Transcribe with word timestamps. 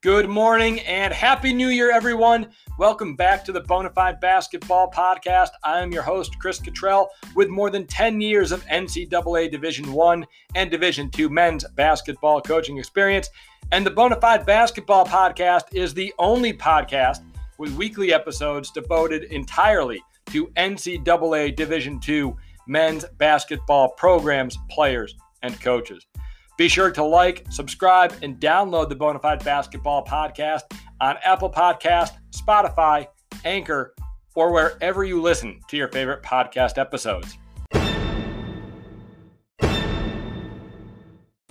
Good 0.00 0.28
morning 0.28 0.78
and 0.82 1.12
happy 1.12 1.52
new 1.52 1.70
year, 1.70 1.90
everyone. 1.90 2.52
Welcome 2.78 3.16
back 3.16 3.44
to 3.44 3.50
the 3.50 3.62
Bonafide 3.62 4.20
Basketball 4.20 4.92
Podcast. 4.92 5.48
I 5.64 5.80
am 5.80 5.90
your 5.90 6.04
host, 6.04 6.38
Chris 6.38 6.60
Cottrell, 6.60 7.10
with 7.34 7.48
more 7.48 7.68
than 7.68 7.84
10 7.84 8.20
years 8.20 8.52
of 8.52 8.64
NCAA 8.66 9.50
Division 9.50 9.92
One 9.92 10.24
and 10.54 10.70
Division 10.70 11.10
Two 11.10 11.28
men's 11.28 11.64
basketball 11.74 12.40
coaching 12.40 12.78
experience. 12.78 13.28
And 13.72 13.84
the 13.84 13.90
Bonafide 13.90 14.46
Basketball 14.46 15.04
Podcast 15.04 15.74
is 15.74 15.92
the 15.92 16.14
only 16.20 16.52
podcast 16.52 17.24
with 17.58 17.74
weekly 17.74 18.12
episodes 18.12 18.70
devoted 18.70 19.24
entirely 19.24 20.00
to 20.26 20.46
NCAA 20.56 21.56
Division 21.56 21.98
Two 21.98 22.36
men's 22.68 23.04
basketball 23.18 23.88
programs, 23.96 24.58
players, 24.70 25.16
and 25.42 25.60
coaches. 25.60 26.06
Be 26.58 26.68
sure 26.68 26.90
to 26.90 27.04
like, 27.04 27.46
subscribe, 27.50 28.12
and 28.20 28.40
download 28.40 28.88
the 28.88 28.96
Bonafide 28.96 29.44
Basketball 29.44 30.04
Podcast 30.04 30.62
on 31.00 31.16
Apple 31.24 31.48
Podcast, 31.50 32.14
Spotify, 32.32 33.06
Anchor, 33.44 33.94
or 34.34 34.52
wherever 34.52 35.04
you 35.04 35.22
listen 35.22 35.60
to 35.68 35.76
your 35.76 35.86
favorite 35.86 36.24
podcast 36.24 36.76
episodes. 36.76 37.38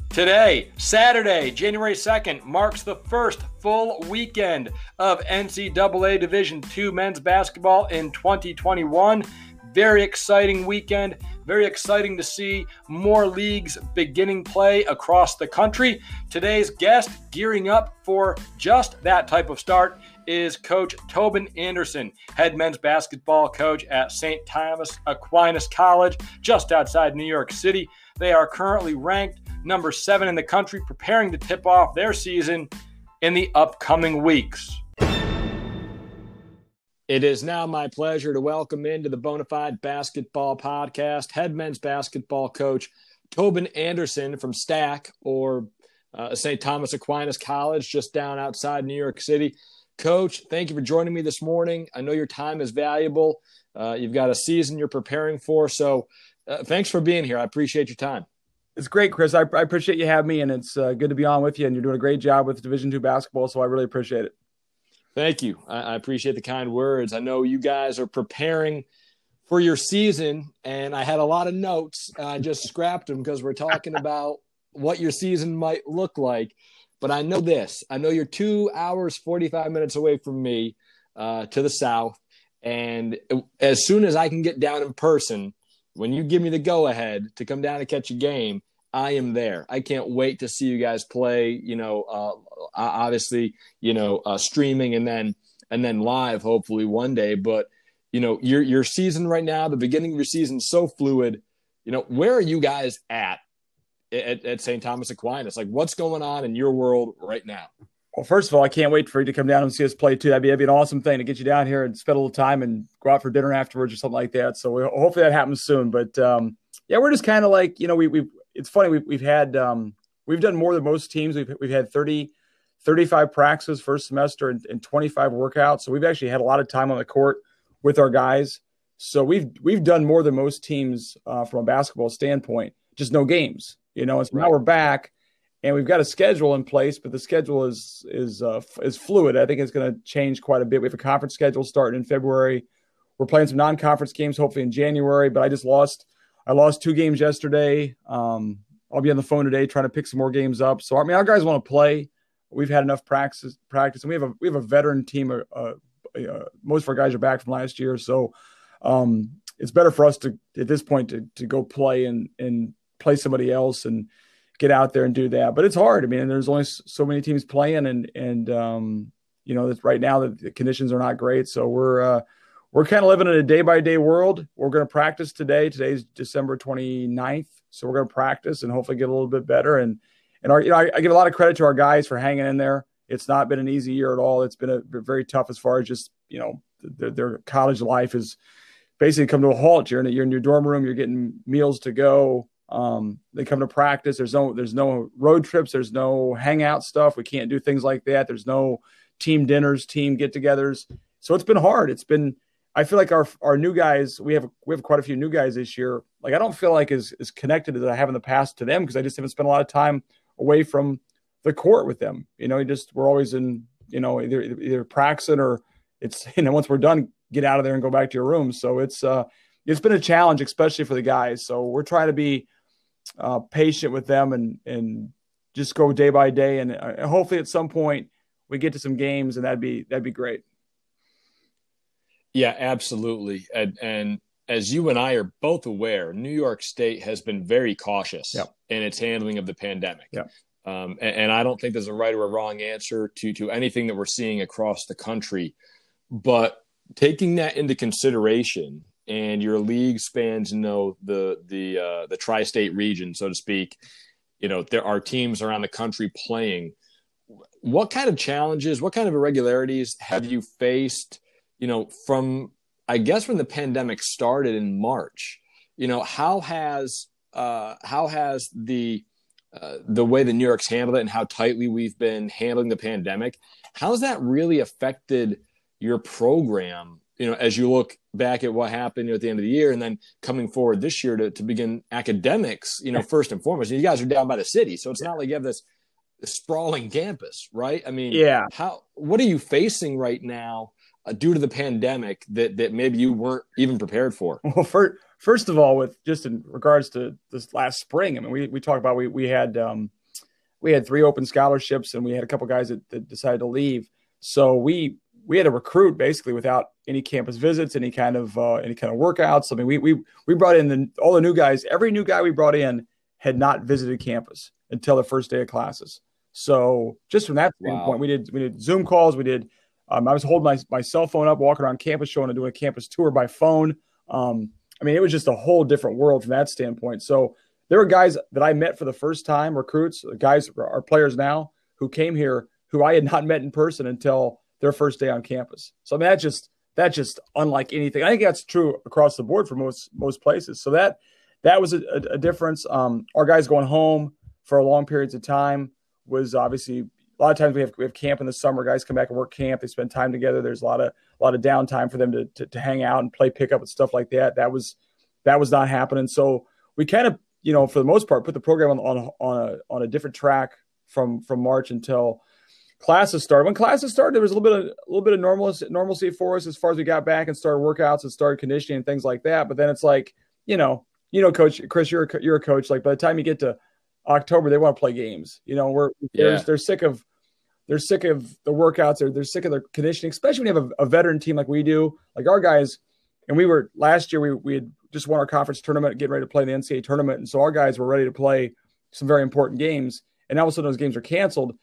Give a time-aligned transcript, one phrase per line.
[0.10, 7.86] Today, Saturday, January 2nd, marks the first full weekend of NCAA Division II men's basketball
[7.86, 9.24] in 2021.
[9.78, 11.18] Very exciting weekend.
[11.46, 16.02] Very exciting to see more leagues beginning play across the country.
[16.32, 22.58] Today's guest, gearing up for just that type of start, is Coach Tobin Anderson, head
[22.58, 24.44] men's basketball coach at St.
[24.48, 27.88] Thomas Aquinas College, just outside New York City.
[28.18, 32.68] They are currently ranked number seven in the country, preparing to tip off their season
[33.22, 34.76] in the upcoming weeks.
[37.08, 42.50] It is now my pleasure to welcome into the Bonafide Basketball Podcast head men's basketball
[42.50, 42.90] coach
[43.32, 45.70] Tobin Anderson from STAC or
[46.14, 46.60] uh, St.
[46.60, 49.56] Thomas Aquinas College, just down outside New York City.
[49.98, 51.88] Coach, thank you for joining me this morning.
[51.96, 53.40] I know your time is valuable.
[53.74, 56.10] Uh, you've got a season you're preparing for, so
[56.46, 57.38] uh, thanks for being here.
[57.38, 58.26] I appreciate your time.
[58.76, 59.34] It's great, Chris.
[59.34, 61.68] I, I appreciate you having me, and it's uh, good to be on with you.
[61.68, 64.36] And you're doing a great job with Division two basketball, so I really appreciate it.
[65.18, 65.58] Thank you.
[65.68, 67.12] I, I appreciate the kind words.
[67.12, 68.84] I know you guys are preparing
[69.48, 72.12] for your season, and I had a lot of notes.
[72.20, 74.38] I just scrapped them because we're talking about
[74.74, 76.54] what your season might look like.
[77.02, 80.76] But I know this I know you're two hours, 45 minutes away from me
[81.16, 82.20] uh, to the south.
[82.62, 83.18] And
[83.60, 85.56] as soon as I can get down in person,
[85.96, 88.62] when you give me the go ahead to come down and catch a game,
[88.94, 89.66] I am there.
[89.70, 91.52] I can't wait to see you guys play.
[91.52, 92.32] You know, uh,
[92.74, 95.36] obviously, you know, uh, streaming and then
[95.70, 97.36] and then live, hopefully one day.
[97.36, 97.68] But
[98.12, 101.42] you know, your your season right now, the beginning of your season, so fluid.
[101.86, 103.40] You know, where are you guys at
[104.12, 104.82] at, at St.
[104.82, 105.58] Thomas Aquinas?
[105.58, 107.68] Like, what's going on in your world right now?
[108.18, 109.94] Well, first of all, I can't wait for you to come down and see us
[109.94, 110.30] play too.
[110.30, 112.20] That'd be, that'd be an awesome thing to get you down here and spend a
[112.20, 114.58] little time and go out for dinner afterwards or something like that.
[114.58, 115.92] So we, hopefully that happens soon.
[115.92, 118.26] But um, yeah, we're just kind of like you know we we
[118.58, 119.94] it's funny we've we've had um,
[120.26, 121.36] we've done more than most teams.
[121.36, 122.32] We've we've had 30,
[122.84, 125.82] 35 practices first semester and, and 25 workouts.
[125.82, 127.38] So we've actually had a lot of time on the court
[127.84, 128.60] with our guys.
[128.98, 132.74] So we've we've done more than most teams uh, from a basketball standpoint.
[132.96, 134.20] Just no games, you know.
[134.20, 134.44] And so right.
[134.44, 135.12] now we're back,
[135.62, 139.38] and we've got a schedule in place, but the schedule is is uh, is fluid.
[139.38, 140.82] I think it's going to change quite a bit.
[140.82, 142.66] We have a conference schedule starting in February.
[143.20, 145.30] We're playing some non-conference games hopefully in January.
[145.30, 146.06] But I just lost
[146.48, 147.96] I lost two games yesterday.
[148.08, 148.60] Um,
[148.92, 150.82] I'll be on the phone today trying to pick some more games up.
[150.82, 152.10] So I mean, our guys want to play.
[152.50, 155.30] We've had enough practice, practice, and we have a we have a veteran team.
[155.30, 155.74] Uh, uh,
[156.18, 158.34] uh, most of our guys are back from last year, so
[158.82, 162.74] um, it's better for us to at this point to to go play and and
[163.00, 164.08] play somebody else and
[164.58, 165.54] get out there and do that.
[165.54, 166.06] But it's hard.
[166.06, 169.12] I mean, there's only so many teams playing, and and um,
[169.44, 171.50] you know, right now the, the, conditions are not great.
[171.50, 172.22] So we're uh,
[172.78, 174.46] we're kind of living in a day by day world.
[174.56, 175.68] We're going to practice today.
[175.68, 177.48] Today's December 29th.
[177.72, 179.80] So we're going to practice and hopefully get a little bit better.
[179.80, 179.98] And,
[180.44, 182.20] and our, you know, I, I give a lot of credit to our guys for
[182.20, 182.86] hanging in there.
[183.10, 184.44] It's not been an easy year at all.
[184.44, 188.14] It's been a very tough as far as just, you know, their, their college life
[188.14, 188.38] is
[189.00, 189.90] basically come to a halt.
[189.90, 192.48] You're in, you're in your dorm room, you're getting meals to go.
[192.70, 194.18] Um, they come to practice.
[194.18, 195.72] There's no, there's no road trips.
[195.72, 197.18] There's no hangout stuff.
[197.18, 198.28] We can't do things like that.
[198.28, 198.82] There's no
[199.20, 200.86] team dinners, team get togethers.
[201.22, 201.90] So it's been hard.
[201.90, 202.36] It's been,
[202.78, 205.32] I feel like our our new guys, we have we have quite a few new
[205.32, 206.04] guys this year.
[206.22, 208.66] Like I don't feel like as as connected as I have in the past to
[208.66, 210.04] them because I just haven't spent a lot of time
[210.38, 211.00] away from
[211.44, 212.28] the court with them.
[212.38, 215.60] You know, you just we're always in you know either either practicing or
[216.02, 218.26] it's you know once we're done, get out of there and go back to your
[218.26, 218.52] room.
[218.52, 219.24] So it's uh
[219.66, 221.44] it's been a challenge, especially for the guys.
[221.44, 222.48] So we're trying to be
[223.18, 225.14] uh, patient with them and and
[225.56, 228.10] just go day by day, and uh, hopefully at some point
[228.50, 230.44] we get to some games, and that'd be that'd be great.
[232.38, 233.48] Yeah, absolutely.
[233.54, 237.74] And, and as you and I are both aware, New York State has been very
[237.74, 238.54] cautious yep.
[238.70, 240.08] in its handling of the pandemic.
[240.12, 240.30] Yep.
[240.66, 243.50] Um, and, and, I don't think there's a right or a wrong answer to to
[243.50, 245.56] anything that we're seeing across the country.
[246.12, 246.58] But
[246.94, 252.76] taking that into consideration, and your league spans, you know, the the uh, the tri-state
[252.76, 253.78] region, so to speak.
[254.40, 256.74] You know, there are teams around the country playing
[257.62, 261.20] what kind of challenges, what kind of irregularities have you faced,
[261.60, 262.52] you know, from
[262.88, 265.40] I guess when the pandemic started in March?
[265.76, 269.04] You know, how has uh, how has the
[269.54, 272.78] uh, the way the New York's handled it and how tightly we've been handling the
[272.78, 273.40] pandemic,
[273.74, 275.40] how's that really affected
[275.80, 277.00] your program?
[277.18, 279.72] You know, as you look back at what happened at the end of the year
[279.72, 283.72] and then coming forward this year to, to begin academics, you know, first and foremost,
[283.72, 284.78] you guys are down by the city.
[284.78, 285.64] So it's not like you have this
[286.26, 287.82] sprawling campus, right?
[287.88, 288.46] I mean, yeah.
[288.52, 290.74] How what are you facing right now
[291.08, 294.40] uh, due to the pandemic that that maybe you weren't even prepared for?
[294.56, 298.32] Well, first, first of all, with just in regards to this last spring, I mean,
[298.32, 299.90] we we talked about we we had um,
[300.62, 303.46] we had three open scholarships and we had a couple guys that, that decided to
[303.46, 303.90] leave.
[304.20, 308.56] So we we had to recruit basically without any campus visits, any kind of uh,
[308.56, 309.52] any kind of workouts.
[309.52, 311.66] I mean, we we we brought in the, all the new guys.
[311.66, 312.88] Every new guy we brought in
[313.18, 316.02] had not visited campus until the first day of classes.
[316.32, 317.98] So just from that standpoint, wow.
[317.98, 319.16] we did we did Zoom calls.
[319.16, 319.50] We did.
[319.90, 322.50] Um, I was holding my, my cell phone up, walking around campus, showing and doing
[322.50, 323.76] a campus tour by phone.
[324.10, 324.52] Um,
[324.82, 327.02] I mean, it was just a whole different world from that standpoint.
[327.02, 327.36] So
[327.70, 331.52] there were guys that I met for the first time, recruits, guys are players now
[331.76, 335.22] who came here who I had not met in person until their first day on
[335.22, 335.72] campus.
[335.84, 338.04] So I mean, that just that's just unlike anything.
[338.04, 340.62] I think that's true across the board for most most places.
[340.62, 341.00] So that
[341.44, 341.82] that was a,
[342.12, 342.66] a, difference.
[342.70, 344.14] Um, our guys going home
[344.44, 345.72] for long periods of time
[346.06, 348.64] was obviously a lot of times we have we have camp in the summer.
[348.64, 349.62] Guys come back and work camp.
[349.62, 350.42] They spend time together.
[350.42, 353.00] There's a lot of a lot of downtime for them to, to, to hang out
[353.00, 354.36] and play pickup and stuff like that.
[354.36, 354.76] That was
[355.24, 356.08] that was not happening.
[356.08, 359.10] So we kind of you know for the most part put the program on on
[359.20, 360.54] on a on a different track
[360.86, 362.22] from from March until
[362.80, 363.46] classes started.
[363.46, 366.12] When classes started, there was a little bit of a little bit of normalcy normalcy
[366.12, 368.86] for us as far as we got back and started workouts and started conditioning and
[368.86, 369.48] things like that.
[369.48, 370.14] But then it's like
[370.46, 373.18] you know you know coach Chris you're a, you're a coach like by the time
[373.18, 373.58] you get to
[374.08, 375.42] October, they want to play games.
[375.46, 376.24] You know, we're yeah.
[376.24, 377.04] they're, they're sick of
[377.68, 379.00] they're sick of the workouts.
[379.00, 381.48] They're they're sick of their conditioning, especially when you have a, a, veteran team like
[381.48, 381.98] we do.
[382.16, 382.80] Like our guys,
[383.28, 384.22] and we were last year.
[384.22, 387.20] We we had just won our conference tournament, getting ready to play the NCAA tournament,
[387.20, 388.54] and so our guys were ready to play
[388.92, 390.02] some very important games.
[390.30, 391.58] And all of a sudden, those games are canceled.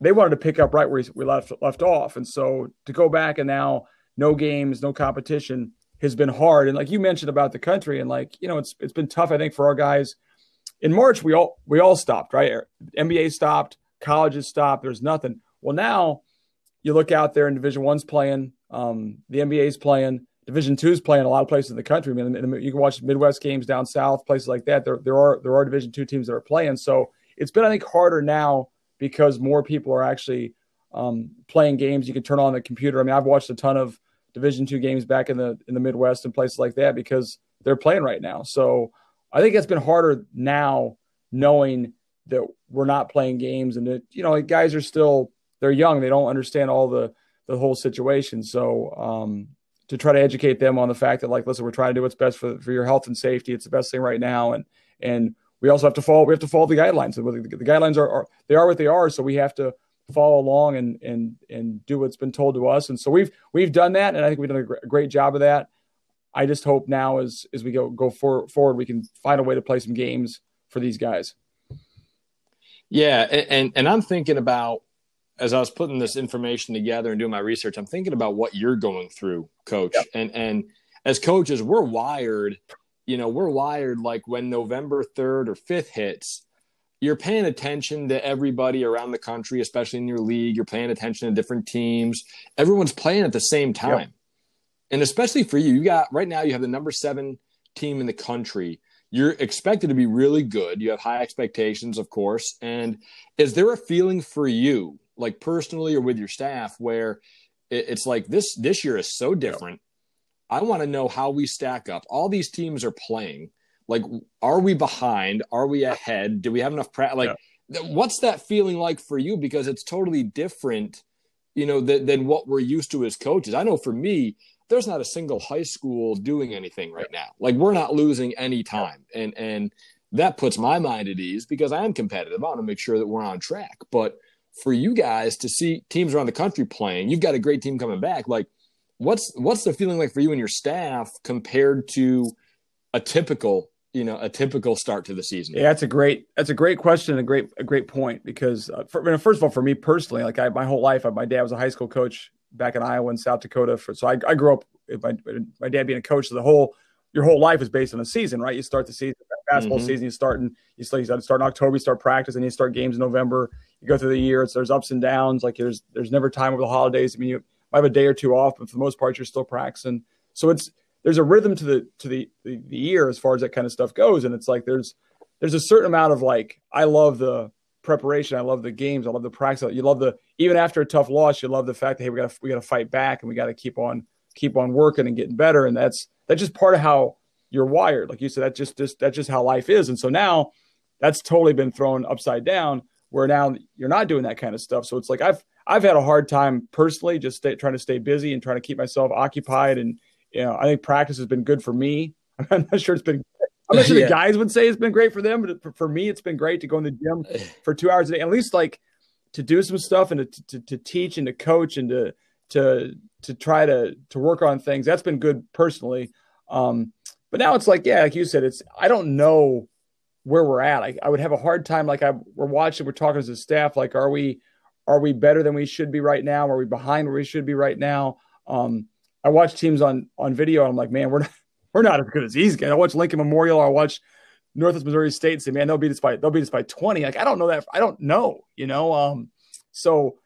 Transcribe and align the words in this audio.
They 0.00 0.12
wanted 0.12 0.30
to 0.30 0.36
pick 0.36 0.58
up 0.58 0.74
right 0.74 0.88
where 0.88 1.02
we 1.14 1.24
left 1.24 1.52
left 1.60 1.82
off, 1.82 2.16
and 2.16 2.26
so 2.26 2.68
to 2.86 2.92
go 2.92 3.08
back 3.08 3.38
and 3.38 3.46
now 3.46 3.84
no 4.16 4.34
games, 4.34 4.82
no 4.82 4.92
competition 4.92 5.72
has 6.00 6.16
been 6.16 6.28
hard. 6.28 6.68
And 6.68 6.76
like 6.76 6.90
you 6.90 6.98
mentioned 6.98 7.30
about 7.30 7.52
the 7.52 7.58
country, 7.58 8.00
and 8.00 8.08
like 8.08 8.36
you 8.40 8.48
know, 8.48 8.58
it's 8.58 8.74
it's 8.80 8.92
been 8.92 9.08
tough. 9.08 9.30
I 9.30 9.38
think 9.38 9.54
for 9.54 9.66
our 9.66 9.74
guys 9.74 10.16
in 10.80 10.92
March 10.92 11.22
we 11.22 11.34
all 11.34 11.58
we 11.66 11.78
all 11.78 11.96
stopped, 11.96 12.32
right? 12.32 12.52
NBA 12.98 13.32
stopped, 13.32 13.76
colleges 14.02 14.46
stopped. 14.46 14.82
There's 14.82 15.00
nothing. 15.00 15.40
Well, 15.62 15.74
now 15.74 16.22
you 16.82 16.92
look 16.92 17.12
out 17.12 17.32
there 17.32 17.46
and 17.46 17.56
Division 17.56 17.82
One's 17.82 18.04
playing, 18.04 18.52
um, 18.70 19.18
the 19.30 19.38
NBA's 19.38 19.76
playing, 19.76 20.26
Division 20.46 20.76
Two's 20.76 21.00
playing 21.00 21.24
a 21.24 21.28
lot 21.28 21.42
of 21.42 21.48
places 21.48 21.70
in 21.70 21.76
the 21.76 21.82
country. 21.82 22.12
I 22.12 22.16
mean, 22.16 22.62
you 22.62 22.72
can 22.72 22.80
watch 22.80 23.00
Midwest 23.00 23.40
games 23.40 23.64
down 23.64 23.86
south, 23.86 24.26
places 24.26 24.48
like 24.48 24.64
that. 24.64 24.84
There, 24.84 24.98
there 24.98 25.16
are 25.16 25.40
there 25.42 25.54
are 25.54 25.64
Division 25.64 25.92
Two 25.92 26.04
teams 26.04 26.26
that 26.26 26.34
are 26.34 26.40
playing. 26.40 26.76
So 26.76 27.12
it's 27.36 27.52
been, 27.52 27.64
I 27.64 27.68
think, 27.68 27.84
harder 27.84 28.20
now 28.20 28.68
because 28.98 29.38
more 29.38 29.62
people 29.62 29.92
are 29.92 30.02
actually 30.02 30.54
um, 30.92 31.30
playing 31.46 31.76
games. 31.76 32.08
You 32.08 32.14
can 32.14 32.24
turn 32.24 32.40
on 32.40 32.52
the 32.52 32.60
computer. 32.60 32.98
I 32.98 33.04
mean, 33.04 33.14
I've 33.14 33.24
watched 33.24 33.50
a 33.50 33.54
ton 33.54 33.76
of 33.76 33.98
Division 34.34 34.66
Two 34.66 34.80
games 34.80 35.04
back 35.04 35.30
in 35.30 35.36
the 35.36 35.56
in 35.68 35.74
the 35.74 35.80
Midwest 35.80 36.24
and 36.24 36.34
places 36.34 36.58
like 36.58 36.74
that 36.74 36.96
because 36.96 37.38
they're 37.62 37.76
playing 37.76 38.02
right 38.02 38.20
now. 38.20 38.42
So 38.42 38.90
I 39.32 39.40
think 39.40 39.54
it's 39.54 39.66
been 39.66 39.78
harder 39.78 40.26
now 40.34 40.96
knowing 41.30 41.92
that 42.26 42.42
we're 42.68 42.84
not 42.84 43.10
playing 43.10 43.38
games 43.38 43.76
and 43.76 43.86
that, 43.86 44.02
you 44.10 44.22
know, 44.22 44.30
like 44.30 44.46
guys 44.46 44.74
are 44.74 44.80
still, 44.80 45.30
they're 45.60 45.70
young. 45.70 46.00
They 46.00 46.08
don't 46.08 46.28
understand 46.28 46.70
all 46.70 46.88
the, 46.88 47.12
the 47.46 47.58
whole 47.58 47.74
situation. 47.74 48.42
So, 48.42 48.94
um, 48.96 49.48
to 49.88 49.98
try 49.98 50.12
to 50.12 50.20
educate 50.20 50.58
them 50.58 50.78
on 50.78 50.88
the 50.88 50.94
fact 50.94 51.20
that 51.20 51.28
like, 51.28 51.46
listen, 51.46 51.64
we're 51.64 51.70
trying 51.70 51.90
to 51.90 51.94
do 51.94 52.02
what's 52.02 52.14
best 52.14 52.38
for, 52.38 52.58
for 52.60 52.72
your 52.72 52.84
health 52.84 53.08
and 53.08 53.16
safety. 53.16 53.52
It's 53.52 53.64
the 53.64 53.70
best 53.70 53.90
thing 53.90 54.00
right 54.00 54.20
now. 54.20 54.52
And, 54.52 54.64
and 55.00 55.34
we 55.60 55.68
also 55.68 55.86
have 55.86 55.94
to 55.94 56.02
follow, 56.02 56.24
we 56.24 56.32
have 56.32 56.40
to 56.40 56.48
follow 56.48 56.66
the 56.66 56.76
guidelines. 56.76 57.16
The, 57.16 57.56
the 57.56 57.64
guidelines 57.64 57.96
are, 57.96 58.08
are, 58.08 58.26
they 58.48 58.54
are 58.54 58.66
what 58.66 58.78
they 58.78 58.86
are. 58.86 59.10
So 59.10 59.22
we 59.22 59.34
have 59.34 59.54
to 59.56 59.74
follow 60.12 60.38
along 60.38 60.76
and, 60.76 61.02
and, 61.02 61.36
and 61.50 61.84
do 61.84 61.98
what's 61.98 62.16
been 62.16 62.32
told 62.32 62.54
to 62.54 62.68
us. 62.68 62.88
And 62.88 62.98
so 62.98 63.10
we've, 63.10 63.30
we've 63.52 63.72
done 63.72 63.92
that. 63.94 64.14
And 64.14 64.24
I 64.24 64.28
think 64.28 64.40
we've 64.40 64.48
done 64.48 64.66
a 64.82 64.86
great 64.86 65.10
job 65.10 65.34
of 65.34 65.40
that. 65.40 65.68
I 66.34 66.46
just 66.46 66.64
hope 66.64 66.88
now 66.88 67.18
as 67.18 67.46
as 67.52 67.62
we 67.62 67.72
go 67.72 67.90
go 67.90 68.10
for, 68.10 68.48
forward, 68.48 68.76
we 68.76 68.86
can 68.86 69.02
find 69.22 69.40
a 69.40 69.44
way 69.44 69.54
to 69.54 69.62
play 69.62 69.78
some 69.78 69.94
games 69.94 70.40
for 70.68 70.80
these 70.80 70.96
guys. 70.96 71.34
Yeah, 72.92 73.22
and 73.22 73.72
and 73.74 73.88
I'm 73.88 74.02
thinking 74.02 74.36
about 74.36 74.82
as 75.38 75.52
I 75.52 75.60
was 75.60 75.70
putting 75.70 75.98
this 75.98 76.16
information 76.16 76.74
together 76.74 77.10
and 77.10 77.18
doing 77.18 77.30
my 77.30 77.38
research, 77.38 77.76
I'm 77.76 77.86
thinking 77.86 78.12
about 78.12 78.34
what 78.34 78.54
you're 78.54 78.76
going 78.76 79.08
through, 79.08 79.48
coach. 79.64 79.92
Yep. 79.94 80.06
And 80.14 80.30
and 80.32 80.64
as 81.04 81.18
coaches, 81.18 81.62
we're 81.62 81.82
wired, 81.82 82.58
you 83.06 83.16
know, 83.16 83.28
we're 83.28 83.48
wired 83.48 83.98
like 83.98 84.28
when 84.28 84.50
November 84.50 85.02
3rd 85.02 85.48
or 85.48 85.54
5th 85.54 85.88
hits, 85.88 86.46
you're 87.00 87.16
paying 87.16 87.44
attention 87.44 88.08
to 88.10 88.24
everybody 88.24 88.84
around 88.84 89.10
the 89.10 89.18
country, 89.18 89.60
especially 89.60 89.98
in 89.98 90.06
your 90.06 90.20
league. 90.20 90.54
You're 90.54 90.64
paying 90.64 90.90
attention 90.90 91.28
to 91.28 91.34
different 91.34 91.66
teams. 91.66 92.22
Everyone's 92.56 92.92
playing 92.92 93.24
at 93.24 93.32
the 93.32 93.40
same 93.40 93.72
time. 93.72 93.98
Yep 93.98 94.08
and 94.92 95.00
especially 95.00 95.42
for 95.42 95.58
you, 95.58 95.72
you 95.72 95.82
got 95.82 96.12
right 96.12 96.28
now 96.28 96.42
you 96.42 96.52
have 96.52 96.60
the 96.60 96.68
number 96.68 96.92
seven 96.92 97.38
team 97.74 98.00
in 98.00 98.06
the 98.06 98.12
country. 98.12 98.78
You're 99.14 99.32
expected 99.32 99.88
to 99.88 99.94
be 99.94 100.06
really 100.06 100.42
good. 100.42 100.80
You 100.80 100.90
have 100.90 101.00
high 101.00 101.20
expectations, 101.20 101.98
of 101.98 102.08
course. 102.08 102.56
And 102.62 103.02
is 103.36 103.52
there 103.52 103.70
a 103.70 103.76
feeling 103.76 104.22
for 104.22 104.48
you, 104.48 104.98
like 105.18 105.38
personally 105.38 105.94
or 105.94 106.00
with 106.00 106.18
your 106.18 106.28
staff, 106.28 106.74
where 106.78 107.20
it's 107.70 108.06
like 108.06 108.26
this 108.26 108.56
this 108.56 108.84
year 108.84 108.96
is 108.96 109.14
so 109.14 109.34
different? 109.34 109.80
I 110.48 110.62
want 110.62 110.82
to 110.82 110.86
know 110.86 111.08
how 111.08 111.28
we 111.28 111.46
stack 111.46 111.90
up. 111.90 112.04
All 112.08 112.30
these 112.30 112.50
teams 112.50 112.84
are 112.84 112.94
playing. 113.06 113.50
Like, 113.86 114.02
are 114.40 114.60
we 114.60 114.72
behind? 114.72 115.42
Are 115.52 115.66
we 115.66 115.84
ahead? 115.84 116.40
Do 116.40 116.50
we 116.50 116.60
have 116.60 116.72
enough 116.72 116.90
practice? 116.90 117.18
Like, 117.18 117.36
yeah. 117.68 117.80
what's 117.80 118.20
that 118.20 118.46
feeling 118.46 118.78
like 118.78 118.98
for 118.98 119.18
you? 119.18 119.36
Because 119.36 119.66
it's 119.66 119.84
totally 119.84 120.22
different, 120.22 121.02
you 121.54 121.66
know, 121.66 121.82
than, 121.82 122.06
than 122.06 122.26
what 122.26 122.48
we're 122.48 122.60
used 122.60 122.92
to 122.92 123.04
as 123.04 123.16
coaches. 123.16 123.52
I 123.52 123.62
know 123.62 123.76
for 123.76 123.92
me, 123.92 124.36
there's 124.68 124.86
not 124.86 125.00
a 125.00 125.04
single 125.04 125.40
high 125.40 125.62
school 125.62 126.14
doing 126.14 126.54
anything 126.54 126.92
right 126.92 127.10
now. 127.12 127.28
Like 127.38 127.54
we're 127.56 127.72
not 127.72 127.94
losing 127.94 128.34
any 128.34 128.62
time. 128.62 129.04
And 129.14 129.36
and 129.36 129.72
that 130.12 130.36
puts 130.36 130.58
my 130.58 130.78
mind 130.78 131.08
at 131.08 131.18
ease 131.18 131.46
because 131.46 131.72
I 131.72 131.84
am 131.84 131.94
competitive. 131.94 132.42
I 132.42 132.46
want 132.46 132.58
to 132.58 132.64
make 132.64 132.78
sure 132.78 132.98
that 132.98 133.06
we're 133.06 133.22
on 133.22 133.40
track. 133.40 133.78
But 133.90 134.18
for 134.62 134.72
you 134.72 134.94
guys 134.94 135.36
to 135.38 135.48
see 135.48 135.82
teams 135.88 136.14
around 136.14 136.26
the 136.26 136.32
country 136.32 136.66
playing, 136.66 137.08
you've 137.08 137.20
got 137.20 137.34
a 137.34 137.38
great 137.38 137.62
team 137.62 137.78
coming 137.78 138.00
back. 138.00 138.28
Like 138.28 138.46
what's 138.98 139.32
what's 139.36 139.64
the 139.64 139.72
feeling 139.72 139.98
like 139.98 140.12
for 140.12 140.20
you 140.20 140.30
and 140.30 140.38
your 140.38 140.48
staff 140.48 141.10
compared 141.24 141.88
to 141.88 142.30
a 142.94 143.00
typical 143.00 143.68
you 143.92 144.04
know 144.04 144.18
a 144.20 144.28
typical 144.28 144.76
start 144.76 145.04
to 145.04 145.14
the 145.14 145.22
season 145.22 145.56
yeah 145.56 145.64
that's 145.64 145.82
a 145.82 145.86
great 145.86 146.26
that's 146.36 146.50
a 146.50 146.54
great 146.54 146.78
question 146.78 147.18
a 147.18 147.22
great 147.22 147.50
a 147.58 147.64
great 147.64 147.88
point 147.88 148.24
because 148.24 148.70
uh, 148.70 148.84
for, 148.84 149.18
first 149.18 149.38
of 149.38 149.42
all 149.42 149.50
for 149.50 149.62
me 149.62 149.74
personally 149.74 150.22
like 150.22 150.38
I, 150.38 150.48
my 150.50 150.64
whole 150.64 150.80
life 150.80 151.04
my 151.12 151.24
dad 151.24 151.42
was 151.42 151.52
a 151.52 151.56
high 151.56 151.68
school 151.68 151.88
coach 151.88 152.30
back 152.52 152.76
in 152.76 152.82
Iowa 152.82 153.08
and 153.10 153.18
South 153.18 153.40
Dakota. 153.40 153.76
For, 153.76 153.94
so 153.94 154.06
I, 154.06 154.18
I 154.26 154.34
grew 154.34 154.52
up 154.54 154.64
my, 155.02 155.12
my 155.60 155.68
dad 155.68 155.86
being 155.86 155.98
a 155.98 156.02
coach. 156.02 156.28
So 156.28 156.34
the 156.34 156.42
whole 156.42 156.74
your 157.12 157.24
whole 157.24 157.40
life 157.40 157.60
is 157.60 157.68
based 157.68 157.92
on 157.92 158.00
a 158.00 158.04
season, 158.04 158.40
right? 158.40 158.56
You 158.56 158.62
start 158.62 158.86
the 158.86 158.92
season, 158.92 159.16
basketball 159.50 159.78
mm-hmm. 159.78 159.86
season. 159.86 160.04
You 160.04 160.10
start 160.10 160.40
in 160.40 160.56
you 160.76 160.84
start, 160.84 161.00
you 161.06 161.20
start 161.20 161.40
in 161.40 161.46
October. 161.46 161.76
You 161.76 161.80
start 161.80 162.00
practice, 162.00 162.34
and 162.34 162.44
you 162.44 162.50
start 162.50 162.72
games 162.72 162.96
in 162.96 163.00
November. 163.00 163.50
you 163.80 163.88
go 163.88 163.98
through 163.98 164.10
the 164.10 164.18
year. 164.18 164.42
It's 164.42 164.54
there's 164.54 164.70
ups 164.70 164.90
and 164.90 165.00
downs. 165.00 165.42
Like 165.42 165.56
there's 165.56 165.82
there's 165.92 166.10
never 166.10 166.30
time 166.30 166.54
over 166.54 166.62
the 166.62 166.68
holidays. 166.68 167.14
I 167.14 167.18
mean, 167.18 167.28
you 167.30 167.44
might 167.70 167.78
have 167.78 167.84
a 167.84 167.90
day 167.90 168.06
or 168.06 168.14
two 168.14 168.34
off, 168.34 168.54
but 168.58 168.68
for 168.68 168.76
the 168.76 168.80
most 168.80 168.98
part, 168.98 169.18
you're 169.18 169.24
still 169.24 169.44
practicing. 169.44 170.04
So 170.32 170.50
it's 170.50 170.70
there's 171.02 171.18
a 171.18 171.22
rhythm 171.22 171.54
to 171.56 171.64
the 171.64 171.88
to 171.98 172.08
the, 172.08 172.30
the 172.44 172.60
the 172.66 172.76
year 172.76 173.08
as 173.08 173.18
far 173.18 173.34
as 173.34 173.42
that 173.42 173.52
kind 173.52 173.66
of 173.66 173.72
stuff 173.72 173.92
goes, 173.92 174.24
and 174.24 174.34
it's 174.34 174.48
like 174.48 174.64
there's 174.64 174.94
there's 175.40 175.54
a 175.54 175.60
certain 175.60 175.86
amount 175.86 176.12
of 176.12 176.22
like 176.22 176.60
I 176.72 176.84
love 176.84 177.18
the 177.18 177.50
preparation. 177.82 178.38
I 178.38 178.42
love 178.42 178.62
the 178.62 178.70
games. 178.70 179.06
I 179.06 179.10
love 179.10 179.22
the 179.22 179.30
practice. 179.30 179.72
You 179.72 179.82
love 179.82 179.98
the 179.98 180.16
even 180.38 180.56
after 180.56 180.80
a 180.80 180.86
tough 180.86 181.08
loss, 181.08 181.42
you 181.42 181.48
love 181.48 181.66
the 181.66 181.74
fact 181.74 181.98
that 181.98 182.04
hey, 182.04 182.10
we 182.10 182.20
got 182.20 182.36
we 182.42 182.48
got 182.48 182.56
to 182.56 182.60
fight 182.60 182.90
back 182.90 183.22
and 183.22 183.28
we 183.28 183.34
got 183.34 183.46
to 183.46 183.54
keep 183.54 183.78
on 183.78 184.06
keep 184.34 184.56
on 184.56 184.72
working 184.72 185.06
and 185.06 185.16
getting 185.16 185.36
better. 185.36 185.66
And 185.66 185.76
that's 185.76 186.08
that's 186.28 186.40
just 186.40 186.54
part 186.54 186.74
of 186.74 186.80
how 186.80 187.16
you're 187.50 187.66
wired. 187.66 188.08
Like 188.08 188.20
you 188.20 188.28
said, 188.28 188.44
that's 188.44 188.58
just 188.58 188.76
just 188.76 188.98
that's 188.98 189.16
just 189.16 189.30
how 189.30 189.42
life 189.42 189.68
is. 189.68 189.88
And 189.88 189.98
so 189.98 190.08
now 190.08 190.52
that's 191.00 191.20
totally 191.22 191.52
been 191.52 191.72
thrown 191.72 192.06
upside 192.06 192.44
down. 192.44 192.82
Where 193.10 193.26
now 193.26 193.54
you're 193.76 193.90
not 193.90 194.08
doing 194.08 194.22
that 194.22 194.38
kind 194.38 194.54
of 194.54 194.60
stuff. 194.60 194.86
So 194.86 194.96
it's 194.96 195.10
like 195.10 195.20
I've 195.20 195.44
I've 195.66 195.82
had 195.82 195.96
a 195.96 196.02
hard 196.02 196.28
time 196.28 196.68
personally 196.72 197.18
just 197.18 197.36
stay, 197.36 197.54
trying 197.56 197.74
to 197.74 197.78
stay 197.78 197.98
busy 197.98 198.32
and 198.32 198.42
trying 198.42 198.56
to 198.56 198.62
keep 198.62 198.78
myself 198.78 199.12
occupied. 199.12 199.78
And 199.78 199.98
you 200.32 200.42
know, 200.42 200.56
I 200.58 200.64
think 200.64 200.82
practice 200.82 201.18
has 201.18 201.26
been 201.26 201.44
good 201.44 201.62
for 201.62 201.72
me. 201.72 202.14
I'm 202.50 202.66
not 202.72 202.80
sure 202.80 202.94
it's 202.94 203.02
been 203.02 203.22
I'm 203.72 203.78
not 203.78 203.86
sure 203.86 203.98
yeah. 203.98 204.04
the 204.06 204.10
guys 204.10 204.36
would 204.36 204.50
say 204.50 204.68
it's 204.68 204.78
been 204.78 204.92
great 204.92 205.12
for 205.12 205.22
them, 205.22 205.42
but 205.42 205.76
for, 205.76 205.88
me, 205.88 206.08
it's 206.08 206.20
been 206.20 206.36
great 206.36 206.60
to 206.60 206.66
go 206.66 206.78
in 206.78 206.84
the 206.84 206.90
gym 206.90 207.24
for 207.64 207.74
two 207.74 207.90
hours 207.90 208.10
a 208.10 208.14
day, 208.14 208.20
at 208.20 208.30
least 208.30 208.54
like 208.54 208.80
to 209.32 209.42
do 209.42 209.62
some 209.62 209.78
stuff 209.78 210.10
and 210.10 210.30
to, 210.32 210.46
to, 210.46 210.60
to 210.60 210.76
teach 210.76 211.18
and 211.18 211.26
to 211.26 211.32
coach 211.32 211.76
and 211.76 211.88
to 211.88 212.14
to 212.50 212.94
to 213.22 213.34
try 213.34 213.64
to 213.64 213.96
to 214.10 214.18
work 214.18 214.42
on 214.42 214.58
things. 214.58 214.84
That's 214.84 215.02
been 215.02 215.18
good 215.18 215.50
personally. 215.52 216.12
Um, 216.50 216.92
but 217.30 217.38
now 217.38 217.54
it's 217.54 217.66
like, 217.66 217.86
yeah, 217.86 218.02
like 218.02 218.14
you 218.14 218.26
said, 218.26 218.44
it's 218.44 218.62
I 218.78 218.88
don't 218.88 219.16
know 219.16 219.68
where 220.24 220.44
we're 220.44 220.60
at. 220.60 220.82
I, 220.82 220.96
I 221.02 221.08
would 221.08 221.20
have 221.20 221.32
a 221.32 221.38
hard 221.38 221.64
time. 221.64 221.86
Like 221.86 222.02
I 222.02 222.10
we're 222.10 222.46
watching, 222.46 222.84
we're 222.84 222.92
talking 222.92 223.18
as 223.18 223.30
a 223.30 223.36
staff. 223.36 223.76
Like, 223.76 223.94
are 223.94 224.10
we 224.10 224.40
are 224.86 225.00
we 225.00 225.12
better 225.12 225.42
than 225.42 225.54
we 225.54 225.64
should 225.64 225.90
be 225.90 226.00
right 226.00 226.22
now? 226.22 226.48
Are 226.48 226.56
we 226.56 226.66
behind 226.66 227.06
where 227.06 227.14
we 227.14 227.24
should 227.24 227.46
be 227.46 227.54
right 227.54 227.78
now? 227.78 228.18
Um, 228.46 228.88
I 229.24 229.30
watch 229.30 229.58
teams 229.58 229.80
on 229.80 230.10
on 230.18 230.34
video, 230.34 230.62
and 230.62 230.70
I'm 230.70 230.76
like, 230.76 230.90
man, 230.90 231.10
we're 231.10 231.20
not 231.20 231.30
we're 231.72 231.82
not 231.82 232.00
as 232.00 232.06
good 232.10 232.24
as 232.24 232.32
these 232.32 232.56
guys. 232.56 232.70
I 232.70 232.74
watch 232.74 232.94
Lincoln 232.94 233.18
Memorial. 233.18 233.60
I 233.60 233.68
watch 233.68 234.00
Northwest 234.54 234.84
Missouri 234.84 235.10
State 235.10 235.34
and 235.34 235.42
say, 235.42 235.50
man, 235.50 235.66
they'll 235.66 235.78
beat 235.78 235.90
us 235.90 236.00
by 236.00 236.16
they'll 236.16 236.30
beat 236.30 236.42
us 236.42 236.50
by 236.50 236.62
20. 236.62 237.02
Like 237.02 237.16
I 237.16 237.24
don't 237.24 237.38
know 237.38 237.48
that. 237.48 237.66
I 237.72 237.78
don't 237.78 237.98
know, 238.00 238.40
you 238.56 238.66
know. 238.66 238.92
Um, 238.92 239.30
so 239.70 240.18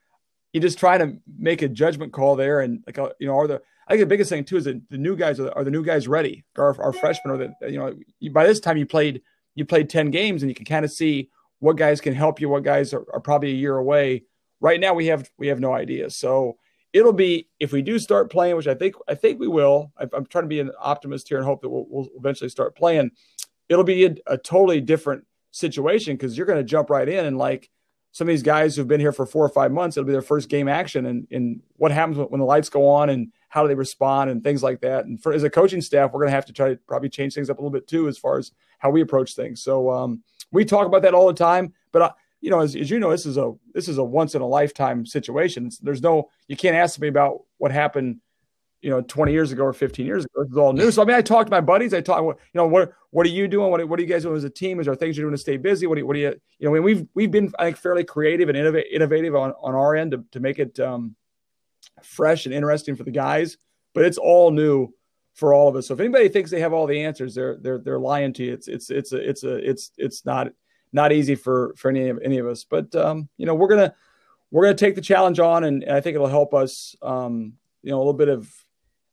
you 0.53 0.61
just 0.61 0.79
try 0.79 0.99
to 0.99 1.19
make 1.39 1.63
a 1.63 1.69
judgment 1.69 2.13
call 2.13 2.37
there, 2.37 2.61
and 2.61 2.83
like 2.87 2.99
uh, 2.99 3.11
you 3.21 3.27
know, 3.27 3.39
are 3.39 3.47
the 3.47 3.63
I 3.87 3.93
think 3.93 4.01
the 4.01 4.07
biggest 4.07 4.31
thing 4.31 4.45
too 4.45 4.57
is 4.57 4.65
that 4.65 4.89
the 4.91 4.99
new 4.99 5.17
guys 5.17 5.39
are 5.39 5.45
the, 5.45 5.55
are 5.55 5.65
the 5.65 5.71
new 5.71 5.85
guys 5.85 6.09
ready? 6.09 6.45
Our, 6.57 6.81
our 6.83 6.93
freshmen 6.93 7.35
are 7.35 7.39
the 7.39 7.71
you 7.71 7.79
know 7.79 7.95
by 8.33 8.47
this 8.47 8.61
time 8.61 8.77
you 8.77 8.87
played 8.87 9.23
you 9.55 9.65
played 9.65 9.89
10 9.89 10.11
games 10.11 10.43
and 10.43 10.51
you 10.51 10.55
can 10.55 10.67
kind 10.67 10.85
of 10.85 10.93
see 10.93 11.31
what 11.61 11.77
guys 11.77 12.01
can 12.01 12.15
help 12.15 12.41
you, 12.41 12.49
what 12.49 12.63
guys 12.63 12.93
are, 12.93 13.07
are 13.13 13.21
probably 13.21 13.51
a 13.51 13.55
year 13.55 13.77
away. 13.77 14.25
Right 14.61 14.81
now 14.81 14.95
we 14.95 15.07
have 15.07 15.31
we 15.39 15.49
have 15.49 15.61
no 15.61 15.73
idea. 15.73 16.11
So 16.11 16.59
it'll 16.97 17.13
be 17.13 17.49
if 17.61 17.73
we 17.73 17.83
do 17.83 17.99
start 17.99 18.31
playing, 18.31 18.57
which 18.57 18.67
I 18.67 18.75
think 18.75 18.95
I 19.07 19.15
think 19.15 19.39
we 19.39 19.49
will. 19.49 19.93
I, 19.99 20.05
am 20.05 20.27
trying 20.27 20.45
to 20.45 20.49
be 20.49 20.61
an 20.61 20.71
optimist 20.81 21.29
here 21.29 21.37
and 21.37 21.47
hope 21.47 21.61
that 21.61 21.69
we'll, 21.69 21.87
we'll 21.89 22.09
eventually 22.17 22.49
start 22.49 22.75
playing. 22.75 23.11
It'll 23.69 23.85
be 23.85 24.07
a, 24.07 24.15
a 24.27 24.39
totally 24.39 24.81
different 24.81 25.27
situation 25.51 26.15
because 26.15 26.37
you're 26.37 26.47
going 26.47 26.59
to 26.59 26.65
jump 26.65 26.89
right 26.89 27.09
in 27.09 27.27
and 27.27 27.37
like 27.37 27.71
some 28.13 28.27
of 28.27 28.33
these 28.33 28.43
guys 28.43 28.75
who've 28.75 28.89
been 28.89 29.01
here 29.01 29.13
for 29.13 29.27
four 29.27 29.45
or 29.45 29.51
five 29.51 29.71
months, 29.71 29.95
it'll 29.95 30.07
be 30.07 30.13
their 30.13 30.23
first 30.23 30.49
game 30.49 30.69
action 30.69 31.05
and, 31.05 31.27
and 31.31 31.61
what 31.77 31.93
happens 31.93 32.17
when 32.17 32.41
the 32.41 32.47
lights 32.47 32.71
go 32.71 32.89
on 32.89 33.11
and 33.11 33.31
how 33.51 33.61
do 33.61 33.69
they 33.69 33.75
respond 33.75 34.31
and 34.31 34.43
things 34.43 34.63
like 34.63 34.81
that. 34.81 35.05
And 35.05 35.23
for 35.23 35.35
as 35.35 35.45
a 35.45 35.51
coaching 35.51 35.83
staff, 35.83 36.13
we're 36.13 36.21
going 36.21 36.31
to 36.31 36.35
have 36.35 36.47
to 36.47 36.53
try 36.55 36.71
to 36.71 36.77
probably 36.87 37.11
change 37.11 37.35
things 37.35 37.51
up 37.51 37.59
a 37.59 37.61
little 37.61 37.71
bit 37.71 37.87
too 37.87 38.09
as 38.09 38.17
far 38.17 38.39
as 38.39 38.53
how 38.79 38.89
we 38.89 39.03
approach 39.03 39.35
things. 39.35 39.63
So 39.63 39.91
um, 39.91 40.23
we 40.51 40.65
talk 40.65 40.87
about 40.87 41.03
that 41.03 41.13
all 41.13 41.27
the 41.27 41.35
time, 41.35 41.75
but 41.93 42.01
I, 42.01 42.11
you 42.47 42.53
know, 42.53 42.61
as, 42.61 42.77
as, 42.77 42.89
you 42.89 43.01
know, 43.01 43.11
this 43.11 43.27
is 43.27 43.39
a 43.39 43.55
this 43.75 43.89
is 43.89 43.99
a 43.99 44.05
once 44.05 44.37
in 44.37 44.41
a 44.41 44.47
lifetime 44.47 45.05
situation. 45.05 45.69
There's 45.83 46.01
no 46.01 46.31
you 46.47 46.57
can't 46.57 46.77
ask 46.77 47.01
me 47.01 47.09
about 47.09 47.41
what 47.59 47.73
happened, 47.73 48.21
you 48.81 48.89
know, 48.89 49.01
20 49.01 49.33
years 49.33 49.51
ago 49.51 49.65
or 49.65 49.73
15 49.73 50.07
years 50.07 50.25
ago. 50.25 50.43
It's 50.43 50.57
all 50.57 50.73
new. 50.73 50.93
So 50.93 51.03
I 51.03 51.07
mean, 51.07 51.17
I 51.17 51.23
talk 51.23 51.47
to 51.47 51.51
my 51.51 51.61
buddies. 51.61 51.93
I 51.93 52.03
talk, 52.03 52.23
you 52.23 52.37
know, 52.55 52.69
what 52.69 52.93
what 53.11 53.27
are 53.27 53.31
you 53.31 53.49
doing? 53.49 53.73
What, 53.73 53.89
what 53.89 53.99
are 53.99 54.03
you 54.03 54.09
guys 54.09 54.23
doing 54.23 54.37
as 54.37 54.45
a 54.45 54.51
team? 54.51 54.79
Is 54.79 54.87
there 54.87 54.95
things 54.95 55.19
you're 55.19 55.25
doing 55.25 55.35
to 55.35 55.41
stay 55.41 55.57
busy? 55.57 55.89
What 55.89 55.97
do 55.97 56.03
you, 56.03 56.07
what 56.07 56.15
do 56.15 56.21
you 56.21 56.37
you 56.61 56.69
know? 56.69 56.71
I 56.71 56.75
mean, 56.75 56.85
we've 56.85 57.09
we've 57.15 57.33
been 57.33 57.53
I 57.59 57.65
think 57.65 57.79
fairly 57.79 58.05
creative 58.05 58.49
and 58.49 58.57
innovative 58.57 58.93
innovative 58.93 59.35
on 59.35 59.51
on 59.61 59.75
our 59.75 59.97
end 59.97 60.13
to, 60.13 60.25
to 60.31 60.39
make 60.39 60.61
it 60.61 60.79
um, 60.79 61.17
fresh 62.05 62.47
and 62.47 62.55
interesting 62.55 62.95
for 62.95 63.03
the 63.03 63.11
guys. 63.11 63.57
But 63.93 64.05
it's 64.05 64.19
all 64.19 64.53
new 64.53 64.95
for 65.35 65.53
all 65.53 65.69
of 65.69 65.75
us. 65.75 65.89
So 65.89 65.95
if 65.95 66.01
anybody 66.01 66.29
thinks 66.29 66.53
they 66.53 66.61
have 66.61 66.73
all 66.73 66.87
the 66.87 67.03
answers, 67.03 67.35
they're 67.35 67.57
they're 67.57 67.79
they're 67.79 67.99
lying 67.99 68.35
to 68.35 68.45
you. 68.45 68.53
It's 68.53 68.69
it's 68.69 68.89
it's 68.89 69.13
a 69.13 69.29
it's 69.29 69.43
a 69.43 69.69
it's 69.69 69.91
it's 69.97 70.25
not 70.25 70.53
not 70.93 71.13
easy 71.13 71.35
for 71.35 71.75
for 71.77 71.91
any 71.91 72.09
of 72.09 72.21
any 72.23 72.39
of 72.39 72.47
us. 72.47 72.65
But 72.65 72.95
um, 72.95 73.29
you 73.37 73.47
know, 73.47 73.55
we're 73.55 73.69
gonna 73.69 73.95
we're 74.51 74.65
gonna 74.65 74.75
take 74.75 74.95
the 74.95 75.01
challenge 75.01 75.41
on, 75.41 75.65
and, 75.65 75.83
and 75.83 75.93
I 75.93 76.01
think 76.01 76.15
it'll 76.15 76.27
help 76.27 76.55
us. 76.55 76.95
Um, 77.03 77.55
you 77.83 77.91
know, 77.91 77.99
a 77.99 77.99
little 77.99 78.15
bit 78.15 78.29
of 78.29 78.51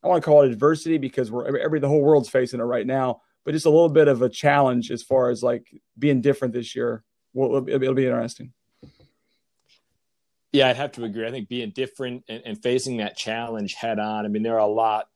I 0.03 0.07
want 0.07 0.21
to 0.21 0.25
call 0.25 0.43
it 0.43 0.51
adversity 0.51 0.97
because 0.97 1.31
we're 1.31 1.57
every 1.57 1.79
the 1.79 1.87
whole 1.87 2.01
world's 2.01 2.29
facing 2.29 2.59
it 2.59 2.63
right 2.63 2.85
now, 2.85 3.21
but 3.45 3.53
just 3.53 3.65
a 3.65 3.69
little 3.69 3.89
bit 3.89 4.07
of 4.07 4.21
a 4.21 4.29
challenge 4.29 4.91
as 4.91 5.01
far 5.01 5.29
as 5.29 5.41
like 5.41 5.69
being 5.97 6.21
different 6.21 6.53
this 6.53 6.75
year. 6.75 7.03
Well, 7.33 7.67
it'll, 7.67 7.95
be 7.95 8.05
interesting. 8.05 8.53
Yeah, 10.51 10.67
I'd 10.67 10.75
have 10.75 10.91
to 10.93 11.03
agree. 11.03 11.25
I 11.25 11.31
think 11.31 11.49
being 11.49 11.71
different 11.71 12.25
and, 12.27 12.43
and, 12.45 12.61
facing 12.61 12.97
that 12.97 13.17
challenge 13.17 13.73
head 13.73 13.97
on. 13.97 14.25
I 14.25 14.27
mean, 14.27 14.43
there 14.43 14.53
are 14.53 14.59
a 14.59 14.67
lot 14.67 15.07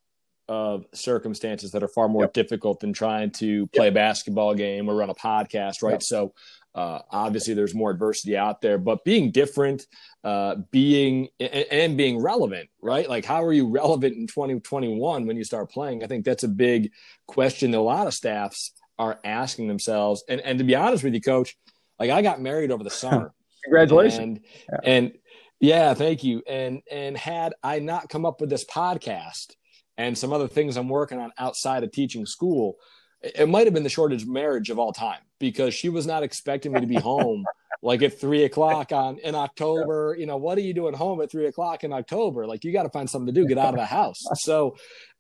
of 0.48 0.86
circumstances 0.94 1.72
that 1.72 1.84
are 1.84 1.88
far 1.88 2.08
more 2.08 2.24
yep. 2.24 2.34
difficult 2.34 2.80
than 2.80 2.94
trying 2.94 3.32
to 3.32 3.68
play 3.68 3.86
yep. 3.86 3.94
a 3.94 3.96
basketball 3.96 4.54
game 4.54 4.90
or 4.90 4.96
run 4.96 5.10
a 5.10 5.16
podcast, 5.16 5.82
right? 5.82 5.94
Yep. 5.94 6.04
So 6.04 6.34
uh, 6.78 7.00
obviously 7.10 7.54
there's 7.54 7.74
more 7.74 7.90
adversity 7.90 8.38
out 8.38 8.62
there, 8.62 8.78
but 8.78 9.04
being 9.04 9.32
different, 9.32 9.88
uh, 10.24 10.56
being 10.70 11.28
and, 11.40 11.66
and, 11.72 11.98
being 11.98 12.22
relevant, 12.22 12.70
right? 12.82 13.10
Like 13.10 13.26
how 13.26 13.44
are 13.44 13.52
you 13.52 13.68
relevant 13.68 14.16
in 14.16 14.28
2021 14.28 15.26
when 15.26 15.38
you 15.38 15.44
start 15.44 15.72
playing? 15.72 16.04
I 16.04 16.08
think 16.08 16.24
that's 16.24 16.44
a 16.44 16.50
big 16.50 16.92
question 17.26 17.72
that 17.72 17.80
a 17.80 17.82
lot 17.82 18.08
of 18.08 18.14
staffs 18.14 18.74
are 19.00 19.20
asking 19.24 19.68
themselves. 19.68 20.24
And 20.30 20.40
and 20.42 20.60
to 20.60 20.64
be 20.64 20.76
honest 20.76 21.04
with 21.04 21.14
you, 21.16 21.22
coach, 21.22 21.58
like 22.00 22.12
I 22.12 22.22
got 22.22 22.42
married 22.42 22.72
over 22.72 22.84
the 22.84 22.90
summer. 22.92 23.34
Congratulations. 23.64 24.20
And, 24.20 24.40
yeah. 24.72 24.80
and 24.84 25.12
yeah, 25.60 25.94
thank 25.96 26.24
you. 26.24 26.44
And 26.48 26.82
and 26.92 27.18
had 27.18 27.54
I 27.64 27.80
not 27.80 28.10
come 28.10 28.26
up 28.26 28.40
with 28.40 28.50
this 28.50 28.66
podcast, 28.66 29.56
and 29.98 30.18
some 30.18 30.32
other 30.32 30.48
things 30.48 30.78
I'm 30.78 30.90
working 30.90 31.20
on 31.20 31.32
outside 31.38 31.84
of 31.84 31.92
teaching 31.92 32.26
school, 32.26 32.78
it 33.22 33.50
might 33.50 33.66
have 33.66 33.74
been 33.74 33.84
the 33.84 33.90
shortest 33.90 34.28
marriage 34.28 34.70
of 34.70 34.80
all 34.80 34.94
time 34.94 35.20
because 35.40 35.74
she 35.74 35.90
was 35.90 36.06
not 36.06 36.24
expecting 36.24 36.72
me 36.72 36.82
to 36.82 36.88
be 36.88 36.96
home 37.00 37.46
like 37.82 38.02
at 38.02 38.20
three 38.20 38.44
o'clock 38.44 38.92
on 38.92 39.18
in 39.20 39.36
October. 39.36 40.16
You 40.18 40.26
know, 40.26 40.38
what 40.38 40.58
are 40.58 40.62
you 40.62 40.74
doing 40.74 40.94
home 40.94 41.22
at 41.22 41.32
three 41.32 41.48
o'clock 41.48 41.84
in 41.84 41.94
October? 41.94 42.46
Like 42.46 42.64
you 42.64 42.72
got 42.72 42.84
to 42.84 42.90
find 42.90 43.10
something 43.10 43.34
to 43.34 43.42
do, 43.42 43.48
get 43.48 43.58
out 43.58 43.74
of 43.74 43.80
the 43.80 43.86
house. 43.86 44.24
So, 44.36 44.78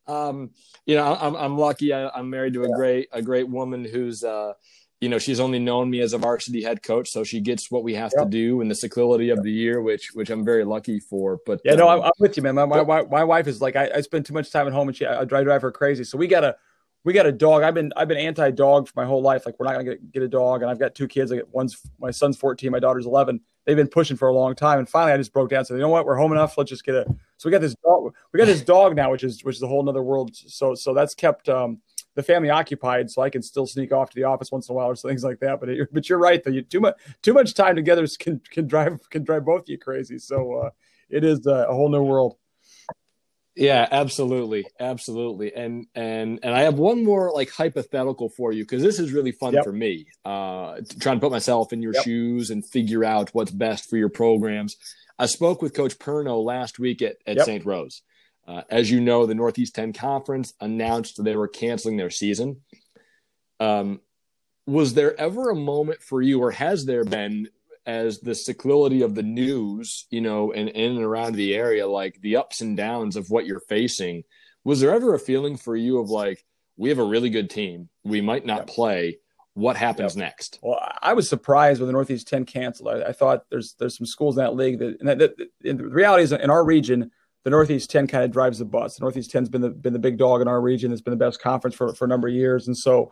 um, 0.07 0.51
you 0.85 0.95
know, 0.95 1.17
I'm, 1.19 1.35
I'm 1.35 1.57
lucky. 1.57 1.91
I, 1.91 2.17
am 2.17 2.29
married 2.29 2.53
to 2.53 2.63
a 2.63 2.69
great, 2.69 3.09
a 3.11 3.21
great 3.21 3.49
woman 3.49 3.83
who's, 3.83 4.23
uh, 4.23 4.53
you 4.99 5.09
know, 5.09 5.19
she's 5.19 5.39
only 5.39 5.59
known 5.59 5.89
me 5.89 6.01
as 6.01 6.13
a 6.13 6.17
varsity 6.17 6.63
head 6.63 6.81
coach, 6.81 7.09
so 7.09 7.23
she 7.23 7.39
gets 7.39 7.69
what 7.69 7.83
we 7.83 7.93
have 7.93 8.11
yep. 8.15 8.25
to 8.25 8.29
do 8.29 8.61
in 8.61 8.67
the 8.67 8.73
cyclicality 8.73 9.31
of 9.31 9.43
the 9.43 9.51
year, 9.51 9.81
which 9.81 10.09
which 10.13 10.31
I'm 10.31 10.43
very 10.43 10.65
lucky 10.65 10.99
for. 10.99 11.39
But 11.45 11.61
yeah, 11.63 11.73
um, 11.73 11.77
no, 11.77 11.87
I'm, 11.87 12.01
I'm, 12.01 12.11
with 12.19 12.35
you, 12.35 12.43
man. 12.43 12.55
My, 12.55 12.65
my, 12.65 13.03
my 13.03 13.23
wife 13.23 13.47
is 13.47 13.61
like, 13.61 13.75
I, 13.75 13.91
I, 13.95 14.01
spend 14.01 14.25
too 14.25 14.33
much 14.33 14.51
time 14.51 14.65
at 14.65 14.73
home, 14.73 14.87
and 14.87 14.97
she 14.97 15.05
I 15.05 15.23
drive, 15.23 15.45
drive 15.45 15.61
her 15.61 15.71
crazy. 15.71 16.03
So 16.03 16.17
we 16.17 16.25
gotta 16.25 16.55
we 17.03 17.13
got 17.13 17.27
a 17.27 17.31
dog. 17.31 17.61
I've 17.61 17.75
been 17.75 17.93
I've 17.95 18.07
been 18.07 18.17
anti 18.17 18.49
dog 18.49 18.87
for 18.87 18.93
my 18.95 19.05
whole 19.05 19.21
life. 19.21 19.45
Like 19.45 19.59
we're 19.59 19.67
not 19.67 19.73
gonna 19.73 19.83
get, 19.83 20.11
get 20.11 20.23
a 20.23 20.27
dog, 20.27 20.63
and 20.63 20.71
I've 20.71 20.79
got 20.79 20.95
two 20.95 21.07
kids. 21.07 21.31
I 21.31 21.35
get 21.35 21.53
one's 21.53 21.79
my 21.99 22.09
son's 22.09 22.35
14, 22.37 22.71
my 22.71 22.79
daughter's 22.79 23.05
11. 23.05 23.39
They've 23.65 23.77
been 23.77 23.87
pushing 23.87 24.17
for 24.17 24.29
a 24.29 24.33
long 24.33 24.55
time, 24.55 24.79
and 24.79 24.89
finally 24.89 25.11
I 25.11 25.17
just 25.17 25.31
broke 25.31 25.51
down. 25.51 25.63
So 25.63 25.75
you 25.75 25.79
know 25.81 25.89
what? 25.89 26.05
We're 26.05 26.15
home 26.15 26.31
enough. 26.31 26.57
Let's 26.57 26.71
just 26.71 26.83
get 26.83 26.95
a. 26.95 27.05
So 27.37 27.47
we 27.47 27.51
got 27.51 27.61
this 27.61 27.75
dog. 27.83 28.15
We 28.33 28.39
got 28.39 28.45
this 28.45 28.61
dog 28.61 28.95
now, 28.95 29.11
which 29.11 29.23
is 29.23 29.43
which 29.43 29.57
is 29.57 29.61
a 29.61 29.67
whole 29.67 29.87
other 29.87 30.01
world. 30.01 30.35
So 30.35 30.73
so 30.73 30.95
that's 30.95 31.13
kept. 31.13 31.49
um 31.49 31.81
the 32.17 32.23
family 32.23 32.49
occupied, 32.49 33.11
so 33.11 33.21
I 33.21 33.29
can 33.29 33.43
still 33.43 33.67
sneak 33.67 33.91
off 33.93 34.09
to 34.09 34.15
the 34.15 34.23
office 34.23 34.51
once 34.51 34.67
in 34.67 34.73
a 34.73 34.75
while 34.75 34.87
or 34.87 34.95
things 34.95 35.23
like 35.23 35.39
that. 35.39 35.59
But 35.59 35.69
it, 35.69 35.93
but 35.93 36.09
you're 36.09 36.17
right 36.17 36.43
though. 36.43 36.49
You, 36.49 36.63
too 36.63 36.79
much 36.79 36.95
too 37.21 37.31
much 37.31 37.53
time 37.53 37.75
together 37.75 38.05
can 38.19 38.41
can 38.49 38.67
drive 38.67 39.07
can 39.11 39.23
drive 39.23 39.45
both 39.45 39.61
of 39.61 39.69
you 39.69 39.77
crazy. 39.77 40.17
So 40.17 40.53
uh, 40.55 40.69
it 41.09 41.23
is 41.23 41.45
a 41.45 41.67
whole 41.67 41.89
new 41.89 42.01
world. 42.01 42.35
Yeah, 43.55 43.87
absolutely, 43.91 44.65
absolutely. 44.79 45.53
And 45.53 45.85
and 45.93 46.39
and 46.41 46.55
I 46.55 46.61
have 46.61 46.79
one 46.79 47.03
more 47.03 47.31
like 47.31 47.51
hypothetical 47.51 48.29
for 48.29 48.51
you 48.51 48.63
because 48.63 48.81
this 48.81 48.99
is 48.99 49.13
really 49.13 49.31
fun 49.31 49.53
yep. 49.53 49.63
for 49.63 49.71
me. 49.71 50.07
Uh, 50.25 50.81
trying 50.99 51.17
to 51.17 51.21
put 51.21 51.31
myself 51.31 51.71
in 51.71 51.83
your 51.83 51.93
yep. 51.93 52.03
shoes 52.03 52.49
and 52.49 52.65
figure 52.65 53.05
out 53.05 53.29
what's 53.33 53.51
best 53.51 53.87
for 53.87 53.97
your 53.97 54.09
programs. 54.09 54.75
I 55.19 55.27
spoke 55.27 55.61
with 55.61 55.75
Coach 55.75 55.99
Perno 55.99 56.43
last 56.43 56.79
week 56.79 57.03
at, 57.03 57.17
at 57.27 57.37
yep. 57.37 57.45
St. 57.45 57.65
Rose. 57.65 58.01
Uh, 58.47 58.61
as 58.69 58.89
you 58.89 59.01
know, 59.01 59.25
the 59.25 59.35
Northeast 59.35 59.75
10 59.75 59.91
Conference 59.93 60.53
announced 60.61 61.21
they 61.21 61.35
were 61.35 61.49
canceling 61.49 61.97
their 61.97 62.09
season. 62.09 62.61
Um, 63.59 63.99
was 64.65 64.93
there 64.93 65.19
ever 65.19 65.49
a 65.49 65.55
moment 65.55 66.01
for 66.01 66.21
you, 66.21 66.41
or 66.41 66.51
has 66.51 66.85
there 66.85 67.03
been, 67.03 67.49
as 67.85 68.19
the 68.19 68.31
cyclicality 68.31 69.03
of 69.03 69.15
the 69.15 69.23
news, 69.23 70.07
you 70.09 70.21
know, 70.21 70.53
and 70.53 70.69
in 70.69 70.95
and 70.95 71.03
around 71.03 71.35
the 71.35 71.55
area, 71.55 71.87
like 71.87 72.19
the 72.21 72.37
ups 72.37 72.61
and 72.61 72.77
downs 72.77 73.15
of 73.15 73.29
what 73.29 73.45
you're 73.45 73.59
facing? 73.59 74.23
Was 74.63 74.79
there 74.79 74.93
ever 74.93 75.13
a 75.13 75.19
feeling 75.19 75.57
for 75.57 75.75
you 75.75 75.99
of 75.99 76.09
like, 76.09 76.43
we 76.77 76.89
have 76.89 76.99
a 76.99 77.03
really 77.03 77.29
good 77.29 77.49
team, 77.49 77.89
we 78.03 78.21
might 78.21 78.45
not 78.45 78.67
play. 78.67 79.19
what 79.55 79.75
happens 79.75 80.15
yep. 80.15 80.25
next? 80.25 80.59
Well, 80.61 80.79
I 81.01 81.13
was 81.13 81.27
surprised 81.27 81.79
when 81.79 81.87
the 81.87 81.93
Northeast 81.93 82.27
10 82.27 82.45
canceled. 82.45 82.89
I, 82.89 83.09
I 83.09 83.11
thought 83.11 83.45
there's 83.49 83.73
there's 83.79 83.97
some 83.97 84.05
schools 84.05 84.37
in 84.37 84.43
that 84.43 84.55
league 84.55 84.79
that, 84.79 84.99
and 84.99 85.09
that, 85.09 85.17
that, 85.17 85.49
the 85.61 85.73
reality 85.75 86.23
is 86.23 86.31
in 86.31 86.49
our 86.51 86.63
region, 86.63 87.11
the 87.47 87.51
Northeast 87.51 87.89
10 87.91 88.07
kind 88.07 88.25
of 88.25 88.31
drives 88.31 88.59
the 88.59 88.65
bus. 88.65 88.97
The 88.97 89.05
Northeast 89.05 89.31
10's 89.31 89.47
been 89.47 89.61
the 89.61 89.69
been 89.69 89.93
the 89.93 89.99
big 89.99 90.17
dog 90.17 90.41
in 90.41 90.49
our 90.49 90.59
region. 90.59 90.91
It's 90.91 90.99
been 90.99 91.17
the 91.17 91.25
best 91.25 91.39
conference 91.39 91.77
for, 91.77 91.95
for 91.95 92.03
a 92.03 92.07
number 92.09 92.27
of 92.27 92.33
years. 92.33 92.67
And 92.67 92.75
so 92.75 93.09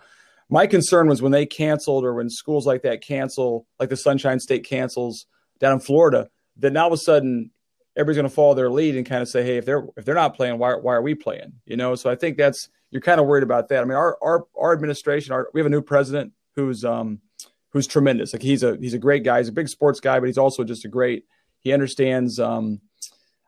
my 0.49 0.67
concern 0.67 1.07
was 1.07 1.21
when 1.21 1.31
they 1.31 1.45
canceled 1.45 2.03
or 2.03 2.13
when 2.15 2.29
schools 2.29 2.67
like 2.67 2.81
that 2.81 2.99
cancel, 2.99 3.65
like 3.79 3.87
the 3.87 3.95
Sunshine 3.95 4.41
State 4.41 4.65
cancels 4.65 5.25
down 5.59 5.71
in 5.71 5.79
Florida, 5.79 6.29
that 6.57 6.73
now 6.73 6.81
all 6.81 6.87
of 6.87 6.91
a 6.91 6.97
sudden 6.97 7.49
everybody's 7.95 8.17
going 8.17 8.29
to 8.29 8.35
follow 8.35 8.53
their 8.53 8.69
lead 8.69 8.97
and 8.97 9.05
kind 9.05 9.21
of 9.21 9.29
say, 9.29 9.41
hey, 9.41 9.55
if 9.55 9.63
they're 9.63 9.87
if 9.95 10.03
they're 10.03 10.13
not 10.13 10.35
playing, 10.35 10.57
why 10.57 10.73
why 10.73 10.95
are 10.95 11.01
we 11.01 11.15
playing? 11.15 11.53
You 11.65 11.77
know, 11.77 11.95
so 11.95 12.09
I 12.09 12.15
think 12.15 12.35
that's 12.35 12.67
you're 12.91 13.01
kind 13.01 13.21
of 13.21 13.27
worried 13.27 13.43
about 13.43 13.69
that. 13.69 13.83
I 13.83 13.85
mean, 13.85 13.95
our 13.95 14.17
our 14.21 14.47
our 14.59 14.73
administration, 14.73 15.31
our, 15.31 15.47
we 15.53 15.61
have 15.61 15.65
a 15.65 15.69
new 15.69 15.81
president 15.81 16.33
who's 16.57 16.83
um 16.83 17.21
who's 17.69 17.87
tremendous. 17.87 18.33
Like 18.33 18.41
he's 18.41 18.63
a 18.63 18.75
he's 18.81 18.95
a 18.95 18.99
great 18.99 19.23
guy. 19.23 19.37
He's 19.37 19.47
a 19.47 19.53
big 19.53 19.69
sports 19.69 20.01
guy, 20.01 20.19
but 20.19 20.25
he's 20.25 20.37
also 20.37 20.65
just 20.65 20.83
a 20.83 20.89
great. 20.89 21.23
He 21.61 21.71
understands. 21.71 22.37
Um, 22.37 22.81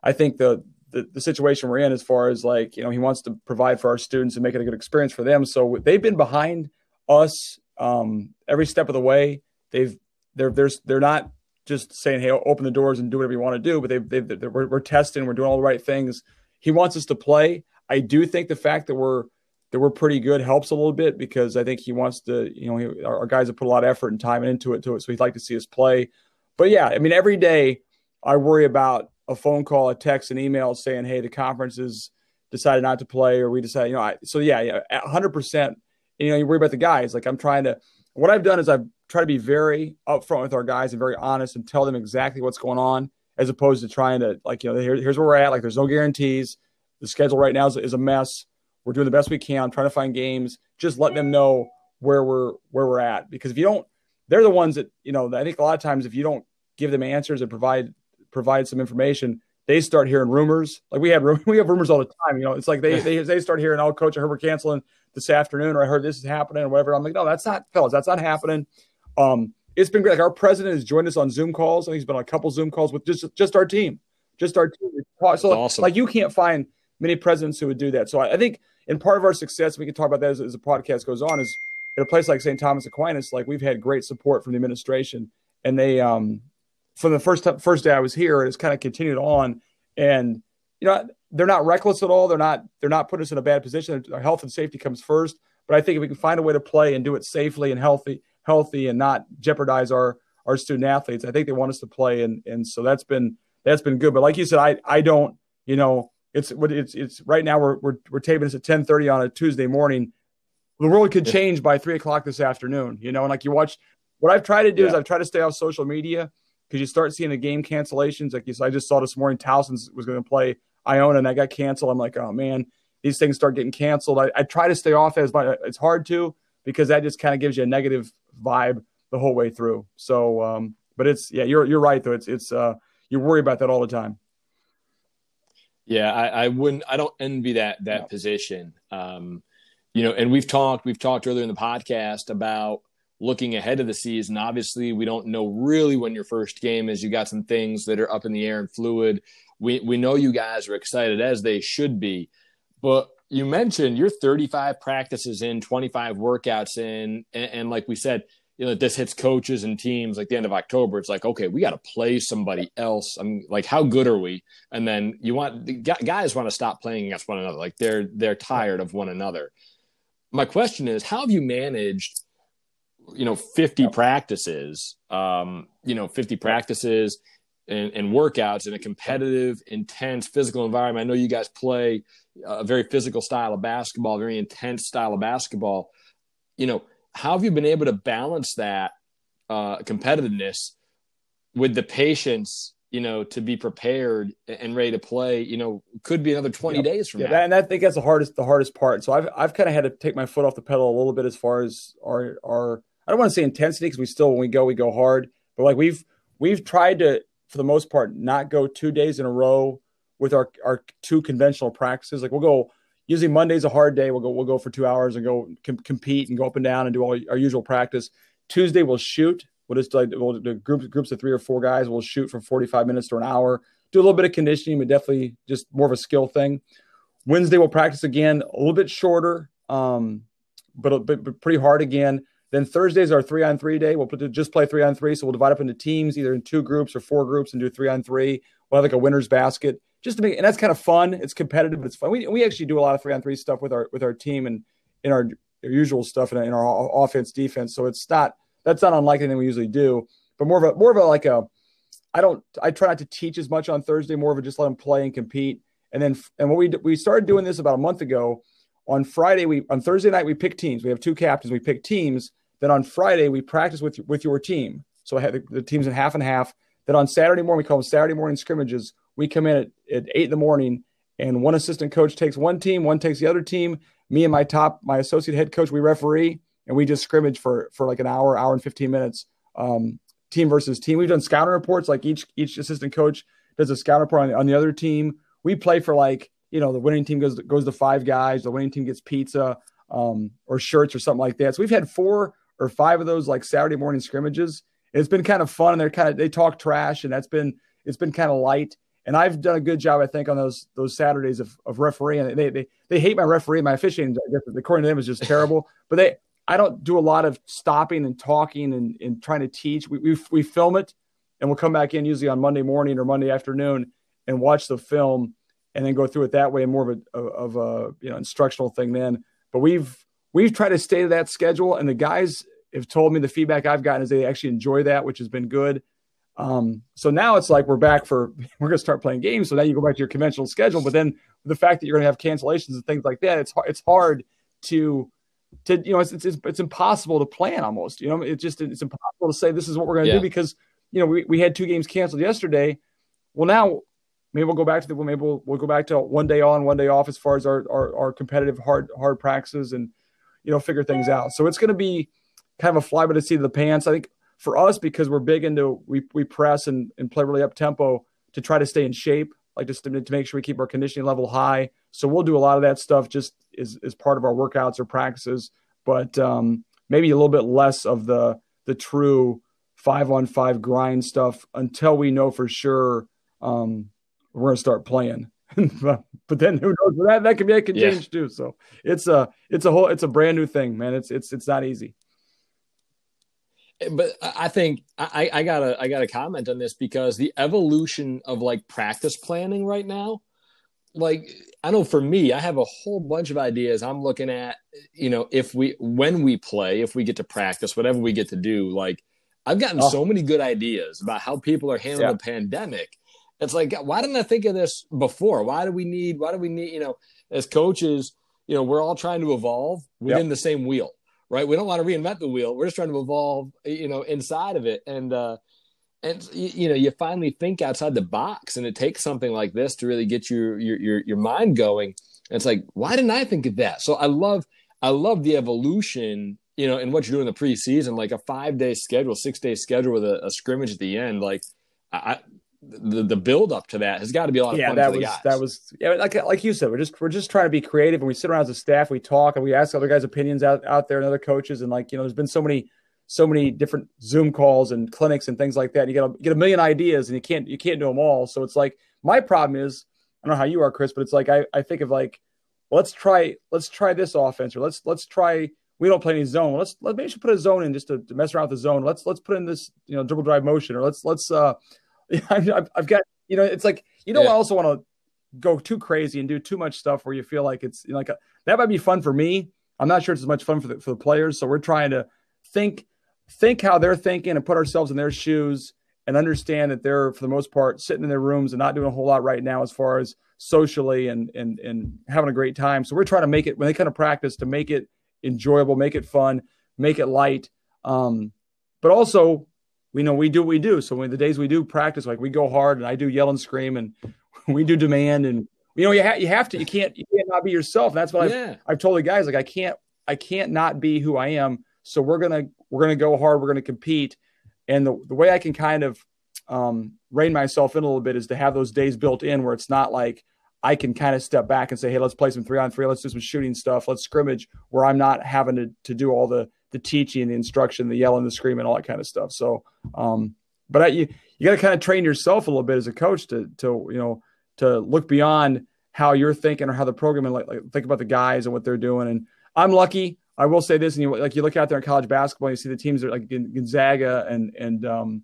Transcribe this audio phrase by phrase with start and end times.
[0.03, 0.63] I think the,
[0.97, 3.79] the the situation we're in, as far as like you know, he wants to provide
[3.79, 5.45] for our students and make it a good experience for them.
[5.45, 6.69] So they've been behind
[7.07, 9.41] us um, every step of the way.
[9.71, 9.95] They've
[10.35, 11.31] they're there's they're not
[11.65, 14.09] just saying, "Hey, open the doors and do whatever you want to do," but they've,
[14.09, 16.23] they've they're, we're, we're testing, we're doing all the right things.
[16.59, 17.63] He wants us to play.
[17.89, 19.25] I do think the fact that we're
[19.71, 22.67] that we're pretty good helps a little bit because I think he wants to, you
[22.67, 24.83] know, he, our, our, guys have put a lot of effort and time into it
[24.83, 26.09] to it, so he'd like to see us play.
[26.57, 27.81] But yeah, I mean, every day
[28.23, 32.12] I worry about a phone call, a text, an email saying, "Hey, the conference has
[32.51, 35.77] decided not to play," or we decided, you know, I, so yeah, yeah, hundred percent
[36.17, 37.13] you know, you worry about the guys.
[37.13, 37.77] Like I'm trying to,
[38.13, 41.15] what I've done is I've tried to be very upfront with our guys and very
[41.15, 44.74] honest and tell them exactly what's going on, as opposed to trying to like, you
[44.74, 45.51] know, here, here's where we're at.
[45.51, 46.57] Like there's no guarantees.
[47.01, 48.46] The schedule right now is, is a mess.
[48.84, 50.57] We're doing the best we can, trying to find games.
[50.77, 51.69] Just let them know
[52.00, 53.29] where we're where we're at.
[53.29, 53.86] Because if you don't,
[54.29, 55.34] they're the ones that you know.
[55.36, 56.46] I think a lot of times if you don't
[56.77, 57.93] give them answers and provide
[58.38, 60.82] provide some information, they start hearing rumors.
[60.91, 62.38] Like we have we have rumors all the time.
[62.38, 64.82] You know, it's like they they, they start hearing, "Oh, coach, I heard we're canceling
[65.13, 66.94] this afternoon," or "I heard this is happening," or whatever.
[66.94, 67.91] I'm like, "No, that's not, fellas.
[67.91, 68.65] That's not happening."
[69.17, 70.12] Um, it's been great.
[70.12, 71.88] Like our president has joined us on Zoom calls.
[71.88, 74.00] I think he's been on a couple Zoom calls with just just our team,
[74.38, 74.91] just our team.
[75.38, 75.82] So awesome.
[75.82, 76.67] like you can't find
[77.00, 78.10] many presidents who would do that.
[78.10, 80.41] So I, I think in part of our success, we can talk about that as,
[80.41, 81.58] as the podcast goes on, is
[81.98, 82.60] in a place like St.
[82.60, 85.32] Thomas Aquinas, like we've had great support from the administration,
[85.63, 86.41] and they um
[86.97, 89.62] from the first first day I was here, it's kind of continued on
[89.95, 90.41] and
[90.79, 92.27] you know they're not reckless at all.
[92.27, 94.03] They're not they're not putting us in a bad position.
[94.13, 95.38] Our health and safety comes first.
[95.67, 97.71] But I think if we can find a way to play and do it safely
[97.71, 101.79] and healthy, healthy, and not jeopardize our our student athletes, I think they want us
[101.79, 102.23] to play.
[102.23, 104.13] And and so that's been that's been good.
[104.13, 107.77] But like you said, I I don't you know it's it's it's right now we're
[107.77, 110.13] we're, we're taping this at ten thirty on a Tuesday morning.
[110.79, 112.99] The world could change by three o'clock this afternoon.
[113.01, 113.77] You know, and like you watch.
[114.19, 114.88] What I've tried to do yeah.
[114.88, 116.31] is I've tried to stay off social media
[116.67, 118.34] because you start seeing the game cancellations.
[118.34, 121.27] Like you said, I just saw this morning Towson's was going to play Iona and
[121.27, 121.91] I got canceled.
[121.91, 122.65] I'm like, oh man,
[123.03, 124.19] these things start getting canceled.
[124.19, 125.58] I, I try to stay off as much.
[125.63, 129.34] It's hard to because that just kind of gives you a negative vibe the whole
[129.34, 129.86] way through.
[129.95, 132.13] So, um, but it's yeah, you're you're right though.
[132.13, 132.75] It's it's uh,
[133.10, 134.17] you worry about that all the time.
[135.86, 136.84] Yeah, I, I wouldn't.
[136.89, 138.08] I don't envy that that no.
[138.08, 138.73] position.
[138.91, 139.43] Um,
[139.93, 142.82] you know, and we've talked we've talked earlier in the podcast about
[143.19, 147.01] looking ahead of the season, obviously we don't know really when your first game is.
[147.03, 149.21] You got some things that are up in the air and fluid.
[149.60, 152.30] We we know you guys are excited as they should be,
[152.82, 158.23] but you mentioned you're 35 practices in, 25 workouts in, and, and like we said,
[158.58, 160.97] you know, this hits coaches and teams like the end of October.
[160.97, 163.17] It's like, okay, we got to play somebody else.
[163.17, 164.43] I'm like, how good are we?
[164.71, 167.58] And then you want guys want to stop playing against one another.
[167.58, 169.51] Like they're they're tired of one another.
[170.32, 172.21] My question is, how have you managed
[173.13, 177.20] you know 50 practices um you know 50 practices
[177.70, 181.04] and, and, workouts in a competitive intense physical environment.
[181.04, 182.04] I know you guys play
[182.46, 185.89] a very physical style of basketball very intense style of basketball.
[186.58, 188.91] You know how have you been able to balance that
[189.50, 190.72] uh competitiveness
[191.56, 196.24] with the patience you know to be prepared and ready to play you know could
[196.24, 196.86] be another 20 yep.
[196.86, 197.41] days from yeah, now?
[197.41, 199.04] and i think that's the hardest the hardest part.
[199.04, 201.13] So i've i've kind of had to take my foot off the pedal a little
[201.13, 204.32] bit as far as our our I don't want to say intensity because we still
[204.32, 206.04] when we go we go hard, but like we've
[206.39, 209.82] we've tried to for the most part not go two days in a row
[210.20, 212.22] with our our two conventional practices.
[212.22, 212.72] Like we'll go
[213.08, 214.12] usually Monday's a hard day.
[214.12, 216.63] We'll go we'll go for two hours and go com- compete and go up and
[216.65, 218.10] down and do all our usual practice.
[218.50, 219.46] Tuesday we'll shoot.
[219.67, 221.89] We'll just like we'll do groups groups of three or four guys.
[221.89, 223.62] We'll shoot for 45 minutes to an hour.
[223.91, 226.62] Do a little bit of conditioning, but definitely just more of a skill thing.
[227.26, 230.24] Wednesday we'll practice again, a little bit shorter, um,
[230.76, 232.26] but, but, but pretty hard again.
[232.51, 233.95] Then Thursdays are three on three day.
[233.95, 235.15] We'll just play three on three.
[235.15, 237.69] So we'll divide up into teams, either in two groups or four groups, and do
[237.69, 238.41] three on three.
[238.69, 241.13] We'll have like a winner's basket, just to make, and that's kind of fun.
[241.13, 242.12] It's competitive, but it's fun.
[242.12, 244.13] We, we actually do a lot of three on three stuff with our with our
[244.13, 244.63] team and
[245.03, 245.29] in our,
[245.63, 247.75] our usual stuff in, in our offense defense.
[247.75, 250.07] So it's not that's not unlike anything we usually do,
[250.38, 251.43] but more of a more of a like a.
[252.13, 252.43] I don't.
[252.62, 254.15] I try not to teach as much on Thursday.
[254.15, 255.62] More of a just let them play and compete.
[255.91, 258.41] And then and what we we started doing this about a month ago.
[258.88, 260.84] On Friday, we on Thursday night we pick teams.
[260.84, 261.52] We have two captains.
[261.52, 264.84] We pick teams Then on Friday we practice with with your team.
[265.04, 266.54] So I had the, the teams in half and half.
[266.86, 268.93] Then on Saturday morning, we call them Saturday morning scrimmages.
[269.15, 270.84] We come in at, at eight in the morning,
[271.19, 273.80] and one assistant coach takes one team, one takes the other team.
[274.10, 277.69] Me and my top, my associate head coach, we referee, and we just scrimmage for
[277.73, 280.00] for like an hour, hour and fifteen minutes, um,
[280.32, 280.97] team versus team.
[280.97, 283.26] We've done scouting reports, like each each assistant coach
[283.58, 285.17] does a scout report on, on the other team.
[285.43, 288.51] We play for like you know the winning team goes goes to five guys, the
[288.51, 289.57] winning team gets pizza
[289.89, 291.55] um, or shirts or something like that.
[291.55, 294.63] So we've had four or five of those like Saturday morning scrimmages.
[294.93, 295.73] It's been kind of fun.
[295.73, 297.55] And they're kind of they talk trash and that's been
[297.86, 298.75] it's been kind of light.
[299.05, 302.36] And I've done a good job I think on those those Saturdays of, of refereeing.
[302.36, 304.17] They, they they hate my referee my officiating
[304.57, 305.67] according to them is just terrible.
[305.89, 306.15] But they
[306.49, 309.88] I don't do a lot of stopping and talking and, and trying to teach.
[309.88, 310.93] We, we we film it
[311.39, 313.91] and we'll come back in usually on Monday morning or Monday afternoon
[314.27, 315.33] and watch the film
[315.77, 318.17] and then go through it that way and more of a of a you know
[318.17, 322.43] instructional thing then but we've we've tried to stay to that schedule and the guys
[322.73, 325.47] have told me the feedback I've gotten is they actually enjoy that, which has been
[325.47, 325.81] good.
[326.37, 329.49] Um, so now it's like we're back for we're going to start playing games.
[329.49, 331.95] So now you go back to your conventional schedule, but then the fact that you're
[331.95, 334.23] going to have cancellations and things like that, it's it's hard
[334.63, 335.09] to
[335.65, 338.01] to you know it's, it's it's impossible to plan almost.
[338.01, 340.19] You know, it's just it's impossible to say this is what we're going to yeah.
[340.19, 340.55] do because
[340.91, 342.77] you know we, we had two games canceled yesterday.
[343.33, 343.81] Well, now
[344.33, 346.63] maybe we'll go back to the maybe we'll, we'll go back to one day on,
[346.63, 349.89] one day off as far as our our, our competitive hard hard practices and
[350.43, 351.31] you know figure things out.
[351.31, 352.09] So it's going to be
[352.59, 353.87] kind of a fly by the seat of the pants.
[353.87, 357.43] I think for us, because we're big into we we press and, and play really
[357.43, 360.43] up tempo to try to stay in shape, like just to, to make sure we
[360.43, 361.69] keep our conditioning level high.
[361.91, 364.79] So we'll do a lot of that stuff just as, as part of our workouts
[364.79, 365.51] or practices,
[365.85, 369.41] but um, maybe a little bit less of the the true
[369.75, 373.07] five on five grind stuff until we know for sure
[373.41, 373.89] um,
[374.38, 375.32] we're to start playing.
[375.56, 377.91] but then who knows that that can be that can yeah.
[377.91, 378.30] change too.
[378.30, 380.93] So it's a it's a whole it's a brand new thing, man.
[380.93, 381.95] It's it's it's not easy
[383.91, 388.39] but I think I, I gotta I gotta comment on this because the evolution of
[388.39, 390.21] like practice planning right now,
[390.95, 391.30] like
[391.63, 394.56] I know for me, I have a whole bunch of ideas I'm looking at.
[394.93, 398.30] You know, if we when we play, if we get to practice, whatever we get
[398.30, 399.04] to do, like
[399.45, 399.89] I've gotten oh.
[399.89, 402.13] so many good ideas about how people are handling yeah.
[402.13, 402.97] the pandemic.
[403.39, 405.43] It's like, why didn't I think of this before?
[405.43, 406.19] Why do we need?
[406.19, 406.73] Why do we need?
[406.73, 406.97] You know,
[407.30, 408.13] as coaches,
[408.47, 410.30] you know, we're all trying to evolve within yep.
[410.30, 410.91] the same wheel
[411.30, 411.47] right?
[411.47, 412.56] We don't want to reinvent the wheel.
[412.56, 414.82] We're just trying to evolve, you know, inside of it.
[414.88, 415.38] And, uh,
[416.04, 419.76] and you know, you finally think outside the box, and it takes something like this
[419.78, 421.95] to really get your your your, your mind going.
[422.30, 423.82] And it's like, why didn't I think of that?
[423.82, 424.45] So I love
[424.82, 428.19] I love the evolution, you know, in what you're doing in the preseason, like a
[428.19, 431.19] five day schedule, six day schedule with a, a scrimmage at the end.
[431.19, 431.41] Like,
[431.91, 432.19] I,
[432.62, 434.76] the the build up to that has got to be a lot of yeah, fun.
[434.78, 435.20] that was guys.
[435.24, 438.02] that was yeah, like like you said, we're just we're just trying to be creative
[438.02, 440.41] and we sit around as a staff, we talk and we ask other guys' opinions
[440.41, 442.70] out, out there and other coaches and like you know, there's been so many
[443.06, 445.88] so many different Zoom calls and clinics and things like that.
[445.88, 448.26] You get a, get a million ideas and you can't you can't do them all.
[448.26, 449.86] So it's like my problem is
[450.24, 452.20] I don't know how you are, Chris, but it's like I, I think of like
[452.70, 456.26] well, let's try let's try this offense or let's let's try we don't play any
[456.26, 456.58] zone.
[456.58, 458.58] Let's let maybe should put a zone in just to, to mess around with the
[458.58, 458.84] zone.
[458.84, 461.54] Let's let's put in this you know dribble drive motion or let's let's uh
[462.30, 464.32] I've, I've got you know, it's like you don't yeah.
[464.32, 464.86] also want to
[465.39, 467.98] go too crazy and do too much stuff where you feel like it's you know,
[467.98, 469.50] like a, that might be fun for me.
[469.80, 471.39] I'm not sure it's as much fun for the for the players.
[471.39, 472.08] So we're trying to
[472.54, 472.86] think
[473.30, 475.74] think how they're thinking and put ourselves in their shoes
[476.08, 478.88] and understand that they're for the most part sitting in their rooms and not doing
[478.88, 482.56] a whole lot right now as far as socially and and and having a great
[482.56, 482.84] time.
[482.84, 484.88] So we're trying to make it when they kind of practice to make it
[485.24, 486.43] enjoyable, make it fun,
[486.78, 487.50] make it light.
[487.84, 488.32] Um,
[488.82, 489.48] but also
[489.93, 490.82] we know we do what we do.
[490.82, 493.30] So when the days we do practice, like we go hard and I do yell
[493.30, 493.93] and scream and
[494.47, 497.28] we do demand and you know you, ha- you have to you can't you can't
[497.28, 497.91] not be yourself.
[497.91, 498.52] And that's what yeah.
[498.52, 501.63] I've, I've told the guys like I can't I can't not be who I am.
[501.84, 503.41] So we're gonna we're gonna go hard.
[503.41, 504.17] We're gonna compete.
[504.67, 506.04] And the the way I can kind of
[506.47, 509.54] um, rein myself in a little bit is to have those days built in where
[509.54, 510.23] it's not like
[510.63, 512.86] I can kind of step back and say, hey, let's play some three on three.
[512.86, 513.88] Let's do some shooting stuff.
[513.88, 517.89] Let's scrimmage where I'm not having to, to do all the the teaching, the instruction,
[517.89, 519.32] the yelling, the screaming, all that kind of stuff.
[519.32, 519.63] So,
[519.95, 520.36] um,
[520.69, 522.93] but I, you you got to kind of train yourself a little bit as a
[522.93, 524.21] coach to to you know
[524.58, 527.97] to look beyond how you're thinking or how the program and like, like think about
[527.97, 529.08] the guys and what they're doing.
[529.08, 530.19] And I'm lucky.
[530.38, 532.53] I will say this, and you like you look out there in college basketball, and
[532.53, 535.23] you see the teams are like Gonzaga and and um,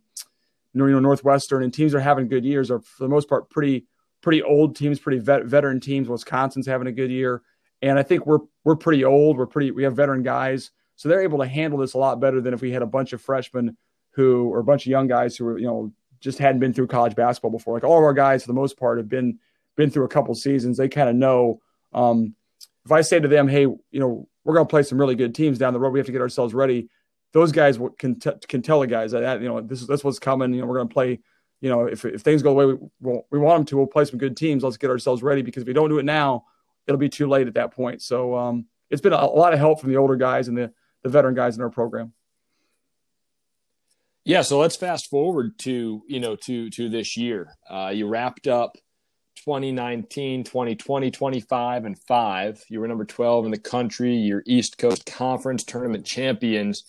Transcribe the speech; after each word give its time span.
you 0.73 0.89
know 0.89 0.99
Northwestern, 0.99 1.63
and 1.63 1.71
teams 1.71 1.93
are 1.93 1.99
having 1.99 2.27
good 2.27 2.43
years. 2.43 2.71
Are 2.71 2.79
for 2.79 3.03
the 3.03 3.10
most 3.10 3.29
part 3.29 3.49
pretty 3.49 3.86
pretty 4.21 4.41
old 4.41 4.75
teams, 4.75 4.99
pretty 4.99 5.19
vet, 5.19 5.45
veteran 5.45 5.79
teams. 5.79 6.10
Wisconsin's 6.10 6.65
having 6.65 6.88
a 6.88 6.91
good 6.91 7.12
year, 7.12 7.43
and 7.84 7.99
I 7.99 8.03
think 8.03 8.25
we're 8.25 8.39
we're 8.63 8.75
pretty 8.75 9.06
old. 9.06 9.38
We're 9.38 9.45
pretty 9.45 9.69
we 9.69 9.84
have 9.84 9.95
veteran 9.95 10.23
guys. 10.23 10.71
So 10.95 11.10
they're 11.10 11.23
able 11.23 11.39
to 11.39 11.47
handle 11.47 11.79
this 11.79 11.93
a 11.93 11.97
lot 11.97 12.19
better 12.19 12.41
than 12.41 12.53
if 12.53 12.62
we 12.62 12.71
had 12.71 12.82
a 12.82 12.88
bunch 12.88 13.13
of 13.13 13.21
freshmen 13.21 13.77
who 14.12 14.49
or 14.49 14.60
a 14.60 14.63
bunch 14.63 14.86
of 14.86 14.91
young 14.91 15.08
guys 15.08 15.36
who 15.36 15.45
were, 15.45 15.58
you 15.58 15.65
know, 15.65 15.91
just 16.19 16.39
hadn't 16.39 16.60
been 16.60 16.73
through 16.73 16.88
college 16.88 17.15
basketball 17.15 17.51
before. 17.51 17.73
Like 17.73 17.84
all 17.84 17.97
of 17.97 18.03
our 18.03 18.13
guys, 18.13 18.43
for 18.43 18.47
the 18.47 18.53
most 18.53 18.77
part, 18.77 18.97
have 18.97 19.10
been 19.10 19.39
been 19.75 19.89
through 19.89 20.06
a 20.06 20.10
couple 20.10 20.34
seasons. 20.36 20.77
They 20.77 20.88
kind 20.88 21.10
of 21.10 21.15
know. 21.15 21.62
Um, 21.93 22.36
if 22.86 22.91
I 22.91 23.01
say 23.01 23.19
to 23.19 23.27
them, 23.27 23.47
"Hey, 23.47 23.62
you 23.62 23.79
know, 23.91 24.27
we're 24.43 24.53
going 24.53 24.65
to 24.65 24.69
play 24.69 24.84
some 24.84 24.97
really 24.97 25.15
good 25.15 25.36
teams 25.36 25.58
down 25.58 25.73
the 25.73 25.79
road. 25.79 25.91
We 25.91 25.99
have 25.99 26.06
to 26.06 26.12
get 26.12 26.21
ourselves 26.21 26.53
ready," 26.53 26.89
those 27.34 27.51
guys 27.51 27.79
can 27.97 28.19
t- 28.19 28.32
can 28.47 28.62
tell 28.62 28.79
the 28.79 28.88
guys 28.88 29.12
that 29.12 29.41
you 29.41 29.47
know 29.47 29.62
this 29.62 29.82
is 29.82 29.88
that's 29.88 30.03
what's 30.03 30.19
coming. 30.19 30.53
You 30.53 30.62
know, 30.62 30.67
we're 30.67 30.77
going 30.77 30.88
to 30.88 30.93
play. 30.93 31.19
You 31.60 31.69
know, 31.69 31.86
if 31.86 32.06
if 32.06 32.21
things 32.21 32.41
go 32.41 32.49
the 32.49 32.56
way 32.56 32.77
we, 33.01 33.19
we 33.32 33.39
want 33.39 33.60
them 33.60 33.65
to, 33.65 33.77
we'll 33.77 33.88
play 33.88 34.06
some 34.06 34.19
good 34.19 34.38
teams. 34.38 34.63
Let's 34.63 34.77
get 34.77 34.89
ourselves 34.89 35.23
ready 35.23 35.41
because 35.41 35.63
if 35.63 35.67
we 35.67 35.73
don't 35.73 35.89
do 35.89 35.97
it 35.97 36.06
now, 36.06 36.45
it'll 36.88 36.99
be 36.99 37.10
too 37.10 37.27
late 37.27 37.47
at 37.47 37.53
that 37.56 37.71
point. 37.71 38.01
So 38.01 38.36
um, 38.36 38.65
it's 38.89 39.01
been 39.01 39.13
a, 39.13 39.17
a 39.17 39.25
lot 39.25 39.53
of 39.53 39.60
help 39.60 39.79
from 39.79 39.89
the 39.89 39.97
older 39.97 40.17
guys 40.17 40.47
and 40.47 40.58
the 40.58 40.73
the 41.03 41.09
veteran 41.09 41.35
guys 41.35 41.55
in 41.55 41.61
our 41.61 41.69
program. 41.69 42.13
Yeah, 44.25 44.41
so 44.41 44.57
let's 44.57 44.77
fast 44.77 45.09
forward 45.09 45.59
to 45.59 46.01
you 46.07 46.19
know 46.19 46.35
to 46.37 46.69
to 46.71 46.89
this 46.89 47.17
year. 47.17 47.55
Uh, 47.69 47.91
you 47.93 48.07
wrapped 48.07 48.47
up 48.47 48.77
2019, 49.43 50.45
2020, 50.45 51.11
25 51.11 51.85
and 51.85 51.99
5. 51.99 52.63
You 52.69 52.79
were 52.79 52.87
number 52.87 53.03
12 53.03 53.45
in 53.45 53.51
the 53.51 53.57
country. 53.57 54.15
You're 54.15 54.43
East 54.45 54.77
Coast 54.77 55.05
Conference 55.05 55.65
tournament 55.65 56.05
champions. 56.05 56.85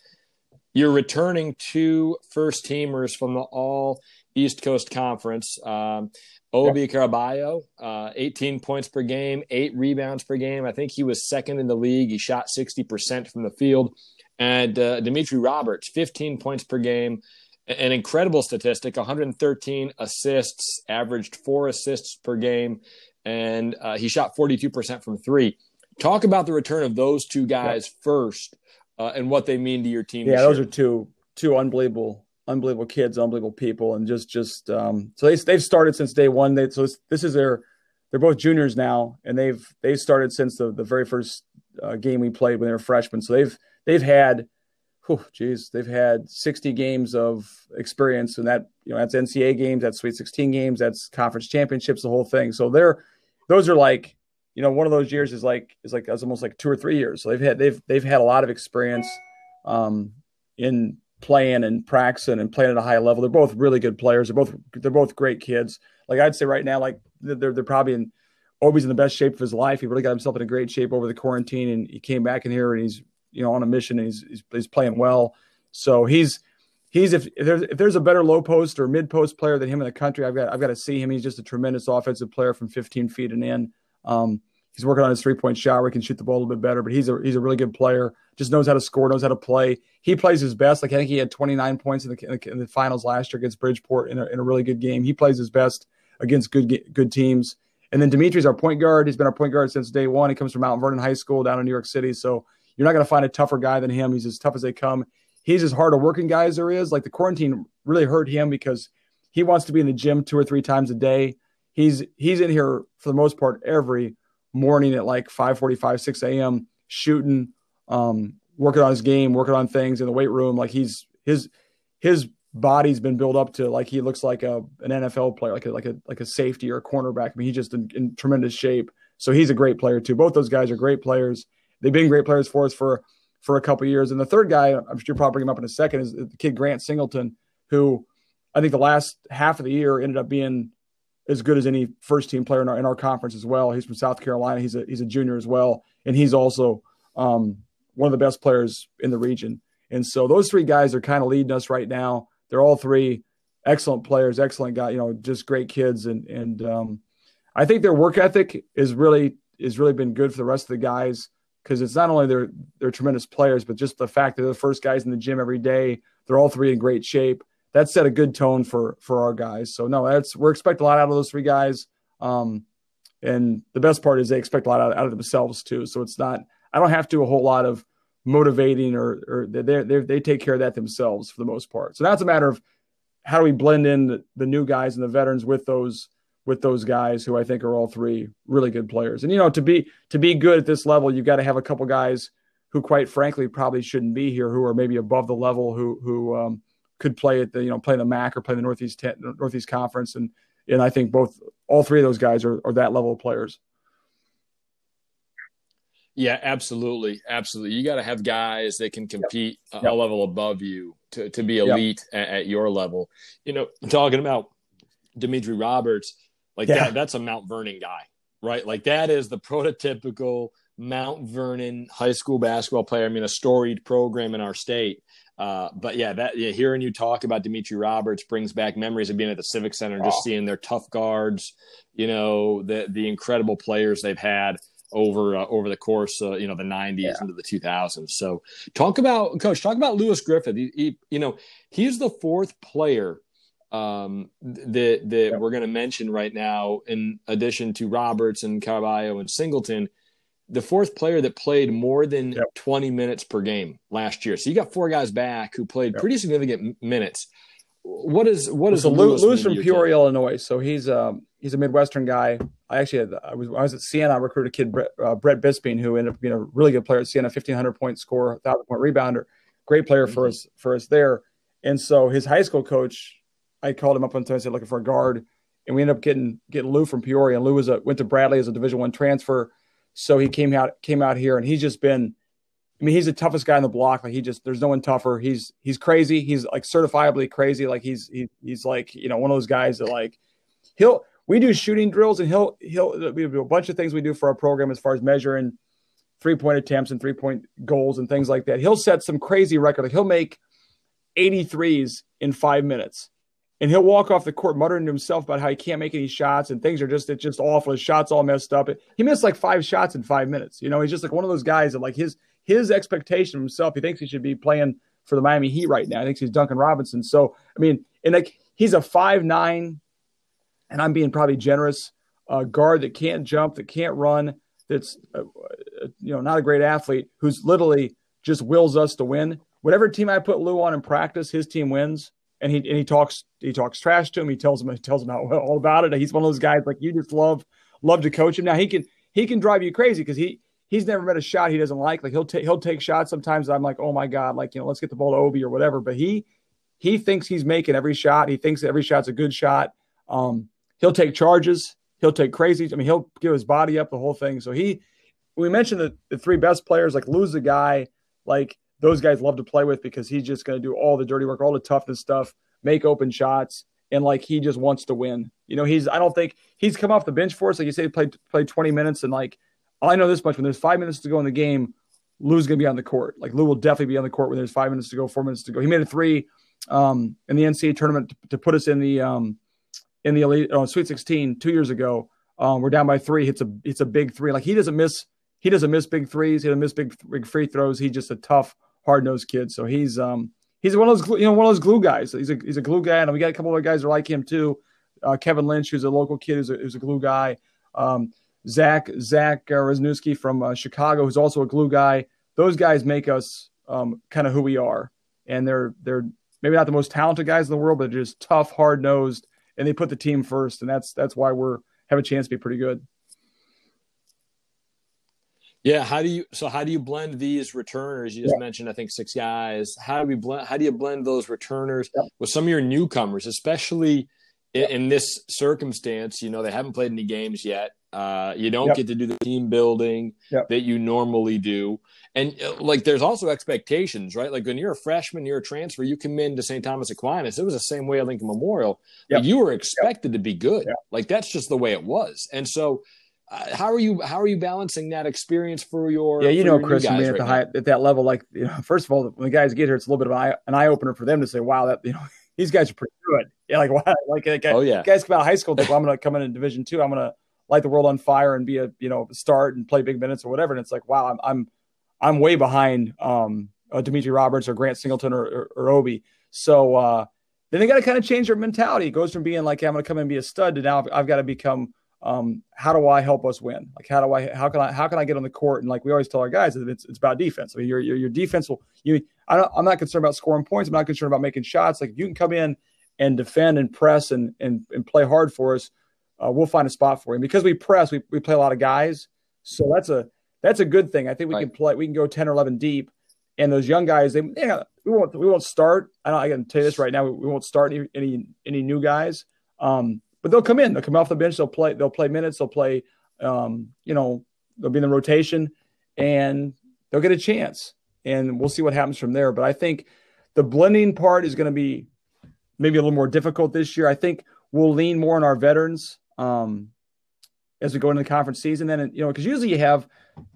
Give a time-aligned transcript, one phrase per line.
[0.73, 4.01] You're returning two first teamers from the All
[4.37, 5.59] East Coast Conference.
[5.65, 6.11] Um,
[6.55, 6.91] Obi yep.
[6.91, 10.65] Caraballo, uh, 18 points per game, eight rebounds per game.
[10.65, 12.11] I think he was second in the league.
[12.11, 13.93] He shot 60% from the field.
[14.39, 17.23] And uh, Demetre Roberts, 15 points per game,
[17.67, 22.81] an incredible statistic 113 assists, averaged four assists per game,
[23.25, 25.59] and uh, he shot 42% from three.
[25.99, 28.57] Talk about the return of those two guys first
[28.99, 30.29] uh, and what they mean to your team.
[30.29, 30.67] Yeah, those year.
[30.67, 35.63] are two two unbelievable, unbelievable kids, unbelievable people, and just just um, so they they've
[35.63, 36.55] started since day one.
[36.55, 37.63] They, so this, this is their
[38.11, 41.45] they're both juniors now, and they've they've started since the the very first
[41.83, 43.23] uh, game we played when they were freshmen.
[43.23, 44.47] So they've they've had
[45.07, 49.83] whew, geez, they've had 60 games of experience, and that you know that's NCAA games,
[49.83, 52.53] that's Sweet 16 games, that's conference championships, the whole thing.
[52.53, 53.05] So they're
[53.49, 54.17] those are like
[54.55, 56.77] you know one of those years is like is like it's almost like two or
[56.77, 57.23] three years.
[57.23, 59.09] So they've had they've they've had a lot of experience
[59.65, 60.13] um,
[60.57, 63.23] in playing and practicing and playing at a high level.
[63.23, 64.29] They're both really good players.
[64.29, 65.81] They're both they're both great kids.
[66.07, 68.13] Like I'd say right now, like they're they're probably in
[68.61, 69.81] Obi's in the best shape of his life.
[69.81, 72.45] He really got himself in a great shape over the quarantine, and he came back
[72.45, 75.35] in here and he's you know on a mission and he's, he's, he's playing well.
[75.73, 76.41] So he's
[76.91, 79.71] he's if, if, there's if there's a better low post or mid post player than
[79.71, 81.09] him in the country, I've got I've got to see him.
[81.09, 83.73] He's just a tremendous offensive player from 15 feet and in.
[84.05, 84.43] Um,
[84.75, 86.55] he's working on his three point shot where he can shoot the ball a little
[86.55, 88.13] bit better, but he's a he's a really good player.
[88.37, 89.79] Just knows how to score, knows how to play.
[90.03, 90.83] He plays his best.
[90.83, 93.61] Like I think he had 29 points in the, in the finals last year against
[93.61, 95.05] Bridgeport in a, in a really good game.
[95.05, 95.87] He plays his best
[96.21, 97.57] against good good teams.
[97.93, 99.07] And then Demetre's our point guard.
[99.07, 100.29] He's been our point guard since day one.
[100.29, 102.13] He comes from Mount Vernon High School down in New York City.
[102.13, 102.45] So
[102.77, 104.13] you're not going to find a tougher guy than him.
[104.13, 105.07] He's as tough as they come.
[105.45, 106.91] He's as hard a working guy as there is.
[106.91, 108.89] Like the quarantine really hurt him because
[109.31, 111.37] he wants to be in the gym two or three times a day.
[111.73, 114.17] He's he's in here for the most part every
[114.55, 116.67] morning at like 5:45, 6 a.m.
[116.87, 117.53] shooting,
[117.89, 120.57] um, working on his game, working on things in the weight room.
[120.57, 121.51] Like he's his
[122.01, 125.67] his body's been built up to like he looks like a an NFL player, like
[125.67, 127.31] a like a like a safety or a cornerback.
[127.31, 128.91] I mean, he's just in, in tremendous shape.
[129.19, 130.15] So he's a great player too.
[130.15, 131.47] Both those guys are great players
[131.85, 133.03] they've been great players for us for
[133.43, 134.11] for a couple years.
[134.11, 136.13] And the third guy, I'm sure you'll probably bring him up in a second, is
[136.15, 137.37] the kid Grant Singleton,
[137.69, 138.07] who
[138.55, 140.71] I think the last half of the year ended up being
[141.29, 143.71] as good as any first team player in our, in our conference as well.
[143.73, 144.61] He's from South Carolina.
[144.61, 146.83] He's a he's a junior as well, and he's also
[147.17, 147.59] um,
[147.95, 149.61] one of the best players in the region.
[149.91, 152.29] And so those three guys are kind of leading us right now.
[152.51, 153.23] They're all three
[153.65, 156.07] excellent players, excellent guys, you know, just great kids.
[156.07, 157.01] And and um,
[157.55, 160.69] I think their work ethic is really is really been good for the rest of
[160.69, 161.29] the guys
[161.63, 164.59] because it's not only they're they're tremendous players, but just the fact that they're the
[164.59, 166.01] first guys in the gym every day.
[166.27, 167.45] They're all three in great shape.
[167.75, 169.75] That set a good tone for for our guys.
[169.75, 171.87] So no, that's we're expecting a lot out of those three guys.
[172.21, 172.65] Um,
[173.23, 175.85] and the best part is they expect a lot out, out of themselves too.
[175.87, 176.41] So it's not
[176.73, 177.85] I don't have to do a whole lot of
[178.25, 181.97] motivating or or they they they take care of that themselves for the most part.
[181.97, 182.61] So that's a matter of
[183.25, 186.09] how do we blend in the, the new guys and the veterans with those
[186.47, 189.23] with those guys who I think are all three really good players.
[189.23, 191.57] And you know, to be to be good at this level, you've got to have
[191.57, 192.31] a couple guys
[192.69, 196.37] who, quite frankly, probably shouldn't be here, who are maybe above the level, who who
[196.37, 196.63] um,
[196.99, 199.69] could play at the you know play the MAC or play the Northeast Ten, Northeast
[199.69, 200.31] Conference, and
[200.69, 203.59] and I think both all three of those guys are, are that level of players.
[206.17, 207.75] Yeah, absolutely, absolutely.
[207.75, 209.83] You got to have guys that can compete yep.
[209.83, 212.29] a, level above you to, to be elite yep.
[212.29, 213.11] at, at, your level.
[213.45, 214.51] You know, talking about
[215.19, 216.15] Demetre Roberts,
[216.57, 216.85] like yeah.
[216.85, 218.03] that, that's a Mount Vernon guy,
[218.43, 218.65] right?
[218.65, 223.07] Like that is the prototypical Mount Vernon high school basketball player.
[223.07, 225.03] I mean, a storied program in our state.
[225.37, 229.17] Uh, but yeah, that yeah, hearing you talk about Demetre Roberts brings back memories of
[229.17, 231.55] being at the Civic Center, and just seeing their tough guards,
[231.95, 234.57] you know, the the incredible players they've had
[234.93, 237.15] over uh, over the course, uh, you know, the '90s yeah.
[237.21, 238.11] into the 2000s.
[238.11, 238.43] So,
[238.75, 239.61] talk about coach.
[239.61, 240.57] Talk about Lewis Griffith.
[240.57, 241.37] He, he, you know,
[241.71, 243.21] he's the fourth player
[243.73, 249.19] um, that that we're going to mention right now, in addition to Roberts and Caraballo
[249.19, 249.89] and Singleton,
[250.55, 252.55] the fourth player that played more than yep.
[252.55, 254.37] 20 minutes per game last year.
[254.37, 256.01] So you got four guys back who played yep.
[256.01, 257.27] pretty significant minutes.
[257.83, 260.39] What is what is so Lewis, Lewis from Peoria, Illinois?
[260.39, 262.39] So he's um he's a Midwestern guy.
[262.71, 264.15] I actually had, I was I was at Siena.
[264.15, 266.87] I recruited a kid Brett, uh, Brett Bisping who ended up being a really good
[266.87, 269.25] player at Siena, 1500 point score, thousand point rebounder.
[269.67, 270.29] great player for mm-hmm.
[270.29, 271.23] us for us there.
[271.63, 273.17] And so his high school coach,
[273.63, 275.27] I called him up one time and said looking for a guard,
[275.67, 277.37] and we ended up getting getting Lou from Peoria.
[277.37, 279.53] And Lou was a, went to Bradley as a Division One transfer,
[279.95, 282.15] so he came out came out here, and he's just been.
[282.81, 284.03] I mean, he's the toughest guy on the block.
[284.03, 285.19] Like he just, there's no one tougher.
[285.19, 286.21] He's he's crazy.
[286.21, 287.67] He's like certifiably crazy.
[287.67, 290.19] Like he's he, he's like you know one of those guys that like
[290.77, 294.01] he'll we do shooting drills and he'll he'll we do a bunch of things we
[294.01, 295.57] do for our program as far as measuring
[296.21, 298.61] three point attempts and three point goals and things like that.
[298.61, 299.83] He'll set some crazy record.
[299.83, 300.39] Like he'll make
[301.17, 303.11] 83s in five minutes.
[303.61, 306.09] And he'll walk off the court muttering to himself about how he can't make any
[306.09, 307.73] shots and things are just it's just awful.
[307.73, 308.69] His shots all messed up.
[308.97, 310.61] He missed like five shots in five minutes.
[310.61, 313.43] You know, he's just like one of those guys that like his his expectation of
[313.43, 316.01] himself, he thinks he should be playing for the Miami Heat right now.
[316.01, 317.03] I think he's Duncan Robinson.
[317.03, 319.81] So I mean, and like he's a five nine,
[320.69, 321.93] and I'm being probably generous,
[322.29, 324.35] uh, guard that can't jump, that can't run,
[324.69, 325.23] that's uh,
[326.01, 329.41] you know not a great athlete who's literally just wills us to win.
[329.61, 332.13] Whatever team I put Lou on in practice, his team wins.
[332.45, 334.29] And he and he talks he talks trash to him.
[334.29, 335.93] He tells him he tells him how, all about it.
[335.95, 337.45] He's one of those guys like you just love
[337.83, 338.45] love to coach him.
[338.45, 341.51] Now he can he can drive you crazy because he he's never met a shot
[341.51, 342.03] he doesn't like.
[342.03, 343.49] Like he'll take he'll take shots sometimes.
[343.49, 345.49] I'm like, oh my god, like you know, let's get the ball to Obi or
[345.49, 345.81] whatever.
[345.81, 346.27] But he
[346.79, 348.29] he thinks he's making every shot.
[348.29, 349.73] He thinks every shot's a good shot.
[350.09, 351.77] Um, he'll take charges.
[352.01, 352.69] He'll take crazy.
[352.71, 354.41] I mean, he'll give his body up the whole thing.
[354.41, 354.83] So he
[355.37, 357.87] we mentioned the, the three best players, like lose the guy,
[358.27, 361.07] like those guys love to play with because he's just going to do all the
[361.07, 364.95] dirty work, all the toughness stuff, make open shots, and like he just wants to
[364.95, 365.31] win.
[365.47, 367.59] You know, he's I don't think he's come off the bench for us.
[367.59, 369.39] Like you say, played played 20 minutes, and like
[369.81, 371.73] I know this much: when there's five minutes to go in the game,
[372.21, 373.15] Lou's going to be on the court.
[373.19, 375.25] Like Lou will definitely be on the court when there's five minutes to go, four
[375.25, 375.61] minutes to go.
[375.61, 376.27] He made a three
[376.69, 379.39] um, in the NCAA tournament to, to, put us in the um,
[380.05, 382.11] in the elite oh, Sweet 16 two years ago.
[382.39, 383.29] Um, we're down by three.
[383.29, 384.31] It's a it's a big three.
[384.31, 385.07] Like he doesn't miss
[385.45, 386.43] he doesn't miss big threes.
[386.43, 387.79] He doesn't miss big, big free throws.
[387.79, 389.51] He's just a tough, hard nosed kid.
[389.51, 392.13] So he's um he's one of those you know one of those glue guys.
[392.13, 393.91] He's a he's a glue guy, and we got a couple other guys that are
[393.91, 394.59] like him too.
[395.03, 397.37] Uh, Kevin Lynch, who's a local kid, who's a, who's a glue guy.
[397.75, 398.13] Um,
[398.49, 399.75] Zach Zach uh,
[400.19, 402.07] from uh, Chicago, who's also a glue guy.
[402.37, 404.91] Those guys make us um, kind of who we are,
[405.27, 406.05] and they're they're
[406.43, 409.27] maybe not the most talented guys in the world, but they're just tough, hard nosed,
[409.57, 412.31] and they put the team first, and that's that's why we're have a chance to
[412.31, 412.87] be pretty good.
[415.65, 418.15] Yeah, how do you so how do you blend these returners?
[418.15, 418.45] You just yeah.
[418.45, 419.75] mentioned I think six guys.
[419.81, 422.03] How do we blend how do you blend those returners yeah.
[422.19, 424.09] with some of your newcomers, especially
[424.53, 427.73] in, in, this circumstance, you know, they haven't played any games yet.
[427.95, 430.13] Uh, you don't get to do the team building
[430.49, 431.81] that you normally do.
[432.17, 434.33] And uh, like there's also expectations, right?
[434.33, 436.63] Like when you're a freshman, you're a transfer, you come into St.
[436.63, 437.39] Thomas Aquinas.
[437.39, 438.81] It was the same way at Lincoln Memorial.
[439.09, 440.67] Like you were expected to be good.
[440.91, 442.29] Like that's just the way it was.
[442.33, 442.83] And so
[443.31, 446.59] uh, how are you how are you balancing that experience for your yeah you know
[446.59, 448.91] chris I mean, at right the high at that level like you know first of
[448.93, 450.67] all when the guys get here it's a little bit of an eye, an eye
[450.67, 452.03] opener for them to say wow that you know
[452.37, 453.31] these guys are pretty good.
[453.49, 454.83] Yeah like wow like, like oh yeah.
[454.83, 456.81] guys come out of high school think, well, i'm gonna come in in division two
[456.81, 457.13] i'm gonna
[457.49, 460.25] light the world on fire and be a you know start and play big minutes
[460.25, 460.53] or whatever.
[460.53, 461.49] And it's like wow i'm i'm
[462.01, 466.05] i'm way behind um uh, Demetre Roberts or grant singleton or, or, or obi.
[466.31, 467.07] So uh
[467.51, 468.87] then they got to kind of change their mentality.
[468.87, 470.63] It goes from being like hey, i'm gonna come in and be a stud to
[470.63, 473.71] now i've, I've got to become um, how do I help us win?
[473.75, 475.63] Like, how do I, how can I, how can I get on the court?
[475.63, 477.55] And like we always tell our guys, it's, it's about defense.
[477.57, 480.45] I mean, your, your, your defense will, you, I don't, I'm not concerned about scoring
[480.45, 480.69] points.
[480.69, 481.81] I'm not concerned about making shots.
[481.81, 482.57] Like if you can come in
[482.99, 485.71] and defend and press and, and, and play hard for us,
[486.23, 487.17] uh, we'll find a spot for you.
[487.17, 489.09] And because we press, we, we play a lot of guys.
[489.43, 490.07] So that's a,
[490.43, 491.09] that's a good thing.
[491.09, 491.43] I think we right.
[491.43, 492.91] can play, we can go 10 or 11 deep.
[493.39, 495.91] And those young guys, they, yeah, we won't, we won't start.
[496.05, 497.05] I don't, I can tell you this right now.
[497.05, 499.25] We, we won't start any, any, any new guys.
[499.59, 500.73] Um, but they'll come in.
[500.73, 501.37] They'll come off the bench.
[501.37, 501.75] They'll play.
[501.75, 502.39] They'll play minutes.
[502.39, 502.83] They'll play.
[503.21, 504.25] Um, you know,
[504.57, 505.51] they'll be in the rotation,
[505.99, 506.55] and
[506.91, 507.75] they'll get a chance.
[508.07, 509.33] And we'll see what happens from there.
[509.33, 509.85] But I think
[510.33, 511.89] the blending part is going to be
[512.59, 513.87] maybe a little more difficult this year.
[513.87, 516.71] I think we'll lean more on our veterans um,
[517.61, 518.67] as we go into the conference season.
[518.67, 519.87] Then you know, because usually you have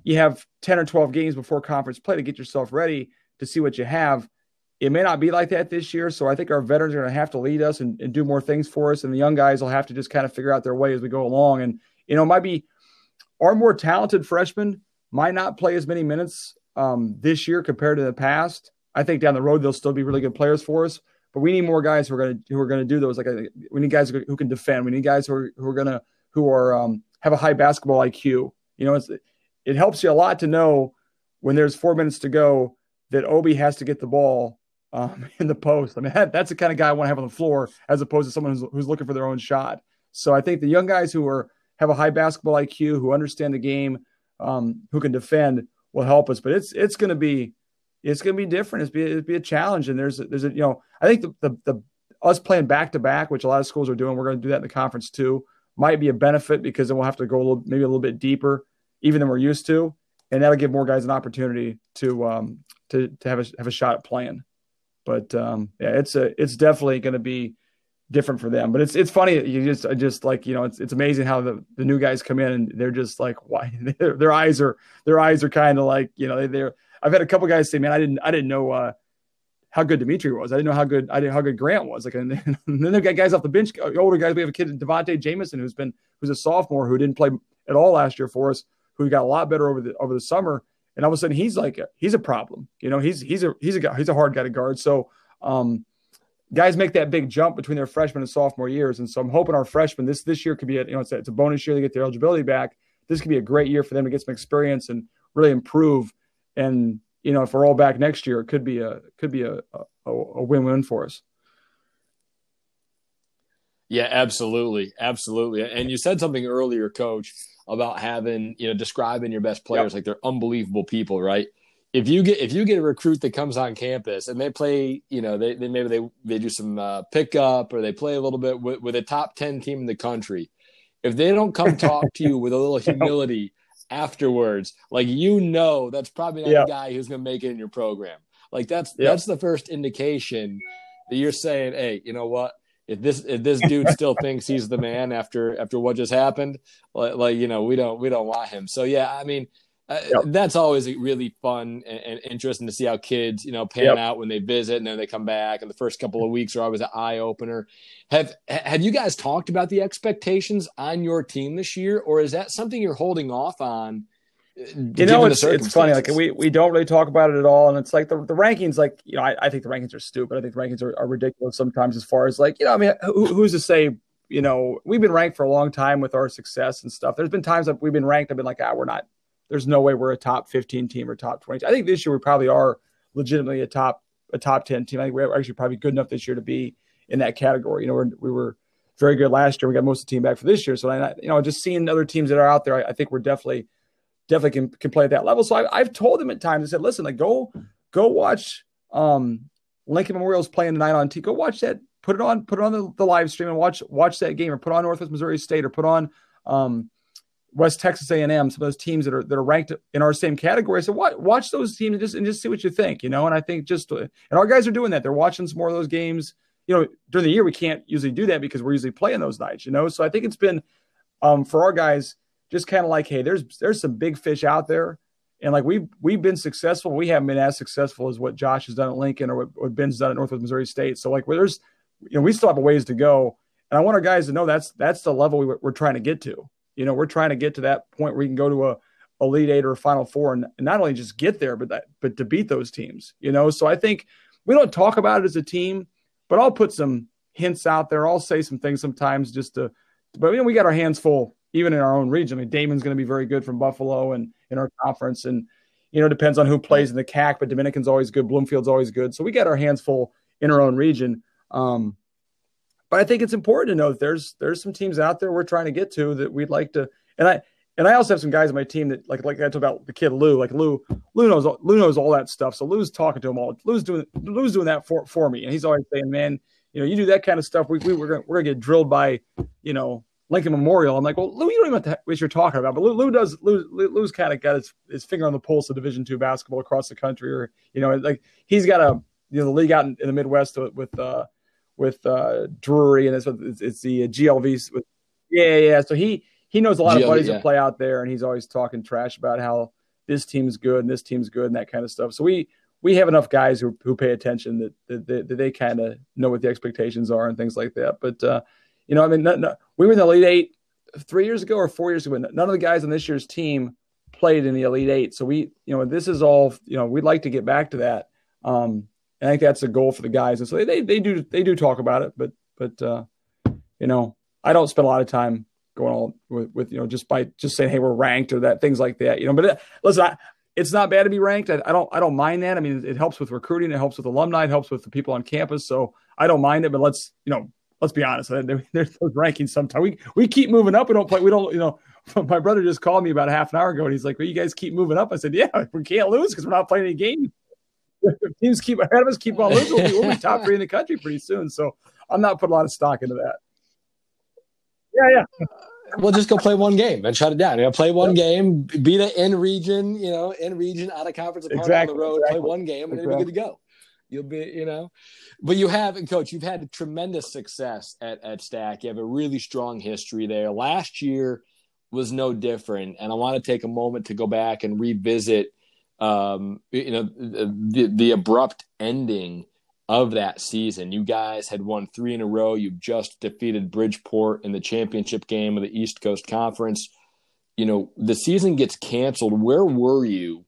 [0.04, 3.08] you have ten or twelve games before conference play to get yourself ready
[3.38, 4.28] to see what you have.
[4.80, 6.08] It may not be like that this year.
[6.10, 8.24] So I think our veterans are going to have to lead us and, and, do
[8.24, 9.02] more things for us.
[9.02, 11.00] And the young guys will have to just kind of figure out their way as
[11.00, 11.62] we go along.
[11.62, 12.64] And, you know, it might be
[13.40, 18.04] our more talented freshmen might not play as many minutes um, this year compared to
[18.04, 18.70] the past.
[18.94, 21.00] I think down the road, they'll still be really good players for us.
[21.34, 23.18] But we need more guys who are going to who are going to do those.
[23.18, 23.26] Like
[23.70, 24.84] we need guys who can defend.
[24.84, 27.52] We need guys who are who are going to who are um, have a high
[27.52, 28.24] basketball IQ.
[28.76, 29.10] You know, it's,
[29.64, 30.94] it helps you a lot to know
[31.40, 32.76] when there's four minutes to go
[33.10, 34.58] that Obi has to get the ball
[34.92, 35.98] um, in the post.
[35.98, 37.70] I mean, that, that's the kind of guy I want to have on the floor
[37.88, 39.80] as opposed to someone who's, who's looking for their own shot.
[40.12, 43.54] So I think the young guys who are have a high basketball IQ, who understand
[43.54, 43.98] the game,
[44.40, 46.40] um, who can defend, will help us.
[46.40, 47.52] But it's it's going to be
[48.02, 48.82] it's going to be different.
[48.82, 51.22] It's be it'd be a challenge, and there's a, there's a you know I think
[51.22, 51.82] the the, the
[52.22, 54.42] us playing back to back, which a lot of schools are doing, we're going to
[54.42, 55.44] do that in the conference too,
[55.76, 58.00] might be a benefit because then we'll have to go a little maybe a little
[58.00, 58.64] bit deeper
[59.02, 59.94] even than we're used to,
[60.30, 62.58] and that'll give more guys an opportunity to um
[62.90, 64.42] to to have a have a shot at playing.
[65.08, 67.54] But um, yeah, it's a it's definitely going to be
[68.10, 68.72] different for them.
[68.72, 71.64] But it's it's funny you just just like you know it's it's amazing how the,
[71.78, 75.42] the new guys come in and they're just like why their, eyes are their eyes
[75.42, 77.90] are kind of like you know they, they're I've had a couple guys say man
[77.90, 78.92] I didn't I didn't know uh,
[79.70, 80.52] how good Demetre was.
[80.52, 82.04] I didn't know how good I didn't how good Grant was.
[82.04, 84.34] Like and then, then they've got guys off the bench older guys.
[84.34, 87.30] We have a kid Devonte Jamison who's been who's a sophomore who didn't play
[87.66, 90.20] at all last year for us who got a lot better over the over the
[90.20, 90.64] summer
[90.98, 93.42] and all of a sudden he's like a, he's a problem you know he's he's
[93.42, 95.86] a he's a guy he's a hard guy to guard so um
[96.52, 98.98] guys make that big jump between their freshman and sophomore years.
[98.98, 101.12] And so I'm hoping our freshmen this this year could be a, you know it's
[101.12, 102.76] a, it's a bonus year to get their eligibility back.
[103.08, 106.12] This could be a great year for them to get some experience and really improve.
[106.56, 109.42] And you know if we're all back next year, it could be a could be
[109.42, 111.22] a a, a win win for us.
[113.90, 115.62] Yeah, absolutely, absolutely.
[115.62, 117.32] And you said something earlier, Coach,
[117.68, 119.98] about having you know describing your best players yep.
[119.98, 121.46] like they're unbelievable people, right?
[121.92, 125.02] if you get if you get a recruit that comes on campus and they play,
[125.08, 128.20] you know, they, they maybe they they do some uh, pickup or they play a
[128.20, 130.50] little bit with, with a top ten team in the country.
[131.02, 133.54] If they don't come talk to you with a little humility
[133.90, 136.60] afterwards, like you know, that's probably not yeah.
[136.60, 138.18] the guy who's going to make it in your program.
[138.52, 139.10] Like that's yeah.
[139.10, 140.60] that's the first indication
[141.08, 142.52] that you're saying, hey, you know what?
[142.88, 146.58] If this if this dude still thinks he's the man after after what just happened,
[146.94, 148.66] like, like you know, we don't we don't want him.
[148.66, 149.46] So yeah, I mean
[149.88, 150.22] uh, yep.
[150.26, 153.96] That's always really fun and, and, interesting to see how kids, you know, pan yep.
[153.96, 155.62] out when they visit and then they come back.
[155.62, 157.66] And the first couple of weeks are always an eye opener.
[158.10, 162.32] Have Have you guys talked about the expectations on your team this year, or is
[162.32, 164.04] that something you're holding off on?
[164.74, 165.92] You know, it's, it's funny.
[165.92, 168.34] Like we, we don't really talk about it at all, and it's like the, the
[168.34, 168.76] rankings.
[168.76, 170.36] Like you know, I, I think the rankings are stupid.
[170.36, 171.96] I think the rankings are, are ridiculous sometimes.
[171.96, 173.96] As far as like you know, I mean, who, who's to say?
[174.28, 177.16] You know, we've been ranked for a long time with our success and stuff.
[177.16, 178.30] There's been times that we've been ranked.
[178.30, 179.06] I've been like, ah, we're not
[179.48, 181.64] there's no way we're a top 15 team or top 20.
[181.64, 182.78] I think this year we probably are
[183.14, 184.02] legitimately a top
[184.32, 185.00] a top 10 team.
[185.00, 186.74] I think we're actually probably good enough this year to be
[187.08, 187.84] in that category.
[187.84, 188.58] You know, we're, we were
[188.98, 189.68] very good last year.
[189.68, 190.76] We got most of the team back for this year.
[190.76, 193.10] So I, you know, just seeing other teams that are out there, I, I think
[193.10, 193.68] we're definitely
[194.28, 195.42] definitely can, can play at that level.
[195.42, 197.52] So I, have told them at times, I said, listen, like go
[197.90, 199.40] go watch um,
[199.86, 201.20] Lincoln Memorial's playing tonight on T.
[201.20, 201.80] Go watch that.
[202.02, 202.44] Put it on.
[202.46, 204.84] Put it on the, the live stream and watch watch that game, or put on
[204.84, 206.10] Northwest Missouri State, or put on
[206.46, 206.90] um,
[207.52, 210.36] West Texas A&M, some of those teams that are that are ranked in our same
[210.36, 210.82] category.
[210.82, 213.26] So watch, watch those teams and just and just see what you think, you know.
[213.26, 215.02] And I think just and our guys are doing that.
[215.02, 216.34] They're watching some more of those games.
[216.66, 219.40] You know, during the year we can't usually do that because we're usually playing those
[219.40, 219.88] nights, you know.
[219.88, 220.62] So I think it's been
[221.22, 222.16] um, for our guys
[222.50, 224.98] just kind of like, hey, there's there's some big fish out there,
[225.42, 226.92] and like we've we've been successful.
[226.92, 229.74] We haven't been as successful as what Josh has done at Lincoln or what, what
[229.74, 230.98] Ben's done at Northwest Missouri State.
[230.98, 231.60] So like, where there's
[232.00, 233.36] you know we still have a ways to go,
[233.70, 236.00] and I want our guys to know that's that's the level we, we're trying to
[236.00, 238.48] get to you know, we're trying to get to that point where we can go
[238.48, 238.76] to a
[239.20, 241.86] elite eight or a final four and, and not only just get there, but that,
[242.00, 243.50] but to beat those teams, you know?
[243.50, 244.06] So I think
[244.46, 245.88] we don't talk about it as a team,
[246.28, 248.06] but I'll put some hints out there.
[248.06, 249.72] I'll say some things sometimes just to,
[250.20, 252.38] but you know, we got our hands full even in our own region.
[252.38, 255.24] I mean, Daemen's going to be very good from Buffalo and in our conference.
[255.24, 255.46] And,
[255.90, 258.28] you know, depends on who plays in the CAC, but Dominican's always good.
[258.28, 259.14] Bloomfield's always good.
[259.14, 261.22] So we got our hands full in our own region.
[261.50, 261.96] Um,
[262.90, 265.44] but I think it's important to know that there's there's some teams out there we're
[265.44, 266.88] trying to get to that we'd like to.
[267.18, 267.42] And I
[267.76, 269.86] and I also have some guys on my team that like like I talked about
[269.86, 270.38] the kid Lou.
[270.38, 270.82] Like Lou,
[271.14, 272.54] Lou knows Lou knows all that stuff.
[272.54, 273.56] So Lou's talking to him all.
[273.64, 276.40] Lou's doing Lou's doing that for for me, and he's always saying, "Man,
[276.72, 277.68] you know, you do that kind of stuff.
[277.68, 279.20] We, we we're gonna we're gonna get drilled by,
[279.62, 282.28] you know, Lincoln Memorial." I'm like, "Well, Lou, you don't even have to what you're
[282.28, 283.36] talking about." But Lou, Lou does.
[283.40, 286.60] Lou, Lou's kind of got his, his finger on the pulse of Division two basketball
[286.60, 289.00] across the country, or you know, like he's got a
[289.30, 291.24] you know the league out in, in the Midwest with uh
[291.78, 294.72] with uh, Drury, and it's, it's, it's the GLV.
[294.72, 294.84] With,
[295.30, 295.80] yeah, yeah.
[295.80, 297.34] So he he knows a lot GLV, of buddies yeah.
[297.34, 299.72] that play out there, and he's always talking trash about how
[300.06, 302.12] this team's good and this team's good and that kind of stuff.
[302.12, 302.48] So we
[302.82, 305.98] we have enough guys who, who pay attention that that, that, that they kind of
[306.16, 307.98] know what the expectations are and things like that.
[308.00, 308.42] But uh,
[308.88, 310.56] you know, I mean, no, no, we were in the Elite Eight
[311.00, 312.16] three years ago or four years ago.
[312.16, 313.76] None of the guys on this year's team
[314.12, 315.14] played in the Elite Eight.
[315.14, 316.54] So we, you know, this is all.
[316.64, 318.08] You know, we'd like to get back to that.
[318.44, 318.88] Um,
[319.20, 320.40] I think that's a goal for the guys.
[320.40, 323.04] And so they, they do they do talk about it, but but uh,
[323.78, 326.86] you know, I don't spend a lot of time going all with, with you know
[326.86, 329.20] just by just saying hey we're ranked or that things like that.
[329.20, 330.16] You know, but it, uh, listen, I,
[330.56, 331.50] it's not bad to be ranked.
[331.50, 332.56] I, I, don't I don't mind that.
[332.56, 334.90] I mean, it, it helps with recruiting, it helps with alumni, it helps with the
[334.90, 335.66] people on campus.
[335.66, 336.72] So I don't mind it.
[336.72, 337.50] But let's you know
[337.80, 338.30] let's be honest.
[338.30, 339.82] There, there's those rankings sometimes.
[339.82, 340.88] We we keep moving up.
[340.88, 341.20] We don't play.
[341.20, 341.78] We don't you know.
[342.16, 344.26] My brother just called me about a half an hour ago, and he's like, "Well,
[344.28, 346.86] you guys keep moving up." I said, "Yeah, we can't lose because we're not playing
[346.86, 347.28] any games."
[348.02, 350.54] if teams keep ahead of us, keep on losing, we'll be, we'll be top three
[350.54, 351.48] in the country pretty soon.
[351.50, 351.76] So
[352.10, 353.36] I'm not putting a lot of stock into that.
[354.94, 355.46] Yeah, yeah.
[355.46, 357.58] Uh, we'll just go play one game and shut it down.
[357.58, 358.24] You know, play one yep.
[358.24, 362.02] game, beat it in region, you know, in region, out of conference, exactly, on the
[362.02, 362.40] road, exactly.
[362.40, 363.06] play one game, and exactly.
[363.06, 363.60] then you'll be good to go.
[364.10, 364.90] You'll be, you know,
[365.42, 368.82] but you have, coach, you've had tremendous success at, at STAC.
[368.82, 370.50] You have a really strong history there.
[370.50, 371.42] Last year
[371.90, 372.96] was no different.
[373.00, 375.48] And I want to take a moment to go back and revisit,
[376.00, 379.44] um, you know, the, the abrupt ending
[379.88, 380.92] of that season.
[380.92, 382.54] You guys had won three in a row.
[382.54, 386.88] You've just defeated Bridgeport in the championship game of the East Coast Conference.
[387.56, 389.40] You know, the season gets canceled.
[389.40, 390.44] Where were you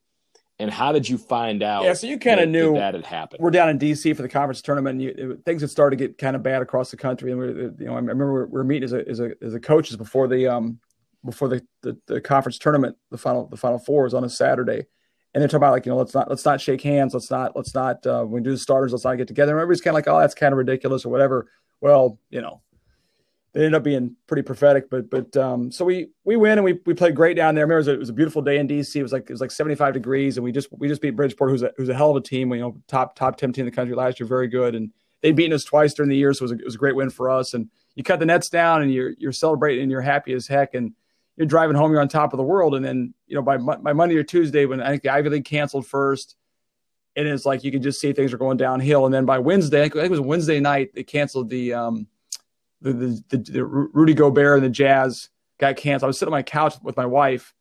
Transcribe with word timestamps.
and 0.61 0.71
how 0.71 0.93
did 0.93 1.09
you 1.09 1.17
find 1.17 1.63
out? 1.63 1.85
Yeah, 1.85 1.95
so 1.95 2.07
you 2.07 2.19
kind 2.19 2.39
of 2.39 2.49
knew 2.49 2.75
that 2.75 2.95
had 2.95 3.07
happened. 3.07 3.43
We're 3.43 3.51
down 3.51 3.71
in 3.71 3.79
DC 3.79 4.15
for 4.15 4.23
the 4.23 4.29
conference 4.29 4.61
tournament, 4.61 5.01
and 5.01 5.03
you, 5.03 5.33
it, 5.33 5.45
things 5.45 5.63
had 5.63 5.71
started 5.71 5.99
to 5.99 6.07
get 6.07 6.19
kind 6.19 6.37
of 6.37 6.43
bad 6.43 6.61
across 6.61 6.91
the 6.91 6.99
country. 6.99 7.33
And 7.33 7.41
we, 7.41 7.47
you 7.47 7.75
know, 7.87 7.93
I 7.93 7.97
remember 7.97 8.47
we 8.47 8.53
were 8.53 8.65
meeting 8.65 8.85
as 8.85 8.93
a 8.93 9.09
as 9.09 9.21
a 9.21 9.33
as 9.43 9.55
a 9.55 9.61
coaches 9.61 9.97
before 9.97 10.29
the 10.29 10.47
um 10.47 10.79
before 11.25 11.49
the, 11.49 11.67
the, 11.83 11.99
the 12.07 12.21
conference 12.21 12.59
tournament. 12.59 12.97
The 13.11 13.19
final 13.19 13.47
the 13.47 13.57
final 13.57 13.79
four 13.79 14.05
was 14.05 14.15
on 14.15 14.23
a 14.23 14.29
Saturday, 14.29 14.87
and 15.33 15.41
they're 15.41 15.49
talking 15.49 15.57
about 15.57 15.73
like 15.73 15.87
you 15.87 15.93
know 15.93 15.99
let's 15.99 16.15
not 16.15 16.29
let's 16.29 16.45
not 16.45 16.61
shake 16.61 16.83
hands, 16.83 17.15
let's 17.15 17.31
not 17.31 17.57
let's 17.57 17.75
not 17.75 18.07
uh, 18.07 18.23
when 18.23 18.43
we 18.43 18.45
do 18.45 18.51
the 18.51 18.59
starters, 18.59 18.93
let's 18.93 19.05
not 19.05 19.17
get 19.17 19.29
together. 19.29 19.53
And 19.53 19.61
everybody's 19.61 19.81
kind 19.81 19.93
of 19.93 19.97
like, 19.97 20.09
oh, 20.09 20.21
that's 20.21 20.35
kind 20.35 20.53
of 20.53 20.59
ridiculous 20.59 21.07
or 21.07 21.09
whatever. 21.09 21.51
Well, 21.81 22.19
you 22.29 22.43
know, 22.43 22.61
they 23.53 23.65
ended 23.65 23.75
up 23.75 23.83
being 23.83 24.17
pretty 24.27 24.43
prophetic. 24.43 24.89
But 24.89 25.11
but 25.11 25.37
um, 25.37 25.73
so 25.73 25.85
we 25.85 26.11
we 26.25 26.37
win 26.37 26.59
and 26.59 26.65
we 26.65 26.79
we 26.87 26.95
played 26.95 27.17
great 27.17 27.37
down 27.37 27.55
there. 27.55 27.63
I 27.63 27.69
remember 27.69 27.79
it 27.79 27.81
was, 27.81 27.89
a, 27.89 27.93
it 27.93 27.99
was 27.99 28.09
a 28.09 28.15
beautiful 28.15 28.43
day 28.43 28.59
in 28.59 28.69
DC. 28.69 28.95
It 28.97 29.03
was 29.03 29.13
like 29.13 29.23
it 29.23 29.33
was 29.33 29.41
like 29.41 29.51
75 29.51 29.95
degrees, 29.95 30.37
and 30.37 30.45
we 30.45 30.53
just 30.53 30.69
we 30.73 30.89
just 30.89 31.03
beat 31.03 31.17
Bridgeport, 31.17 31.51
who's 31.51 31.63
a 31.63 31.73
who's 31.77 31.89
a 31.89 31.95
hell 31.95 32.11
of 32.11 32.17
a 32.17 32.21
team. 32.21 32.53
You 32.53 32.61
know, 32.61 32.83
top 32.87 33.17
top 33.17 33.37
10 33.37 33.53
team 33.53 33.63
in 33.63 33.67
the 33.67 33.75
country 33.75 33.95
last 33.95 34.21
year, 34.21 34.27
very 34.27 34.49
good, 34.49 34.75
and 34.75 34.93
they'd 35.21 35.37
beaten 35.37 35.53
us 35.53 35.65
twice 35.65 35.95
during 35.95 36.11
the 36.11 36.17
year, 36.17 36.33
so 36.33 36.43
it 36.43 36.45
was 36.45 36.53
a, 36.53 36.55
it 36.57 36.65
was 36.65 36.75
a 36.77 36.79
great 36.79 36.95
win 36.95 37.11
for 37.11 37.29
us. 37.29 37.55
And 37.55 37.69
you 37.95 38.05
cut 38.05 38.21
the 38.21 38.27
nets 38.27 38.49
down, 38.49 38.83
and 38.83 38.93
you're 38.93 39.15
you're 39.19 39.33
celebrating, 39.33 39.83
and 39.83 39.91
you're 39.91 40.01
happy 40.01 40.33
as 40.33 40.47
heck, 40.47 40.75
and 40.75 40.93
you're 41.37 41.47
driving 41.47 41.77
home, 41.77 41.91
you're 41.91 42.01
on 42.01 42.09
top 42.09 42.33
of 42.33 42.37
the 42.37 42.45
world, 42.45 42.75
and 42.75 42.85
then 42.85 43.15
you 43.27 43.35
know 43.35 43.43
by 43.43 43.57
by 43.57 43.93
Monday 43.93 44.17
or 44.17 44.23
Tuesday 44.23 44.65
when 44.67 44.81
I 44.81 44.91
think 44.91 45.03
the 45.03 45.13
Ivy 45.13 45.29
League 45.31 45.45
canceled 45.45 45.87
first. 45.87 46.37
And 47.17 47.27
it's 47.27 47.45
like 47.45 47.65
you 47.65 47.73
can 47.73 47.83
just 47.83 48.01
see 48.01 48.13
things 48.13 48.33
are 48.33 48.39
going 48.39 48.57
downhill. 48.57 49.05
And 49.05 49.13
then 49.13 49.25
by 49.25 49.41
Wednesday, 49.41 49.81
I 49.81 49.89
think 49.89 50.05
it 50.05 50.11
was 50.11 50.21
Wednesday 50.21 50.61
night, 50.61 50.95
they 50.95 51.03
canceled 51.03 51.51
the 51.51 51.75
um, 51.75 52.07
the, 52.81 53.23
the, 53.29 53.37
the, 53.37 53.65
Rudy 53.65 54.15
Gobert 54.15 54.57
and 54.57 54.65
the 54.65 54.71
Jazz 54.71 55.29
got 55.59 55.77
canceled. 55.77 56.07
I 56.07 56.09
was 56.09 56.19
sitting 56.19 56.33
on 56.33 56.39
my 56.39 56.43
couch 56.43 56.75
with 56.83 56.97
my 56.97 57.07
wife, 57.07 57.55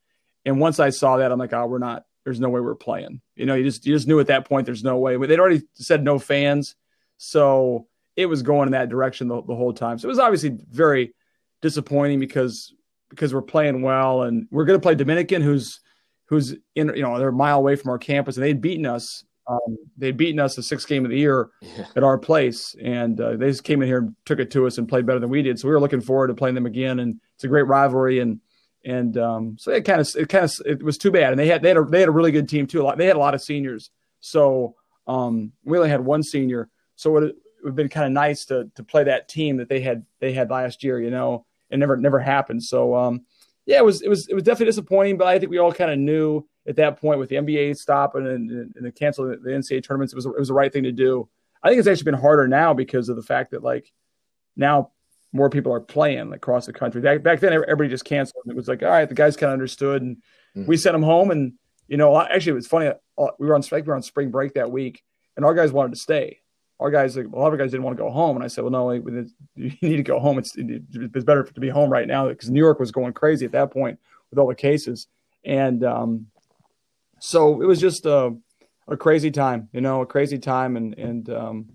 and 0.45 0.59
once 0.59 0.80
I 0.80 0.89
saw 0.89 1.17
that, 1.17 1.32
I'm 1.32 1.39
like, 1.39 1.53
oh, 1.53 1.65
we're 1.67 1.80
not. 1.80 2.05
There's 2.24 2.39
no 2.39 2.49
way 2.49 2.61
we're 2.61 2.76
playing. 2.76 3.22
You 3.36 3.45
know, 3.45 3.55
you 3.55 3.63
just 3.63 3.86
you 3.86 3.95
just 3.95 4.07
knew 4.07 4.20
at 4.20 4.28
that 4.28 4.47
point 4.47 4.65
there's 4.65 4.84
no 4.84 4.97
way. 4.97 5.17
They'd 5.17 5.39
already 5.39 5.63
said 5.74 6.03
no 6.03 6.20
fans, 6.20 6.76
so 7.17 7.88
it 8.15 8.28
was 8.28 8.43
going 8.43 8.67
in 8.67 8.74
that 8.74 8.89
direction 8.89 9.28
the, 9.28 9.41
the 9.41 9.55
whole 9.55 9.74
time. 9.74 9.97
So 9.97 10.07
it 10.07 10.09
was 10.09 10.20
obviously 10.20 10.57
very 10.70 11.13
disappointing 11.61 12.20
because 12.20 12.74
because 13.09 13.34
we're 13.34 13.41
playing 13.41 13.82
well 13.82 14.24
and 14.24 14.47
we're 14.51 14.65
going 14.65 14.80
to 14.80 14.84
play 14.84 14.95
Dominican, 14.95 15.41
who's 15.41 15.80
who's 16.26 16.55
in 16.76 16.93
you 16.95 17.01
know 17.01 17.17
they're 17.17 17.30
a 17.30 17.34
mile 17.34 17.57
away 17.57 17.76
from 17.76 17.91
our 17.91 17.97
campus, 17.97 18.38
and 18.38 18.43
they'd 18.43 18.61
beaten 18.61 18.86
us 18.86 19.24
um, 19.50 19.78
they'd 19.97 20.16
beaten 20.16 20.39
us 20.39 20.56
the 20.56 20.64
sixth 20.64 20.88
game 20.88 21.04
of 21.06 21.12
the 21.12 21.18
year 21.18 21.50
yeah. 21.62 21.88
at 21.95 22.04
our 22.04 22.18
place, 22.18 22.76
and 22.82 23.20
uh, 23.20 23.36
they 23.36 23.50
just 23.50 23.64
came 23.64 23.82
in 23.82 23.88
here 23.88 23.97
and 23.97 24.16
took 24.26 24.39
it 24.39 24.52
to 24.52 24.68
us 24.68 24.78
and 24.78 24.88
played 24.88 25.06
better 25.06 25.20
than 25.20 25.30
we 25.30 25.41
did. 25.41 25.60
So 25.60 25.68
we 25.68 25.74
were 25.74 25.80
looking 25.80 26.02
forward 26.02 26.28
to 26.28 26.36
playing 26.36 26.56
them 26.56 26.68
again, 26.68 27.00
and 27.00 27.20
it's 27.34 27.43
a 27.43 27.47
great 27.47 27.66
rivalry. 27.68 28.20
And 28.20 28.39
and 28.86 29.18
um, 29.18 29.58
so 29.60 29.72
it 29.72 29.86
kind 29.86 30.00
of 30.00 30.08
it 30.16 30.30
kind 30.30 30.45
of 30.45 30.54
it 30.66 30.84
was 30.84 30.97
too 30.97 31.12
bad. 31.12 31.32
And 31.32 31.39
they 31.39 31.47
had 31.47 31.64
they 31.64 31.70
had 31.70 31.78
a, 31.78 31.84
they 31.84 32.00
had 32.00 32.10
a 32.10 32.14
really 32.14 32.32
good 32.32 32.47
team 32.47 32.68
too. 32.68 32.82
A 32.82 32.84
lot, 32.84 32.97
they 32.97 33.08
had 33.08 33.16
a 33.16 33.20
lot 33.20 33.34
of 33.34 33.41
seniors, 33.41 33.89
so 34.20 34.76
um, 35.08 35.52
we 35.64 35.78
only 35.78 35.89
had 35.89 36.06
one 36.06 36.22
senior. 36.22 36.70
So 36.95 37.10
it 37.10 37.14
would 37.14 37.36
have 37.66 37.76
been 37.76 37.89
kind 37.89 38.06
of 38.06 38.12
nice 38.12 38.45
to 38.45 38.70
to 38.76 38.84
play 38.84 39.06
that 39.06 39.28
team 39.28 39.58
that 39.58 39.70
they 39.70 39.82
had 39.82 40.06
they 40.20 40.34
had 40.34 40.52
last 40.52 40.84
year. 40.84 41.02
You 41.02 41.10
know, 41.10 41.45
it 41.72 41.78
never 41.78 41.97
never 41.97 42.20
happened. 42.20 42.64
So 42.64 42.95
um, 42.95 43.26
yeah, 43.66 43.78
it 43.78 43.86
was 43.86 44.02
it 44.02 44.10
was 44.10 44.28
it 44.28 44.36
was 44.36 44.43
definitely 44.43 44.68
disappointing, 44.68 45.18
but 45.18 45.28
I 45.28 45.39
think 45.39 45.50
we 45.50 45.58
all 45.58 45.74
kind 45.74 45.91
of 45.91 45.97
knew 45.97 46.47
at 46.70 46.76
that 46.78 47.01
point 47.01 47.20
with 47.20 47.30
the 47.30 47.36
NBA 47.36 47.78
stopping 47.78 48.28
and, 48.28 48.49
and, 48.49 48.74
and 48.76 48.86
the 48.86 48.91
canceling 48.91 49.32
the 49.41 49.49
NCAA 49.49 49.84
tournaments, 49.84 50.13
it 50.13 50.15
was, 50.15 50.26
it 50.28 50.38
was 50.38 50.47
the 50.47 50.53
right 50.53 50.72
thing 50.72 50.84
to 50.84 50.91
do. 50.91 51.28
I 51.61 51.67
think 51.67 51.80
it's 51.80 51.88
actually 51.88 52.11
been 52.11 52.22
harder 52.22 52.47
now 52.47 52.74
because 52.74 53.09
of 53.09 53.15
the 53.15 53.24
fact 53.24 53.51
that 53.51 53.63
like 53.63 53.91
now 54.55 54.91
more 55.34 55.49
people 55.49 55.74
are 55.74 55.80
playing 55.80 56.34
across 56.34 56.65
the 56.65 56.74
country. 56.74 57.01
Back, 57.01 57.24
back 57.24 57.39
then, 57.39 57.53
everybody 57.53 57.89
just 57.89 58.05
canceled. 58.05 58.43
It 58.47 58.55
was 58.55 58.67
like, 58.67 58.82
all 58.84 58.89
right, 58.89 59.07
the 59.07 59.15
guys 59.15 59.36
kind 59.36 59.49
of 59.49 59.53
understood, 59.53 60.01
and 60.01 60.17
mm-hmm. 60.55 60.65
we 60.65 60.78
sent 60.78 60.93
them 60.93 61.03
home. 61.03 61.32
And 61.32 61.53
you 61.88 61.97
know, 61.97 62.20
actually, 62.20 62.51
it 62.51 62.55
was 62.55 62.67
funny. 62.67 62.88
Uh, 62.88 63.28
we 63.38 63.47
were 63.47 63.55
on 63.55 63.63
we 63.72 63.82
were 63.82 63.95
on 63.95 64.03
spring 64.03 64.32
break 64.32 64.53
that 64.53 64.72
week, 64.72 65.03
and 65.36 65.45
our 65.45 65.53
guys 65.53 65.72
wanted 65.72 65.93
to 65.93 65.99
stay. 65.99 66.39
Our 66.80 66.91
guys, 66.91 67.17
a 67.17 67.24
lot 67.24 67.47
of 67.47 67.53
our 67.53 67.57
guys 67.57 67.72
didn't 67.72 67.84
want 67.84 67.97
to 67.97 68.03
go 68.03 68.09
home, 68.09 68.38
and 68.38 68.43
I 68.43 68.47
said, 68.47 68.63
well, 68.63 68.72
no, 68.72 68.91
you 68.91 69.03
need 69.55 69.97
to 69.97 70.03
go 70.03 70.20
home. 70.20 70.38
It's 70.38 70.53
it's 70.57 71.26
better 71.26 71.43
to 71.43 71.59
be 71.59 71.70
home 71.70 71.89
right 71.89 72.07
now 72.07 72.30
because 72.30 72.49
New 72.49 72.59
York 72.59 72.80
was 72.80 72.91
going 72.91 73.13
crazy 73.13 73.45
at 73.45 73.51
that 73.51 73.72
point 73.72 73.99
with 74.30 74.39
all 74.39 74.47
the 74.47 74.55
cases, 74.55 75.07
and 75.43 75.84
um, 75.84 76.28
so 77.20 77.61
it 77.61 77.65
was 77.65 77.80
just 77.80 78.05
a, 78.05 78.36
a 78.88 78.97
crazy 78.97 79.32
time, 79.32 79.70
you 79.72 79.82
know, 79.82 80.01
a 80.01 80.05
crazy 80.05 80.39
time. 80.39 80.78
And, 80.78 80.97
and, 80.97 81.30
um, 81.30 81.70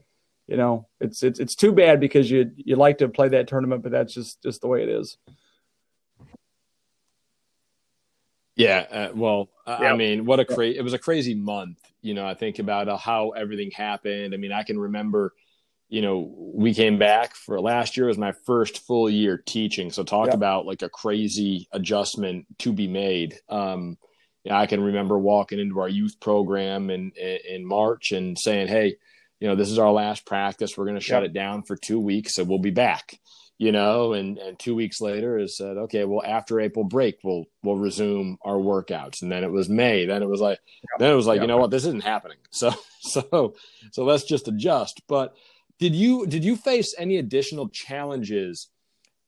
you 0.47 0.57
know, 0.57 0.89
it's, 1.01 1.23
it's, 1.23 1.41
it's 1.41 1.55
too 1.55 1.73
bad 1.73 2.01
because 2.01 2.31
you, 2.31 2.51
you 2.57 2.77
like 2.77 2.99
to 2.99 3.09
play 3.09 3.29
that 3.29 3.49
tournament, 3.49 3.83
but 3.83 3.93
that's 3.93 4.13
just, 4.13 4.43
just 4.43 4.61
the 4.61 4.69
way 4.69 4.83
it 4.83 4.89
is. 4.89 5.17
Yeah, 8.57 8.87
uh, 8.91 9.09
well, 9.15 9.49
yeah. 9.67 9.93
I 9.93 9.97
mean, 9.97 10.27
what 10.27 10.39
a 10.39 10.45
crazy! 10.45 10.79
It 10.79 10.83
was 10.83 10.93
a 10.93 10.99
crazy 10.99 11.35
month. 11.35 11.81
You 12.03 12.15
know, 12.15 12.25
I 12.25 12.35
think 12.35 12.61
about 12.61 12.89
uh, 12.89 12.97
how 12.97 13.31
everything 13.31 13.73
happened. 13.73 14.33
I 14.33 14.37
mean, 14.37 14.53
I 14.53 14.63
can 14.63 14.79
remember, 14.79 15.35
you 15.89 16.03
know, 16.03 16.33
we 16.55 16.73
came 16.73 16.97
back 16.97 17.35
for 17.35 17.61
last 17.61 17.97
year 17.97 18.07
was 18.07 18.17
my 18.17 18.31
first 18.31 18.87
full 18.87 19.11
year 19.11 19.43
teaching. 19.45 19.91
So 19.91 20.05
talk 20.05 20.29
yeah. 20.29 20.35
about 20.35 20.67
like 20.67 20.83
a 20.83 20.89
crazy 20.89 21.67
adjustment 21.73 22.47
to 22.59 22.73
be 22.73 22.87
made. 22.87 23.41
Um, 23.49 23.81
you 23.89 23.89
know, 23.89 24.14
I 24.51 24.67
can 24.67 24.83
remember 24.83 25.19
walking 25.19 25.59
into 25.59 25.81
our 25.81 25.89
youth 25.89 26.21
program 26.21 26.91
in 26.91 27.13
in 27.13 27.65
March 27.65 28.13
and 28.13 28.39
saying, 28.39 28.69
"Hey, 28.69 28.97
you 29.41 29.49
know, 29.49 29.57
this 29.57 29.71
is 29.71 29.79
our 29.79 29.93
last 29.93 30.27
practice. 30.27 30.77
We're 30.77 30.85
going 30.85 30.99
to 30.99 31.05
shut 31.05 31.23
yep. 31.23 31.31
it 31.31 31.35
down 31.35 31.63
for 31.63 31.77
two 31.77 32.01
weeks, 32.01 32.39
and 32.39 32.49
we'll 32.49 32.59
be 32.59 32.71
back." 32.71 33.19
You 33.57 33.73
know, 33.73 34.13
and 34.13 34.37
and 34.39 34.59
two 34.59 34.75
weeks 34.75 35.01
later, 35.01 35.39
is 35.39 35.57
said, 35.57 35.77
"Okay, 35.77 36.05
well, 36.05 36.23
after 36.25 36.61
April 36.61 36.85
break, 36.85 37.19
we'll 37.23 37.45
we'll 37.63 37.77
resume 37.77 38.37
our 38.45 38.57
workouts." 38.57 39.23
And 39.23 39.33
then 39.33 39.45
it 39.45 39.51
was 39.51 39.69
May. 39.69 40.07
Then 40.07 40.23
it 40.23 40.29
was 40.29 40.41
like, 40.41 40.59
yep. 40.83 40.99
then 40.99 41.13
it 41.13 41.17
was 41.17 41.27
like, 41.27 41.37
yep. 41.37 41.45
you 41.45 41.49
know 41.49 41.59
what, 41.59 41.71
this 41.71 41.85
isn't 41.85 42.05
happening. 42.05 42.39
So 42.51 42.73
so 43.01 43.55
so 43.93 44.05
let's 44.05 44.25
just 44.25 44.49
adjust. 44.49 45.03
But 45.09 45.35
did 45.79 45.95
you 45.95 46.27
did 46.27 46.45
you 46.45 46.57
face 46.57 46.95
any 46.97 47.17
additional 47.17 47.69
challenges 47.69 48.69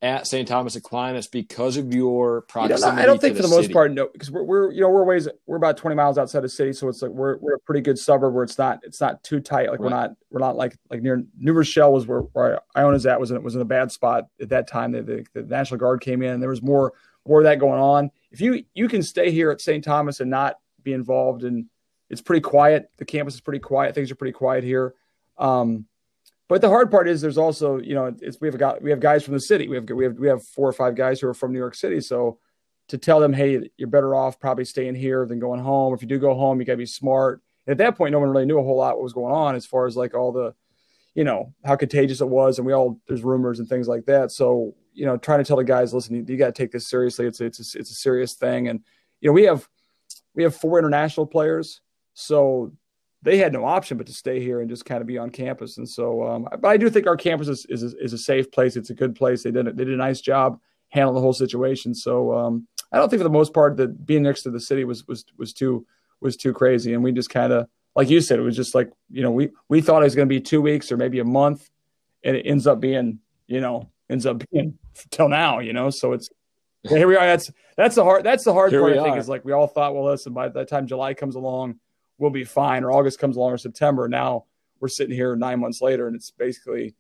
at 0.03 0.27
St. 0.27 0.47
Thomas 0.47 0.77
Aquinas 0.77 1.27
because 1.27 1.77
of 1.77 1.93
your 1.95 2.43
proximity. 2.43 2.87
You 2.87 2.93
know, 2.97 3.03
I 3.03 3.07
don't 3.07 3.21
think 3.21 3.37
for 3.37 3.43
the 3.43 3.49
most 3.49 3.73
part, 3.73 3.93
no, 3.93 4.09
because 4.13 4.31
we're, 4.31 4.43
we're, 4.43 4.71
you 4.71 4.83
know 4.83 4.91
we're 4.91 5.05
ways 5.05 5.27
we're 5.47 5.57
about 5.57 5.77
twenty 5.77 5.97
miles 5.97 6.19
outside 6.19 6.41
the 6.41 6.49
city, 6.49 6.73
so 6.73 6.89
it's 6.89 7.01
like 7.01 7.11
we're 7.11 7.39
we're 7.39 7.55
a 7.55 7.59
pretty 7.61 7.81
good 7.81 7.99
suburb 7.99 8.35
where 8.35 8.45
it's 8.45 8.59
not 8.59 8.81
it's 8.83 9.01
not 9.01 9.23
too 9.23 9.41
tight. 9.41 9.71
Like 9.71 9.81
right. 9.81 9.81
we're 9.81 9.89
not 9.89 10.11
we're 10.31 10.41
not 10.41 10.57
like 10.57 10.77
like 10.91 11.03
near 11.03 11.25
New 11.39 11.53
Rochelle 11.53 11.93
was 11.93 12.07
where, 12.07 12.21
where 12.21 12.61
Iona's 12.75 13.07
at 13.07 13.19
was 13.19 13.31
in, 13.31 13.43
was 13.43 13.55
in 13.55 13.61
a 13.63 13.67
bad 13.67 13.91
spot 13.91 14.29
at 14.41 14.51
that 14.51 14.69
time. 14.69 14.93
The, 14.93 15.03
the, 15.03 15.27
the 15.35 15.43
National 15.43 15.79
Guard 15.79 16.03
came 16.03 16.23
in, 16.23 16.35
and 16.35 16.43
there 16.43 16.51
was 16.51 16.63
more 16.63 16.93
more 17.27 17.41
of 17.41 17.45
that 17.45 17.59
going 17.59 17.81
on. 17.81 18.11
If 18.31 18.41
you 18.41 18.65
you 18.75 18.89
can 18.89 19.03
stay 19.03 19.31
here 19.31 19.51
at 19.51 19.61
St. 19.61 19.83
Thomas 19.83 20.21
and 20.21 20.31
not 20.31 20.59
be 20.83 20.93
involved, 20.93 21.43
and 21.43 21.67
it's 22.11 22.21
pretty 22.21 22.43
quiet. 22.43 22.91
The 22.99 23.07
campus 23.07 23.35
is 23.35 23.41
pretty 23.41 23.61
quiet. 23.61 23.95
Things 23.95 24.11
are 24.11 24.17
pretty 24.17 24.33
quiet 24.33 24.63
here. 24.63 24.95
Um, 25.39 25.87
but 26.49 26.61
the 26.61 26.69
hard 26.69 26.91
part 26.91 27.09
is 27.09 27.21
there's 27.21 27.39
also, 27.39 27.79
you 27.79 27.95
know, 27.95 28.15
it's 28.21 28.41
we 28.41 28.49
have 28.49 28.59
got 28.59 28.81
we 28.81 28.91
have 28.91 29.01
guys 29.01 29.25
from 29.25 29.35
the 29.35 29.41
city. 29.41 29.69
We 29.69 29.77
have 29.77 29.89
we 29.91 30.05
have 30.05 30.19
we 30.19 30.29
have 30.29 30.45
four 30.45 30.69
or 30.69 30.73
five 30.73 30.95
guys 30.95 31.21
who 31.21 31.29
are 31.29 31.35
from 31.35 31.53
New 31.53 31.59
York 31.59 31.75
City. 31.75 32.01
So 32.01 32.39
to 32.89 32.99
tell 32.99 33.19
them, 33.19 33.33
hey, 33.33 33.69
you're 33.77 33.89
better 33.89 34.15
off 34.15 34.39
probably 34.39 34.65
staying 34.65 34.95
here 34.95 35.27
than 35.27 35.41
going 35.41 35.61
home. 35.61 35.93
If 35.93 36.03
you 36.03 36.09
do 36.09 36.19
go 36.19 36.35
home, 36.35 36.61
you 36.61 36.67
got 36.67 36.75
to 36.75 36.79
be 36.79 36.87
smart. 36.87 37.43
And 37.67 37.73
at 37.73 37.79
that 37.79 37.97
point, 37.97 38.13
no 38.13 38.21
one 38.21 38.31
really 38.31 38.47
knew 38.47 38.61
a 38.61 38.63
whole 38.63 38.77
lot 38.77 38.95
what 38.95 39.03
was 39.03 39.13
going 39.13 39.35
on 39.35 39.57
as 39.57 39.67
far 39.67 39.87
as 39.87 39.97
like 39.97 40.15
all 40.15 40.31
the, 40.31 40.55
you 41.15 41.25
know, 41.25 41.53
how 41.65 41.75
contagious 41.75 42.21
it 42.21 42.29
was, 42.29 42.59
and 42.59 42.67
we 42.67 42.73
all 42.73 43.01
there's 43.09 43.25
rumors 43.25 43.59
and 43.59 43.69
things 43.69 43.89
like 43.89 44.05
that. 44.07 44.31
So 44.31 44.75
you 44.97 45.05
know, 45.05 45.17
trying 45.17 45.41
to 45.41 45.45
tell 45.45 45.59
the 45.59 45.65
guys, 45.65 45.93
listen, 45.93 46.15
you, 46.15 46.25
you 46.27 46.37
got 46.37 46.47
to 46.47 46.53
take 46.53 46.73
this 46.73 46.89
seriously. 46.89 47.27
It's 47.27 47.41
it's 47.41 47.75
a, 47.75 47.79
it's 47.79 47.91
a 47.91 47.95
serious 47.95 48.35
thing, 48.35 48.69
and 48.69 48.81
you 49.21 49.29
know, 49.29 49.33
we 49.33 49.45
have 49.45 49.69
we 50.35 50.43
have 50.43 50.55
four 50.55 50.79
international 50.79 51.27
players, 51.27 51.81
so 52.15 52.73
they 53.27 53.37
had 53.37 53.53
no 53.53 53.65
option 53.65 53.99
but 53.99 54.07
to 54.07 54.13
stay 54.13 54.41
here 54.41 54.61
and 54.61 54.71
just 54.71 54.85
kind 54.85 55.01
of 55.01 55.07
be 55.07 55.19
on 55.19 55.31
campus. 55.31 55.79
And 55.79 55.89
so, 55.89 56.27
um, 56.27 56.49
but 56.61 56.69
I 56.69 56.77
do 56.77 56.89
think 56.89 57.07
our 57.07 57.17
campus 57.17 57.49
is, 57.49 57.67
is, 57.69 57.83
is, 57.83 58.13
a 58.13 58.19
safe 58.19 58.51
place. 58.53 58.77
It's 58.77 58.91
a 58.91 58.95
good 58.95 59.15
place. 59.15 59.43
They 59.43 59.51
did, 59.51 59.67
they 59.67 59.85
did 59.85 59.95
a 59.95 59.97
nice 59.97 60.21
job 60.21 60.61
handling 60.91 61.17
the 61.17 61.21
whole 61.21 61.33
situation. 61.33 61.95
So 61.95 62.33
um, 62.33 62.69
I 62.93 62.99
don't 62.99 63.09
think 63.09 63.21
for 63.21 63.25
the 63.25 63.31
most 63.31 63.53
part 63.53 63.77
that 63.79 64.07
being 64.07 64.23
next 64.23 64.43
to 64.45 64.51
the 64.51 64.61
city 64.61 64.85
was, 64.85 65.07
was, 65.09 65.25
was 65.37 65.53
too, 65.53 65.85
was 66.21 66.37
too 66.37 66.53
crazy. 66.53 66.95
And 66.95 67.03
we 67.03 67.13
just 67.13 67.31
kind 67.31 67.53
of 67.53 67.69
like 67.97 68.11
you 68.11 68.21
said, 68.21 68.39
it 68.39 68.43
was 68.43 68.55
just 68.55 68.75
like 68.75 68.93
you 69.11 69.23
know 69.23 69.31
we 69.33 69.51
we 69.69 69.81
thought 69.81 70.03
it 70.03 70.05
was 70.05 70.15
going 70.15 70.29
to 70.29 70.33
be 70.33 70.41
two 70.41 70.61
weeks 70.61 70.93
or 70.93 70.97
maybe 70.97 71.19
a 71.19 71.25
month, 71.25 71.69
and 72.23 72.37
it 72.37 72.43
ends 72.47 72.67
up 72.67 72.79
being 72.79 73.19
you 73.49 73.61
know 73.61 73.91
ends 74.09 74.27
up 74.27 74.45
being 74.53 74.79
till 75.11 75.29
now. 75.29 75.59
You 75.59 75.73
know, 75.73 75.91
so 75.91 76.13
it's 76.13 76.29
here 76.85 77.09
we 77.09 77.17
are. 77.17 77.27
That's 77.27 77.51
that's 77.77 77.95
the 77.97 78.05
hard 78.05 78.23
that's 78.23 78.45
the 78.45 78.53
hard 78.53 78.71
Here 78.71 78.83
part. 78.83 78.93
I 78.93 79.03
think 79.03 79.17
are. 79.17 79.19
is 79.19 79.29
like 79.29 79.45
we 79.45 79.53
all 79.53 79.67
thought, 79.67 79.95
well, 79.95 80.05
listen, 80.05 80.35
by 80.35 80.49
the 80.49 80.65
time 80.65 80.87
July 80.87 81.15
comes 81.15 81.35
along, 81.35 81.81
we'll 82.19 82.31
be 82.31 82.45
fine, 82.45 82.85
or 82.85 82.93
August 82.93 83.19
comes 83.19 83.37
along, 83.37 83.53
or 83.53 83.59
September. 83.59 84.09
Now 84.09 84.45
we're 84.81 84.89
sitting 84.89 85.15
here 85.15 85.35
nine 85.37 85.61
months 85.61 85.81
later, 85.81 86.07
and 86.07 86.17
it's 86.17 86.31
basically 86.31 86.95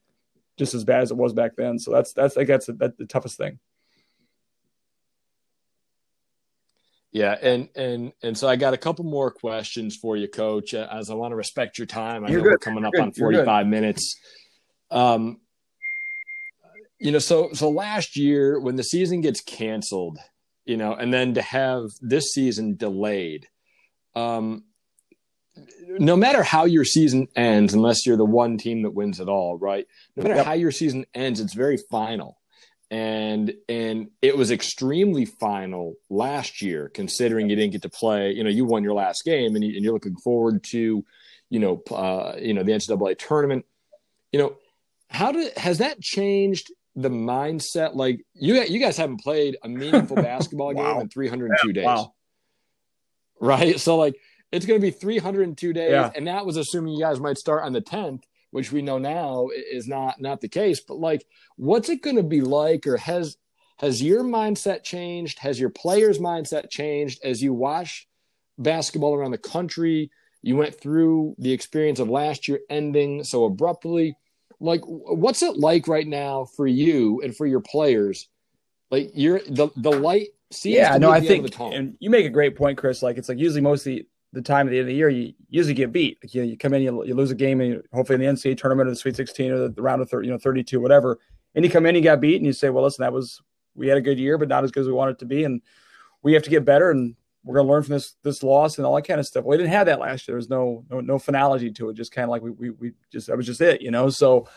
just 0.56 0.74
as 0.74 0.84
bad 0.84 1.02
as 1.02 1.10
it 1.10 1.16
was 1.16 1.32
back 1.32 1.56
then. 1.56 1.78
So 1.78 1.92
that's 1.92 2.12
that's 2.12 2.36
I 2.36 2.40
think 2.40 2.48
that's, 2.48 2.66
that's 2.66 2.96
the 2.96 3.06
toughest 3.06 3.36
thing. 3.36 3.58
Yeah, 7.12 7.36
and 7.40 7.68
and 7.74 8.12
and 8.22 8.36
so 8.36 8.46
I 8.46 8.56
got 8.56 8.74
a 8.74 8.76
couple 8.76 9.04
more 9.04 9.30
questions 9.30 9.96
for 9.96 10.16
you, 10.16 10.28
Coach, 10.28 10.74
uh, 10.74 10.86
as 10.90 11.08
I 11.08 11.14
want 11.14 11.32
to 11.32 11.36
respect 11.36 11.78
your 11.78 11.86
time. 11.86 12.24
I 12.24 12.28
You're 12.28 12.38
know 12.38 12.44
good. 12.44 12.50
we're 12.52 12.58
coming 12.58 12.80
You're 12.80 12.88
up 12.88 12.92
good. 12.92 13.02
on 13.02 13.12
45 13.12 13.66
minutes. 13.66 14.16
Um, 14.90 15.40
you 16.98 17.12
know, 17.12 17.18
so 17.18 17.50
so 17.54 17.70
last 17.70 18.16
year 18.16 18.60
when 18.60 18.76
the 18.76 18.82
season 18.84 19.22
gets 19.22 19.40
canceled, 19.40 20.18
you 20.66 20.76
know, 20.76 20.92
and 20.92 21.12
then 21.12 21.34
to 21.34 21.42
have 21.42 21.88
this 22.02 22.32
season 22.32 22.76
delayed, 22.76 23.46
um, 24.14 24.64
no 25.98 26.16
matter 26.16 26.42
how 26.42 26.64
your 26.64 26.84
season 26.84 27.28
ends, 27.36 27.74
unless 27.74 28.04
you're 28.06 28.16
the 28.16 28.24
one 28.24 28.58
team 28.58 28.82
that 28.82 28.90
wins 28.90 29.20
it 29.20 29.28
all, 29.28 29.56
right? 29.58 29.86
No 30.16 30.22
matter 30.24 30.36
Yep. 30.36 30.46
how 30.46 30.52
your 30.52 30.70
season 30.70 31.06
ends, 31.14 31.40
it's 31.40 31.54
very 31.54 31.76
final 31.76 32.38
and 32.88 33.52
and 33.68 34.10
it 34.22 34.36
was 34.36 34.52
extremely 34.52 35.24
final 35.24 35.94
last 36.08 36.62
year 36.62 36.88
considering 36.94 37.50
you 37.50 37.56
didn't 37.56 37.72
get 37.72 37.82
to 37.82 37.88
play 37.88 38.30
you 38.30 38.44
know 38.44 38.48
you 38.50 38.64
won 38.64 38.84
your 38.84 38.94
last 38.94 39.24
game 39.24 39.56
and, 39.56 39.64
you, 39.64 39.74
and 39.74 39.82
you're 39.82 39.92
looking 39.92 40.14
forward 40.18 40.62
to 40.62 41.04
you 41.50 41.58
know 41.58 41.82
uh, 41.90 42.36
you 42.40 42.54
know 42.54 42.62
the 42.62 42.70
ncaa 42.70 43.18
tournament 43.18 43.64
you 44.30 44.38
know 44.38 44.54
how 45.10 45.32
did 45.32 45.52
has 45.58 45.78
that 45.78 46.00
changed 46.00 46.70
the 46.94 47.08
mindset 47.10 47.96
like 47.96 48.24
you 48.34 48.54
you 48.62 48.78
guys 48.78 48.96
haven't 48.96 49.18
played 49.20 49.56
a 49.64 49.68
meaningful 49.68 50.14
basketball 50.22 50.72
Wow. 50.72 50.92
game 50.92 51.00
in 51.00 51.08
302 51.08 51.72
days 51.72 51.84
Wow. 51.84 52.14
right 53.40 53.80
so 53.80 53.96
like 53.96 54.14
it's 54.52 54.66
going 54.66 54.80
to 54.80 54.84
be 54.86 54.90
302 54.90 55.72
days 55.72 55.90
Yeah. 55.90 56.10
and 56.14 56.26
that 56.26 56.46
was 56.46 56.56
assuming 56.56 56.94
you 56.94 57.00
guys 57.00 57.20
might 57.20 57.38
start 57.38 57.64
on 57.64 57.72
the 57.72 57.82
10th 57.82 58.22
which 58.50 58.72
we 58.72 58.80
know 58.80 58.98
now 58.98 59.48
is 59.52 59.86
not 59.88 60.20
not 60.20 60.40
the 60.40 60.48
case 60.48 60.80
but 60.80 60.98
like 60.98 61.26
what's 61.56 61.88
it 61.88 62.02
going 62.02 62.16
to 62.16 62.22
be 62.22 62.40
like 62.40 62.86
or 62.86 62.96
has 62.96 63.36
has 63.78 64.02
your 64.02 64.24
mindset 64.24 64.84
changed? 64.84 65.38
Has 65.40 65.60
your 65.60 65.68
players 65.68 66.18
mindset 66.18 66.70
changed 66.70 67.20
as 67.22 67.42
you 67.42 67.52
watch 67.52 68.08
basketball 68.58 69.14
around 69.14 69.32
the 69.32 69.38
country? 69.38 70.10
You 70.40 70.56
went 70.56 70.80
through 70.80 71.34
the 71.38 71.52
experience 71.52 71.98
of 71.98 72.08
last 72.08 72.48
year 72.48 72.60
ending 72.70 73.22
so 73.24 73.44
abruptly. 73.44 74.16
Like 74.60 74.80
what's 74.86 75.42
it 75.42 75.58
like 75.58 75.88
right 75.88 76.06
now 76.06 76.46
for 76.56 76.66
you 76.66 77.20
and 77.22 77.36
for 77.36 77.46
your 77.46 77.60
players? 77.60 78.28
Like 78.90 79.10
you're 79.14 79.40
the 79.46 79.68
the 79.76 79.90
light 79.90 80.28
seems 80.50 80.76
yeah, 80.76 80.96
no, 80.96 81.10
I 81.10 81.20
think, 81.20 81.58
and 81.58 81.96
you 81.98 82.08
make 82.08 82.24
a 82.24 82.30
great 82.30 82.56
point, 82.56 82.78
Chris. 82.78 83.02
Like 83.02 83.18
it's 83.18 83.28
like 83.28 83.38
usually 83.38 83.60
most 83.60 83.86
of 83.86 83.92
the, 84.36 84.42
time 84.42 84.66
at 84.66 84.70
the 84.70 84.78
end 84.78 84.84
of 84.84 84.86
the 84.88 84.94
year, 84.94 85.08
you 85.08 85.32
usually 85.48 85.74
get 85.74 85.92
beat. 85.92 86.18
Like, 86.22 86.34
you, 86.34 86.42
you 86.42 86.56
come 86.56 86.74
in, 86.74 86.82
you, 86.82 87.04
you 87.04 87.14
lose 87.14 87.30
a 87.30 87.34
game, 87.34 87.60
and 87.60 87.70
you, 87.70 87.82
hopefully 87.92 88.14
in 88.14 88.20
the 88.20 88.40
NCAA 88.40 88.56
tournament 88.58 88.88
or 88.88 88.90
the 88.90 88.96
Sweet 88.96 89.16
16 89.16 89.50
or 89.50 89.58
the, 89.58 89.68
the 89.70 89.82
round 89.82 90.02
of 90.02 90.10
30, 90.10 90.26
you 90.26 90.32
know 90.32 90.38
32, 90.38 90.80
whatever, 90.80 91.18
and 91.54 91.64
you 91.64 91.70
come 91.70 91.86
in, 91.86 91.94
you 91.94 92.02
got 92.02 92.20
beat, 92.20 92.36
and 92.36 92.46
you 92.46 92.52
say, 92.52 92.68
well, 92.68 92.84
listen, 92.84 93.02
that 93.02 93.12
was 93.12 93.40
we 93.74 93.88
had 93.88 93.98
a 93.98 94.02
good 94.02 94.18
year, 94.18 94.38
but 94.38 94.48
not 94.48 94.64
as 94.64 94.70
good 94.70 94.80
as 94.80 94.86
we 94.86 94.92
wanted 94.92 95.12
it 95.12 95.18
to 95.20 95.26
be, 95.26 95.44
and 95.44 95.62
we 96.22 96.32
have 96.32 96.42
to 96.42 96.50
get 96.50 96.64
better, 96.64 96.90
and 96.90 97.16
we're 97.44 97.54
going 97.54 97.66
to 97.66 97.72
learn 97.72 97.82
from 97.84 97.94
this 97.94 98.16
this 98.22 98.42
loss 98.42 98.76
and 98.76 98.86
all 98.86 98.96
that 98.96 99.06
kind 99.06 99.20
of 99.20 99.26
stuff. 99.26 99.44
Well, 99.44 99.56
we 99.56 99.62
didn't 99.62 99.72
have 99.72 99.86
that 99.86 100.00
last 100.00 100.26
year. 100.26 100.32
There 100.32 100.36
was 100.36 100.50
no 100.50 100.84
no, 100.90 101.00
no 101.00 101.18
finality 101.18 101.70
to 101.72 101.90
it. 101.90 101.94
Just 101.94 102.12
kind 102.12 102.24
of 102.24 102.30
like 102.30 102.42
we, 102.42 102.50
we 102.50 102.70
we 102.70 102.92
just 103.12 103.28
that 103.28 103.36
was 103.36 103.46
just 103.46 103.60
it, 103.60 103.80
you 103.80 103.90
know. 103.90 104.10
So 104.10 104.48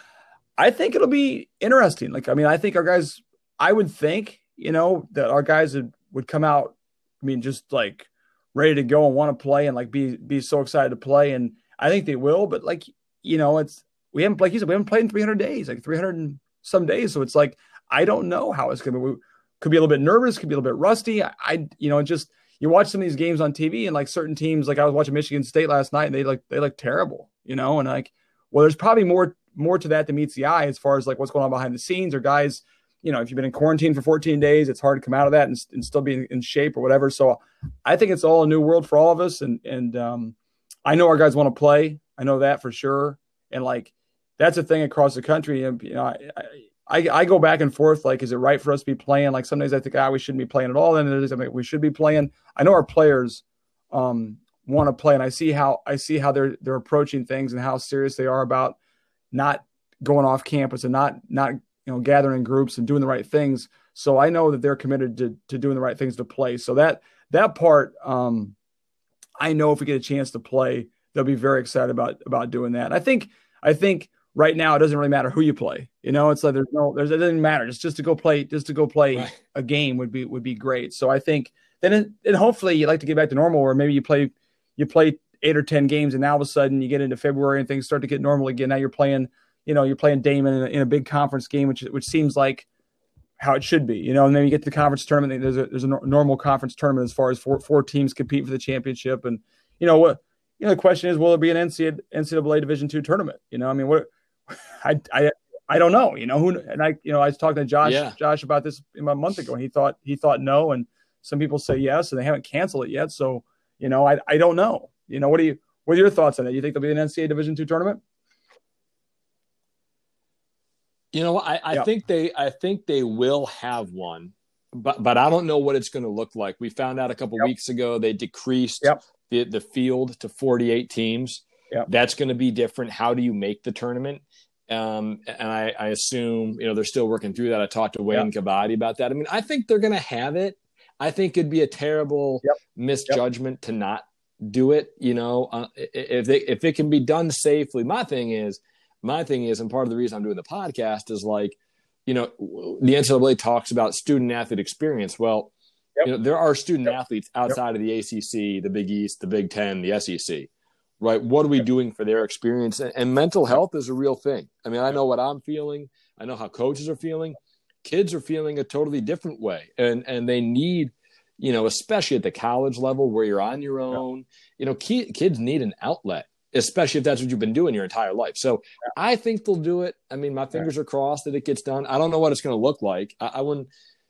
I 0.57 0.71
think 0.71 0.95
it'll 0.95 1.07
be 1.07 1.49
interesting. 1.59 2.11
Like 2.11 2.27
I 2.27 2.33
mean, 2.33 2.47
I 2.47 2.57
think 2.57 2.75
our 2.75 2.83
guys. 2.83 3.21
I 3.61 3.73
would 3.73 3.91
think 3.91 4.41
you 4.55 4.71
know 4.71 5.07
that 5.11 5.29
our 5.29 5.43
guys 5.43 5.75
would, 5.75 5.93
would 6.13 6.27
come 6.27 6.43
out. 6.43 6.75
I 7.21 7.25
mean, 7.25 7.41
just 7.41 7.71
like 7.71 8.07
ready 8.53 8.75
to 8.75 8.83
go 8.83 9.05
and 9.05 9.15
want 9.15 9.37
to 9.37 9.41
play 9.41 9.67
and 9.67 9.75
like 9.75 9.91
be 9.91 10.17
be 10.17 10.41
so 10.41 10.61
excited 10.61 10.89
to 10.89 10.95
play. 10.95 11.33
And 11.33 11.53
I 11.77 11.89
think 11.89 12.05
they 12.05 12.15
will. 12.15 12.47
But 12.47 12.63
like 12.63 12.83
you 13.21 13.37
know, 13.37 13.57
it's 13.57 13.83
we 14.13 14.23
haven't 14.23 14.41
like 14.41 14.53
you 14.53 14.59
said 14.59 14.67
we 14.67 14.73
haven't 14.73 14.87
played 14.87 15.03
in 15.03 15.09
300 15.09 15.35
days, 15.35 15.67
like 15.67 15.83
300 15.83 16.15
and 16.15 16.39
some 16.61 16.85
days. 16.85 17.13
So 17.13 17.21
it's 17.21 17.35
like 17.35 17.57
I 17.89 18.05
don't 18.05 18.29
know 18.29 18.51
how 18.51 18.71
it's 18.71 18.81
to 18.81 18.91
be. 18.91 18.97
We 18.97 19.15
could 19.59 19.71
be 19.71 19.77
a 19.77 19.81
little 19.81 19.93
bit 19.93 20.01
nervous, 20.01 20.37
could 20.37 20.49
be 20.49 20.55
a 20.55 20.57
little 20.57 20.71
bit 20.71 20.79
rusty. 20.79 21.23
I, 21.23 21.33
I 21.39 21.67
you 21.77 21.89
know 21.89 22.01
just 22.01 22.29
you 22.59 22.69
watch 22.69 22.87
some 22.87 23.01
of 23.01 23.07
these 23.07 23.15
games 23.15 23.41
on 23.41 23.53
TV 23.53 23.87
and 23.87 23.93
like 23.93 24.07
certain 24.07 24.35
teams, 24.35 24.67
like 24.67 24.79
I 24.79 24.85
was 24.85 24.93
watching 24.93 25.13
Michigan 25.13 25.43
State 25.43 25.69
last 25.69 25.93
night 25.93 26.05
and 26.05 26.15
they 26.15 26.23
like 26.23 26.41
they 26.49 26.59
look 26.59 26.77
terrible, 26.77 27.29
you 27.43 27.55
know, 27.55 27.79
and 27.79 27.87
like 27.87 28.11
well, 28.51 28.63
there's 28.63 28.75
probably 28.75 29.03
more 29.03 29.35
more 29.55 29.77
to 29.77 29.89
that 29.89 30.07
than 30.07 30.15
meets 30.15 30.35
the 30.35 30.45
eye 30.45 30.65
as 30.65 30.77
far 30.77 30.97
as 30.97 31.07
like 31.07 31.19
what's 31.19 31.31
going 31.31 31.43
on 31.43 31.51
behind 31.51 31.73
the 31.73 31.79
scenes 31.79 32.13
or 32.13 32.19
guys. 32.19 32.63
You 33.01 33.11
know, 33.11 33.21
if 33.21 33.29
you've 33.29 33.35
been 33.35 33.45
in 33.45 33.51
quarantine 33.51 33.93
for 33.93 34.01
14 34.01 34.39
days, 34.39 34.69
it's 34.69 34.79
hard 34.79 35.01
to 35.01 35.05
come 35.05 35.13
out 35.13 35.25
of 35.25 35.31
that 35.31 35.47
and, 35.47 35.57
and 35.71 35.83
still 35.83 36.01
be 36.01 36.13
in, 36.13 36.27
in 36.31 36.41
shape 36.41 36.75
or 36.75 36.81
whatever. 36.81 37.09
So 37.09 37.39
I 37.85 37.95
think 37.95 38.11
it's 38.11 38.23
all 38.23 38.43
a 38.43 38.47
new 38.47 38.59
world 38.59 38.87
for 38.87 38.97
all 38.97 39.11
of 39.11 39.19
us. 39.19 39.41
And, 39.41 39.59
and, 39.65 39.95
um, 39.95 40.35
I 40.83 40.95
know 40.95 41.07
our 41.07 41.17
guys 41.17 41.35
want 41.35 41.53
to 41.53 41.57
play. 41.57 41.99
I 42.17 42.23
know 42.23 42.39
that 42.39 42.61
for 42.61 42.71
sure. 42.71 43.17
And 43.51 43.63
like, 43.63 43.93
that's 44.37 44.57
a 44.57 44.63
thing 44.63 44.83
across 44.83 45.15
the 45.15 45.21
country. 45.21 45.63
And, 45.63 45.81
you 45.83 45.93
know, 45.93 46.05
I, 46.05 46.17
I, 46.87 47.09
I 47.11 47.25
go 47.25 47.39
back 47.39 47.61
and 47.61 47.73
forth. 47.73 48.05
Like, 48.05 48.23
is 48.23 48.31
it 48.31 48.37
right 48.37 48.59
for 48.59 48.73
us 48.73 48.81
to 48.81 48.85
be 48.85 48.95
playing? 48.95 49.31
Like 49.31 49.45
some 49.45 49.59
days 49.59 49.73
I 49.73 49.79
think, 49.79 49.95
ah, 49.95 50.09
we 50.09 50.19
shouldn't 50.19 50.39
be 50.39 50.45
playing 50.45 50.69
at 50.69 50.75
all. 50.75 50.93
Then 50.93 51.09
there's, 51.09 51.31
I 51.31 51.35
mean, 51.35 51.53
we 51.53 51.63
should 51.63 51.81
be 51.81 51.91
playing. 51.91 52.31
I 52.55 52.63
know 52.63 52.71
our 52.71 52.83
players, 52.83 53.43
um, 53.91 54.37
want 54.65 54.87
to 54.87 54.93
play 54.93 55.15
and 55.15 55.23
I 55.23 55.29
see 55.29 55.51
how, 55.51 55.79
I 55.87 55.95
see 55.95 56.19
how 56.19 56.31
they're, 56.31 56.55
they're 56.61 56.75
approaching 56.75 57.25
things 57.25 57.53
and 57.53 57.61
how 57.61 57.77
serious 57.77 58.15
they 58.15 58.27
are 58.27 58.41
about 58.41 58.77
not 59.31 59.65
going 60.03 60.27
off 60.27 60.43
campus 60.43 60.83
and 60.83 60.91
not, 60.91 61.15
not, 61.27 61.53
you 61.85 61.93
know, 61.93 61.99
gathering 61.99 62.43
groups 62.43 62.77
and 62.77 62.87
doing 62.87 63.01
the 63.01 63.07
right 63.07 63.25
things. 63.25 63.69
So 63.93 64.17
I 64.17 64.29
know 64.29 64.51
that 64.51 64.61
they're 64.61 64.75
committed 64.75 65.17
to, 65.17 65.37
to 65.49 65.57
doing 65.57 65.75
the 65.75 65.81
right 65.81 65.97
things 65.97 66.15
to 66.17 66.25
play. 66.25 66.57
So 66.57 66.75
that, 66.75 67.01
that 67.31 67.55
part, 67.55 67.93
um, 68.03 68.55
I 69.39 69.53
know 69.53 69.71
if 69.71 69.79
we 69.79 69.85
get 69.85 69.95
a 69.95 69.99
chance 69.99 70.31
to 70.31 70.39
play, 70.39 70.87
they'll 71.13 71.23
be 71.23 71.35
very 71.35 71.59
excited 71.61 71.89
about, 71.89 72.21
about 72.25 72.51
doing 72.51 72.73
that. 72.73 72.85
And 72.85 72.93
I 72.93 72.99
think, 72.99 73.29
I 73.63 73.73
think 73.73 74.09
right 74.35 74.55
now 74.55 74.75
it 74.75 74.79
doesn't 74.79 74.97
really 74.97 75.09
matter 75.09 75.29
who 75.29 75.41
you 75.41 75.53
play. 75.53 75.89
You 76.03 76.11
know, 76.11 76.29
it's 76.29 76.43
like 76.43 76.53
there's 76.53 76.67
no, 76.71 76.93
there's, 76.95 77.11
it 77.11 77.17
doesn't 77.17 77.41
matter. 77.41 77.65
Just, 77.67 77.81
just 77.81 77.97
to 77.97 78.03
go 78.03 78.15
play, 78.15 78.43
just 78.43 78.67
to 78.67 78.73
go 78.73 78.85
play 78.87 79.17
Right. 79.17 79.41
a 79.55 79.63
game 79.63 79.97
would 79.97 80.11
be, 80.11 80.25
would 80.25 80.43
be 80.43 80.55
great. 80.55 80.93
So 80.93 81.09
I 81.09 81.19
think 81.19 81.51
then, 81.81 81.93
it, 81.93 82.09
then 82.23 82.33
hopefully 82.35 82.75
you 82.75 82.87
like 82.87 82.99
to 83.01 83.05
get 83.05 83.15
back 83.15 83.29
to 83.29 83.35
normal 83.35 83.61
or 83.61 83.73
maybe 83.73 83.93
you 83.93 84.01
play, 84.01 84.31
you 84.75 84.85
play 84.85 85.17
eight 85.41 85.57
or 85.57 85.63
10 85.63 85.87
games 85.87 86.13
and 86.13 86.21
now 86.21 86.31
all 86.31 86.35
of 86.35 86.41
a 86.41 86.45
sudden 86.45 86.81
you 86.81 86.87
get 86.89 87.01
into 87.01 87.17
February 87.17 87.59
and 87.59 87.67
things 87.67 87.85
start 87.85 88.01
to 88.01 88.07
get 88.07 88.21
normal 88.21 88.47
again. 88.49 88.69
Now 88.69 88.75
you're 88.75 88.89
playing, 88.89 89.29
you 89.69 89.75
know, 89.75 89.83
you're 89.83 89.95
playing 89.95 90.23
Daemen 90.23 90.57
in 90.57 90.63
a, 90.63 90.65
in 90.65 90.81
a 90.81 90.85
big 90.87 91.05
conference 91.05 91.47
game, 91.47 91.67
which, 91.67 91.81
which 91.81 92.03
seems 92.03 92.35
like, 92.35 92.65
how 93.37 93.53
it 93.53 93.63
should 93.63 93.85
be, 93.85 93.99
you 93.99 94.15
know, 94.15 94.25
and 94.25 94.35
then 94.35 94.43
you 94.43 94.49
get 94.49 94.63
to 94.63 94.65
the 94.65 94.75
conference 94.75 95.05
tournament. 95.05 95.43
There's 95.43 95.57
a 95.57 95.67
there's 95.67 95.83
a 95.83 95.87
normal 95.87 96.37
conference 96.37 96.73
tournament 96.73 97.05
as 97.05 97.13
far 97.13 97.29
as 97.29 97.37
four 97.37 97.59
four 97.59 97.83
teams 97.83 98.15
compete 98.15 98.45
for 98.45 98.51
the 98.51 98.57
championship, 98.57 99.25
and 99.25 99.39
you 99.77 99.85
know 99.85 99.99
what, 99.99 100.17
you 100.57 100.65
know, 100.65 100.71
the 100.71 100.81
question 100.81 101.11
is, 101.11 101.19
will 101.19 101.29
there 101.29 101.37
be 101.37 101.51
an 101.51 101.55
NCAA, 101.55 101.99
NCAA 102.13 102.61
Division 102.61 102.87
two 102.87 103.03
tournament? 103.03 103.39
You 103.51 103.59
know, 103.59 103.69
I 103.69 103.73
mean, 103.73 103.87
what, 103.87 104.07
I 104.83 104.99
I 105.13 105.31
I 105.69 105.77
don't 105.77 105.91
know, 105.91 106.15
you 106.15 106.25
know, 106.25 106.39
who 106.39 106.59
and 106.59 106.81
I 106.83 106.95
you 107.03 107.13
know 107.13 107.21
I 107.21 107.27
was 107.27 107.37
talking 107.37 107.55
to 107.57 107.65
Josh 107.65 107.93
Yeah. 107.93 108.11
Josh 108.17 108.41
about 108.41 108.63
this 108.63 108.81
a 108.97 109.01
month 109.01 109.37
ago, 109.37 109.53
and 109.53 109.61
he 109.61 109.69
thought 109.69 109.97
he 110.01 110.15
thought 110.15 110.41
no, 110.41 110.71
and 110.71 110.87
some 111.21 111.37
people 111.37 111.59
say 111.59 111.77
yes, 111.77 112.11
and 112.11 112.19
they 112.19 112.25
haven't 112.25 112.43
canceled 112.43 112.85
it 112.85 112.89
yet, 112.89 113.11
so 113.11 113.43
you 113.77 113.87
know, 113.87 114.05
I 114.05 114.19
I 114.27 114.37
don't 114.37 114.57
know, 114.57 114.89
you 115.07 115.19
know, 115.21 115.29
what 115.29 115.37
do 115.37 115.45
you 115.45 115.59
what 115.85 115.93
are 115.93 115.97
your 116.01 116.09
thoughts 116.09 116.39
on 116.39 116.47
it? 116.47 116.53
You 116.53 116.61
think 116.61 116.73
there'll 116.73 116.93
be 116.93 116.99
an 116.99 117.07
NCAA 117.07 117.29
Division 117.29 117.55
two 117.55 117.65
tournament? 117.65 118.01
You 121.11 121.23
know, 121.23 121.39
I, 121.39 121.59
I 121.63 121.75
Yeah. 121.75 121.83
think 121.83 122.07
they 122.07 122.31
I 122.35 122.49
think 122.49 122.85
they 122.85 123.03
will 123.03 123.47
have 123.47 123.89
one, 123.91 124.33
but 124.73 125.01
but 125.01 125.17
I 125.17 125.29
don't 125.29 125.47
know 125.47 125.57
what 125.57 125.75
it's 125.75 125.89
going 125.89 126.03
to 126.03 126.09
look 126.09 126.35
like. 126.35 126.55
We 126.59 126.69
found 126.69 126.99
out 126.99 127.09
a 127.11 127.15
couple 127.15 127.37
Yep. 127.39 127.47
weeks 127.47 127.69
ago 127.69 127.97
they 127.97 128.13
decreased 128.13 128.83
Yep. 128.83 129.03
the 129.31 129.43
the 129.45 129.61
field 129.61 130.19
to 130.19 130.29
48 130.29 130.89
teams. 130.89 131.43
Yep. 131.71 131.87
That's 131.89 132.13
going 132.15 132.29
to 132.29 132.35
be 132.35 132.51
different. 132.51 132.91
How 132.91 133.13
do 133.13 133.21
you 133.23 133.33
make 133.33 133.63
the 133.63 133.71
tournament? 133.71 134.21
Um, 134.69 135.21
and 135.27 135.47
I, 135.49 135.73
I 135.79 135.87
assume 135.87 136.57
you 136.59 136.67
know 136.67 136.75
they're 136.75 136.83
still 136.83 137.07
working 137.07 137.33
through 137.33 137.49
that. 137.49 137.61
I 137.61 137.65
talked 137.65 137.95
to 137.95 138.03
Wayne 138.03 138.31
Kabadi 138.31 138.75
about 138.75 138.97
that. 138.97 139.09
I 139.11 139.15
mean, 139.15 139.25
I 139.31 139.41
think 139.41 139.67
they're 139.67 139.79
going 139.79 139.93
to 139.93 139.99
have 139.99 140.35
it. 140.35 140.59
I 140.99 141.09
think 141.09 141.37
it'd 141.37 141.49
be 141.49 141.61
a 141.61 141.67
terrible 141.67 142.41
Yep. 142.43 142.55
misjudgment 142.75 143.63
to 143.63 143.71
not 143.71 144.03
do 144.51 144.73
it. 144.73 144.91
You 144.99 145.15
know, 145.15 145.45
uh, 145.51 145.67
if 145.75 146.27
they 146.27 146.37
if 146.41 146.63
it 146.63 146.75
can 146.75 146.91
be 146.91 146.99
done 146.99 147.31
safely. 147.31 147.83
My 147.83 148.03
thing 148.03 148.29
is, 148.31 148.59
my 149.01 149.23
thing 149.23 149.45
is, 149.45 149.59
and 149.59 149.69
part 149.69 149.85
of 149.87 149.89
the 149.89 149.95
reason 149.95 150.15
I'm 150.17 150.23
doing 150.23 150.35
the 150.35 150.43
podcast 150.43 151.09
is 151.11 151.23
like, 151.23 151.51
you 152.05 152.13
know, 152.13 152.31
the 152.81 152.95
NCAA 152.95 153.37
talks 153.37 153.71
about 153.71 153.93
student 153.95 154.31
athlete 154.31 154.59
experience. 154.59 155.17
Well, 155.19 155.51
Yep. 155.97 156.05
you 156.07 156.11
know, 156.13 156.23
there 156.23 156.37
are 156.37 156.55
student 156.55 156.87
athletes 156.87 157.29
outside 157.35 157.75
of 157.75 157.81
the 157.81 157.91
ACC, 157.99 158.61
the 158.63 158.69
Big 158.69 158.89
East, 158.89 159.19
the 159.19 159.27
Big 159.27 159.49
Ten, 159.49 159.81
the 159.81 159.99
SEC, 159.99 160.47
right? 161.01 161.21
What 161.21 161.45
are 161.45 161.49
we 161.49 161.59
doing 161.59 161.91
for 161.91 162.05
their 162.05 162.23
experience? 162.23 162.79
And, 162.79 162.93
and 162.95 163.13
mental 163.13 163.45
health 163.45 163.75
is 163.75 163.89
a 163.89 163.93
real 163.93 164.15
thing. 164.15 164.47
I 164.65 164.69
mean, 164.69 164.79
I 164.79 164.91
know 164.91 165.05
what 165.05 165.19
I'm 165.19 165.41
feeling. 165.41 165.89
I 166.17 166.23
know 166.23 166.37
how 166.37 166.47
coaches 166.47 166.87
are 166.87 166.95
feeling. 166.95 167.35
Kids 167.83 168.13
are 168.13 168.21
feeling 168.21 168.59
a 168.59 168.63
totally 168.63 169.01
different 169.01 169.41
way, 169.41 169.71
and 169.77 170.07
and 170.07 170.29
they 170.29 170.39
need, 170.39 170.91
you 171.37 171.51
know, 171.51 171.65
especially 171.65 172.15
at 172.17 172.23
the 172.23 172.31
college 172.31 172.77
level 172.77 173.11
where 173.11 173.25
you're 173.25 173.41
on 173.41 173.61
your 173.61 173.81
own. 173.81 174.25
You 174.57 174.67
know, 174.67 174.75
ki- 174.75 175.11
kids 175.11 175.37
need 175.37 175.61
an 175.61 175.73
outlet, 175.81 176.27
especially 176.53 176.99
if 176.99 177.03
that's 177.03 177.21
what 177.21 177.29
you've 177.29 177.39
been 177.39 177.53
doing 177.53 177.73
your 177.73 177.83
entire 177.83 178.13
life. 178.13 178.37
So 178.37 178.61
I 178.97 179.15
think 179.15 179.45
they'll 179.45 179.55
do 179.55 179.83
it. 179.83 179.95
I 180.09 180.15
mean, 180.15 180.33
my 180.33 180.45
fingers 180.45 180.77
are 180.77 180.83
crossed 180.83 181.25
that 181.25 181.35
it 181.35 181.45
gets 181.45 181.61
done. 181.61 181.85
I 181.85 181.97
don't 181.97 182.11
know 182.11 182.19
what 182.19 182.31
it's 182.31 182.41
going 182.41 182.55
to 182.55 182.61
look 182.61 182.81
like. 182.81 183.15
I, 183.19 183.27
I, 183.35 183.41
wouldn't, 183.41 183.67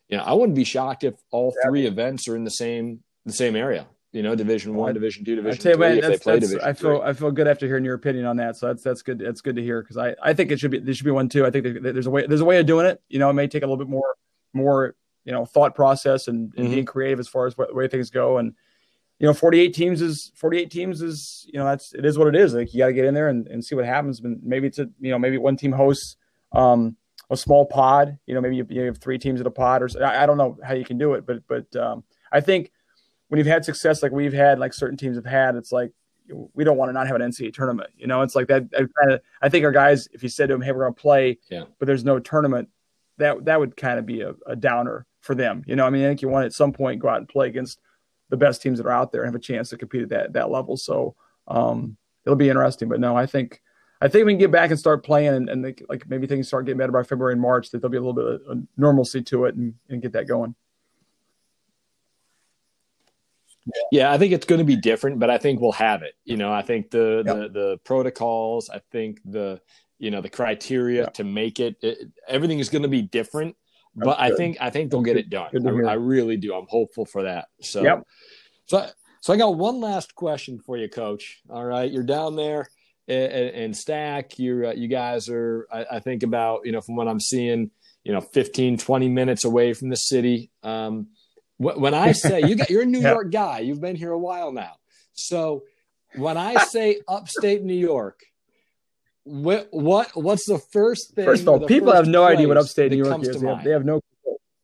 you 0.07 0.17
know, 0.17 0.23
I 0.23 0.33
wouldn't 0.33 0.55
be 0.55 0.63
shocked 0.63 1.03
if 1.03 1.15
all 1.31 1.53
three 1.63 1.85
events 1.85 2.27
are 2.27 2.35
in 2.35 2.43
the 2.43 2.51
same 2.51 3.01
the 3.25 3.33
same 3.33 3.55
area. 3.55 3.87
You 4.11 4.23
know, 4.23 4.33
Division 4.33 4.73
One, 4.73 4.93
Division 4.95 5.23
Two, 5.23 5.35
Division 5.35 5.61
Three. 5.61 5.75
Man, 5.75 5.97
if 5.99 6.03
they 6.03 6.17
play 6.17 6.39
Division 6.39 6.61
I 6.63 6.73
feel 6.73 7.01
I 7.03 7.13
feel 7.13 7.29
good 7.29 7.47
after 7.47 7.67
hearing 7.67 7.85
your 7.85 7.93
opinion 7.93 8.25
on 8.25 8.37
that. 8.37 8.55
So 8.55 8.67
that's 8.67 8.81
that's 8.81 9.03
good. 9.03 9.19
That's 9.19 9.41
good 9.41 9.55
to 9.57 9.61
hear 9.61 9.83
because 9.83 9.97
I, 9.97 10.15
I 10.23 10.33
think 10.33 10.49
it 10.49 10.59
should 10.59 10.71
be 10.71 10.79
there 10.79 10.93
should 10.95 11.05
be 11.05 11.11
one 11.11 11.29
too. 11.29 11.45
I 11.45 11.51
think 11.51 11.83
there's 11.83 12.07
a 12.07 12.09
way 12.09 12.25
there's 12.25 12.41
a 12.41 12.45
way 12.45 12.59
of 12.59 12.65
doing 12.65 12.87
it. 12.87 12.99
You 13.07 13.19
know, 13.19 13.29
it 13.29 13.33
may 13.33 13.47
take 13.47 13.61
a 13.61 13.67
little 13.67 13.77
bit 13.77 13.87
more 13.87 14.15
more 14.51 14.95
you 15.25 15.31
know 15.31 15.45
thought 15.45 15.75
process 15.75 16.27
and, 16.27 16.51
and 16.55 16.65
mm-hmm. 16.65 16.73
being 16.73 16.85
creative 16.85 17.19
as 17.19 17.27
far 17.27 17.45
as 17.45 17.55
what, 17.55 17.67
the 17.69 17.75
way 17.75 17.87
things 17.87 18.09
go 18.09 18.39
and 18.39 18.55
you 19.19 19.27
know 19.27 19.33
48 19.33 19.73
teams 19.73 20.01
is 20.01 20.31
48 20.35 20.71
teams 20.71 21.01
is 21.01 21.45
you 21.51 21.59
know 21.59 21.65
that's 21.65 21.93
it 21.93 22.05
is 22.05 22.17
what 22.17 22.27
it 22.27 22.35
is 22.35 22.53
like 22.53 22.73
you 22.73 22.79
got 22.79 22.87
to 22.87 22.93
get 22.93 23.05
in 23.05 23.13
there 23.13 23.27
and, 23.27 23.47
and 23.47 23.63
see 23.63 23.75
what 23.75 23.85
happens 23.85 24.19
but 24.19 24.31
maybe 24.41 24.67
it's 24.67 24.79
a 24.79 24.89
you 24.99 25.11
know 25.11 25.19
maybe 25.19 25.37
one 25.37 25.57
team 25.57 25.71
hosts 25.71 26.15
um 26.53 26.95
a 27.29 27.37
small 27.37 27.65
pod 27.65 28.17
you 28.25 28.33
know 28.33 28.41
maybe 28.41 28.55
you, 28.55 28.65
you 28.69 28.83
have 28.83 28.97
three 28.97 29.17
teams 29.17 29.39
at 29.39 29.47
a 29.47 29.51
pod 29.51 29.83
or 29.83 29.89
I, 30.03 30.23
I, 30.23 30.25
don't 30.25 30.37
know 30.37 30.57
how 30.63 30.73
you 30.73 30.85
can 30.85 30.97
do 30.97 31.13
it 31.13 31.25
but 31.25 31.43
but 31.47 31.75
um 31.75 32.03
i 32.31 32.41
think 32.41 32.71
when 33.27 33.37
you've 33.37 33.47
had 33.47 33.65
success 33.65 34.01
like 34.01 34.11
we've 34.11 34.33
had 34.33 34.57
like 34.57 34.73
certain 34.73 34.97
teams 34.97 35.17
have 35.17 35.25
had 35.25 35.55
it's 35.55 35.71
like 35.71 35.91
we 36.53 36.63
don't 36.63 36.77
want 36.77 36.89
to 36.89 36.93
not 36.93 37.07
have 37.07 37.15
an 37.15 37.23
NCAA 37.23 37.53
tournament. 37.53 37.89
You 37.97 38.07
know, 38.07 38.21
it's 38.21 38.35
like 38.35 38.47
that. 38.47 38.71
kind 38.71 39.13
of, 39.13 39.21
I 39.41 39.49
think 39.49 39.65
our 39.65 39.71
guys, 39.71 40.07
if 40.13 40.21
you 40.21 40.29
said 40.29 40.49
to 40.49 40.53
them, 40.53 40.61
"Hey, 40.61 40.71
we're 40.71 40.83
going 40.83 40.93
to 40.93 41.01
play," 41.01 41.39
yeah. 41.49 41.63
but 41.79 41.87
there's 41.87 42.05
no 42.05 42.19
tournament, 42.19 42.69
that 43.17 43.45
that 43.45 43.59
would 43.59 43.77
kind 43.77 43.99
of 43.99 44.05
be 44.05 44.21
a, 44.21 44.33
a, 44.47 44.55
downer 44.55 45.05
for 45.21 45.35
them. 45.35 45.63
You 45.67 45.75
know, 45.75 45.85
I 45.85 45.89
mean, 45.89 46.03
I 46.03 46.07
think 46.07 46.21
you 46.21 46.29
want 46.29 46.45
at 46.45 46.53
some 46.53 46.71
point 46.71 47.01
go 47.01 47.09
out 47.09 47.17
and 47.17 47.27
play 47.27 47.47
against 47.47 47.79
the 48.29 48.37
best 48.37 48.61
teams 48.61 48.77
that 48.77 48.87
are 48.87 48.91
out 48.91 49.11
there 49.11 49.21
and 49.21 49.27
have 49.27 49.39
a 49.39 49.43
chance 49.43 49.69
to 49.69 49.77
compete 49.77 50.03
at 50.03 50.09
that 50.09 50.33
that 50.33 50.49
level. 50.49 50.77
So 50.77 51.15
um, 51.47 51.97
it'll 52.25 52.35
be 52.35 52.49
interesting. 52.49 52.89
But 52.89 52.99
no, 52.99 53.15
I 53.15 53.25
think 53.25 53.61
I 54.01 54.07
think 54.07 54.25
we 54.25 54.33
can 54.33 54.39
get 54.39 54.51
back 54.51 54.69
and 54.69 54.79
start 54.79 55.03
playing, 55.03 55.33
and, 55.33 55.49
and 55.49 55.65
they, 55.65 55.75
like 55.89 56.07
maybe 56.07 56.27
things 56.27 56.47
start 56.47 56.65
getting 56.65 56.77
better 56.77 56.91
by 56.91 57.03
February 57.03 57.33
and 57.33 57.41
March. 57.41 57.71
That 57.71 57.79
there'll 57.81 57.91
be 57.91 57.97
a 57.97 58.01
little 58.01 58.13
bit 58.13 58.41
of 58.47 58.63
normalcy 58.77 59.21
to 59.23 59.45
it 59.45 59.55
and, 59.55 59.73
and 59.89 60.01
get 60.01 60.13
that 60.13 60.27
going. 60.27 60.55
Yeah, 63.91 64.11
I 64.11 64.17
think 64.17 64.33
it's 64.33 64.45
going 64.45 64.59
to 64.59 64.65
be 64.65 64.77
different, 64.77 65.19
but 65.19 65.29
I 65.29 65.37
think 65.37 65.59
we'll 65.59 65.73
have 65.73 66.01
it. 66.01 66.15
You 66.23 66.37
know, 66.37 66.51
I 66.51 66.61
think 66.61 66.91
the 66.91 67.23
yep. 67.25 67.35
the, 67.35 67.49
the 67.49 67.77
protocols, 67.83 68.69
I 68.69 68.81
think 68.91 69.19
the 69.25 69.61
you 69.97 70.11
know 70.11 70.21
the 70.21 70.29
criteria 70.29 71.03
yep. 71.03 71.13
to 71.15 71.23
make 71.23 71.59
it, 71.59 71.75
it 71.81 72.09
everything 72.27 72.59
is 72.59 72.69
going 72.69 72.83
to 72.83 72.87
be 72.87 73.01
different 73.01 73.55
but 73.95 74.19
I 74.19 74.35
think 74.35 74.57
I 74.61 74.69
think 74.69 74.91
they'll 74.91 75.01
get 75.01 75.17
it 75.17 75.29
done. 75.29 75.49
I, 75.53 75.91
I, 75.91 75.93
really 75.93 76.37
do. 76.37 76.53
I'm 76.53 76.67
hopeful 76.69 77.05
for 77.05 77.23
that. 77.23 77.47
So, 77.61 77.81
yep. 77.81 78.03
so, 78.65 78.87
so 79.21 79.33
I 79.33 79.37
got 79.37 79.57
one 79.57 79.81
last 79.81 80.15
question 80.15 80.59
for 80.59 80.77
you, 80.77 80.87
Coach. 80.87 81.41
All 81.49 81.65
right, 81.65 81.91
you're 81.91 82.03
down 82.03 82.35
there 82.35 82.67
in, 83.07 83.71
STAC. 83.71 84.37
You're 84.37 84.67
uh, 84.67 84.73
you 84.73 84.87
guys 84.87 85.27
are. 85.29 85.67
I, 85.71 85.85
I, 85.93 85.99
think 85.99 86.23
about 86.23 86.61
you 86.65 86.71
know 86.71 86.81
from 86.81 86.95
what 86.95 87.07
I'm 87.07 87.19
seeing, 87.19 87.71
you 88.03 88.13
know, 88.13 88.21
15, 88.21 88.77
20 88.77 89.09
minutes 89.09 89.43
away 89.43 89.73
from 89.73 89.89
the 89.89 89.97
city. 89.97 90.51
Um, 90.63 91.07
when 91.57 91.93
I 91.93 92.13
say 92.13 92.41
you 92.47 92.55
got, 92.55 92.69
you're 92.69 92.83
a 92.83 92.85
New 92.85 92.99
yep. 93.01 93.15
York 93.15 93.31
guy. 93.31 93.59
You've 93.59 93.81
been 93.81 93.95
here 93.95 94.11
a 94.11 94.19
while 94.19 94.53
now. 94.53 94.75
So 95.13 95.63
when 96.15 96.37
I 96.37 96.63
say 96.63 97.01
upstate 97.07 97.63
New 97.63 97.73
York, 97.73 98.21
what, 99.29 99.67
what 99.71 100.09
what's 100.15 100.45
the 100.45 100.57
first 100.57 101.13
thing? 101.13 101.25
First 101.25 101.43
of 101.43 101.49
all, 101.49 101.67
people 101.67 101.93
have 101.93 102.07
no 102.07 102.23
idea 102.23 102.47
what 102.47 102.57
upstate 102.57 102.91
New 102.91 102.97
York 102.97 103.21
is. 103.21 103.39
They 103.39 103.47
have, 103.47 103.63
they 103.63 103.71
have, 103.71 103.85
no. 103.85 104.01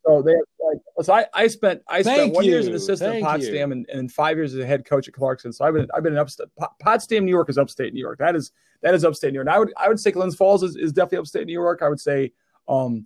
So 0.05 0.21
they 0.21 0.31
have, 0.31 0.41
like, 0.59 1.05
so 1.05 1.13
I, 1.13 1.25
I 1.33 1.47
spent 1.47 1.81
I 1.87 2.01
Thank 2.01 2.17
spent 2.17 2.33
one 2.33 2.45
year 2.45 2.59
as 2.59 2.67
an 2.67 2.73
assistant 2.73 3.13
Thank 3.13 3.25
at 3.25 3.29
Potsdam 3.29 3.71
and, 3.71 3.87
and 3.89 4.11
five 4.11 4.37
years 4.37 4.53
as 4.53 4.59
a 4.59 4.65
head 4.65 4.85
coach 4.85 5.07
at 5.07 5.13
Clarkson. 5.13 5.53
So 5.53 5.65
I've 5.65 5.73
been 5.73 5.87
I've 5.93 6.03
been 6.03 6.13
in 6.13 6.19
upstate 6.19 6.47
Potsdam, 6.81 7.25
New 7.25 7.31
York 7.31 7.49
is 7.49 7.57
upstate 7.57 7.93
New 7.93 7.99
York. 7.99 8.17
That 8.17 8.35
is 8.35 8.51
that 8.81 8.95
is 8.95 9.05
upstate 9.05 9.33
New 9.33 9.37
York. 9.37 9.47
And 9.47 9.55
I 9.55 9.59
would 9.59 9.73
I 9.77 9.87
would 9.87 9.99
say 9.99 10.11
Glens 10.11 10.35
Falls 10.35 10.63
is, 10.63 10.75
is 10.75 10.91
definitely 10.91 11.19
upstate 11.19 11.45
New 11.45 11.53
York. 11.53 11.81
I 11.83 11.89
would 11.89 12.01
say 12.01 12.31
um 12.67 13.05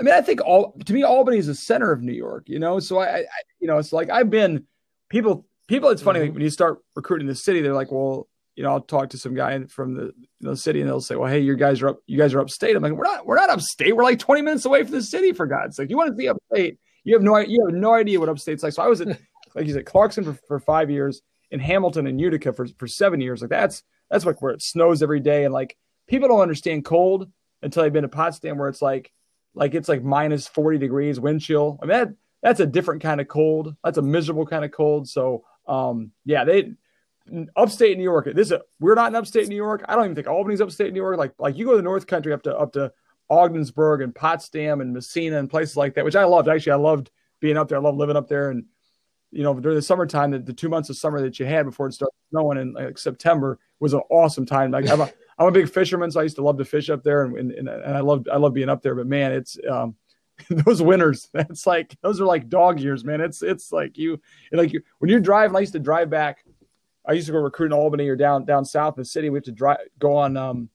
I 0.00 0.02
mean, 0.02 0.14
I 0.14 0.20
think 0.20 0.40
all 0.40 0.72
to 0.84 0.92
me, 0.92 1.04
Albany 1.04 1.38
is 1.38 1.46
the 1.46 1.54
center 1.54 1.92
of 1.92 2.02
New 2.02 2.12
York, 2.12 2.48
you 2.48 2.58
know. 2.58 2.80
So 2.80 2.98
I, 2.98 3.18
I 3.18 3.24
you 3.60 3.66
know, 3.68 3.78
it's 3.78 3.92
like 3.92 4.10
I've 4.10 4.30
been 4.30 4.66
people. 5.08 5.46
People, 5.66 5.90
it's 5.90 6.00
funny 6.00 6.20
mm-hmm. 6.20 6.32
when 6.32 6.42
you 6.42 6.48
start 6.48 6.78
recruiting 6.96 7.26
the 7.26 7.34
city, 7.34 7.60
they're 7.60 7.74
like, 7.74 7.92
"Well, 7.92 8.26
you 8.58 8.64
know, 8.64 8.72
I'll 8.72 8.80
talk 8.80 9.10
to 9.10 9.18
some 9.18 9.34
guy 9.36 9.62
from 9.66 10.12
the 10.40 10.56
city 10.56 10.80
and 10.80 10.90
they'll 10.90 11.00
say, 11.00 11.14
well, 11.14 11.30
hey, 11.30 11.38
you 11.38 11.54
guys 11.54 11.80
are 11.80 11.90
up, 11.90 12.00
you 12.08 12.18
guys 12.18 12.34
are 12.34 12.40
upstate. 12.40 12.74
I'm 12.74 12.82
like, 12.82 12.90
we're 12.90 13.04
not, 13.04 13.24
we're 13.24 13.36
not 13.36 13.50
upstate. 13.50 13.94
We're 13.94 14.02
like 14.02 14.18
20 14.18 14.42
minutes 14.42 14.64
away 14.64 14.82
from 14.82 14.90
the 14.90 15.02
city 15.02 15.32
for 15.32 15.46
God's 15.46 15.76
sake. 15.76 15.90
You 15.90 15.96
want 15.96 16.08
to 16.08 16.16
be 16.16 16.28
upstate. 16.28 16.76
You 17.04 17.14
have 17.14 17.22
no, 17.22 17.38
you 17.38 17.64
have 17.64 17.72
no 17.72 17.94
idea 17.94 18.18
what 18.18 18.28
upstate's 18.28 18.64
like. 18.64 18.72
So 18.72 18.82
I 18.82 18.88
was 18.88 19.00
at, 19.00 19.06
like 19.54 19.68
you 19.68 19.74
said, 19.74 19.86
Clarkson 19.86 20.24
for, 20.24 20.32
for 20.48 20.58
five 20.58 20.90
years 20.90 21.22
in 21.52 21.60
Hamilton 21.60 22.08
and 22.08 22.20
Utica 22.20 22.52
for, 22.52 22.66
for 22.78 22.88
seven 22.88 23.20
years. 23.20 23.42
Like 23.42 23.50
that's, 23.50 23.84
that's 24.10 24.26
like 24.26 24.42
where 24.42 24.50
it 24.50 24.60
snows 24.60 25.04
every 25.04 25.20
day. 25.20 25.44
And 25.44 25.54
like 25.54 25.76
people 26.08 26.26
don't 26.26 26.40
understand 26.40 26.84
cold 26.84 27.30
until 27.62 27.84
they've 27.84 27.92
been 27.92 28.02
to 28.02 28.08
Potsdam 28.08 28.58
where 28.58 28.68
it's 28.68 28.82
like, 28.82 29.12
like 29.54 29.76
it's 29.76 29.88
like 29.88 30.02
minus 30.02 30.48
40 30.48 30.78
degrees 30.78 31.20
wind 31.20 31.42
chill. 31.42 31.78
I 31.80 31.86
mean, 31.86 31.96
that, 31.96 32.08
that's 32.42 32.58
a 32.58 32.66
different 32.66 33.02
kind 33.02 33.20
of 33.20 33.28
cold. 33.28 33.76
That's 33.84 33.98
a 33.98 34.02
miserable 34.02 34.46
kind 34.46 34.64
of 34.64 34.72
cold. 34.72 35.08
So, 35.08 35.44
um, 35.68 36.10
yeah, 36.24 36.42
they, 36.42 36.72
upstate 37.56 37.96
New 37.96 38.04
York. 38.04 38.26
This 38.34 38.48
is 38.48 38.52
a, 38.52 38.62
we're 38.80 38.94
not 38.94 39.08
in 39.08 39.16
upstate 39.16 39.48
New 39.48 39.56
York. 39.56 39.84
I 39.88 39.94
don't 39.94 40.04
even 40.04 40.14
think 40.14 40.26
Albany's 40.26 40.60
upstate 40.60 40.92
New 40.92 41.00
York. 41.00 41.18
Like 41.18 41.34
like 41.38 41.56
you 41.56 41.64
go 41.64 41.72
to 41.72 41.76
the 41.76 41.82
North 41.82 42.06
Country 42.06 42.32
up 42.32 42.42
to 42.42 42.56
up 42.56 42.72
to 42.72 42.92
Ogdensburg 43.30 44.02
and 44.02 44.14
Potsdam 44.14 44.80
and 44.80 44.92
Massena 44.92 45.38
and 45.38 45.50
places 45.50 45.76
like 45.76 45.94
that, 45.94 46.04
which 46.04 46.16
I 46.16 46.24
loved. 46.24 46.48
Actually, 46.48 46.72
I 46.72 46.76
loved 46.76 47.10
being 47.40 47.56
up 47.56 47.68
there. 47.68 47.78
I 47.78 47.80
loved 47.80 47.98
living 47.98 48.16
up 48.16 48.28
there. 48.28 48.50
And 48.50 48.64
you 49.30 49.42
know, 49.42 49.58
during 49.58 49.76
the 49.76 49.82
summertime, 49.82 50.30
the, 50.30 50.38
the 50.38 50.54
two 50.54 50.68
months 50.68 50.88
of 50.88 50.96
summer 50.96 51.20
that 51.20 51.38
you 51.38 51.46
had 51.46 51.66
before 51.66 51.86
it 51.86 51.92
started 51.92 52.14
snowing 52.30 52.58
in 52.58 52.72
like 52.72 52.98
September 52.98 53.58
was 53.78 53.92
an 53.92 54.00
awesome 54.10 54.46
time. 54.46 54.70
Like 54.70 54.88
I'm 54.88 55.02
a, 55.02 55.10
I'm 55.38 55.48
a 55.48 55.52
big 55.52 55.68
fisherman, 55.68 56.10
so 56.10 56.20
I 56.20 56.24
used 56.24 56.36
to 56.36 56.42
love 56.42 56.58
to 56.58 56.64
fish 56.64 56.90
up 56.90 57.02
there, 57.02 57.24
and 57.24 57.36
and, 57.36 57.68
and 57.68 57.96
I 57.96 58.00
loved 58.00 58.28
I 58.28 58.36
love 58.36 58.54
being 58.54 58.68
up 58.68 58.82
there. 58.82 58.94
But 58.94 59.06
man, 59.06 59.32
it's 59.32 59.58
um, 59.70 59.94
those 60.50 60.82
winters. 60.82 61.28
That's 61.32 61.66
like 61.66 61.96
those 62.02 62.20
are 62.20 62.26
like 62.26 62.48
dog 62.48 62.80
years, 62.80 63.04
man. 63.04 63.20
It's 63.20 63.42
it's 63.42 63.70
like 63.70 63.98
you 63.98 64.20
like 64.50 64.72
you 64.72 64.82
when 64.98 65.10
you 65.10 65.20
drive. 65.20 65.54
I 65.54 65.60
used 65.60 65.74
to 65.74 65.78
drive 65.78 66.10
back 66.10 66.44
I 67.06 67.12
used 67.12 67.26
to 67.26 67.32
go 67.32 67.38
recruit 67.38 67.66
in 67.66 67.72
Albany 67.72 68.08
or 68.08 68.16
down 68.16 68.44
down 68.44 68.64
south 68.64 68.96
in 68.96 69.02
the 69.02 69.06
city. 69.06 69.30
We 69.30 69.38
have 69.38 69.44
to 69.44 69.52
drive 69.52 69.78
go 69.98 70.16
on 70.16 70.36
um, 70.36 70.68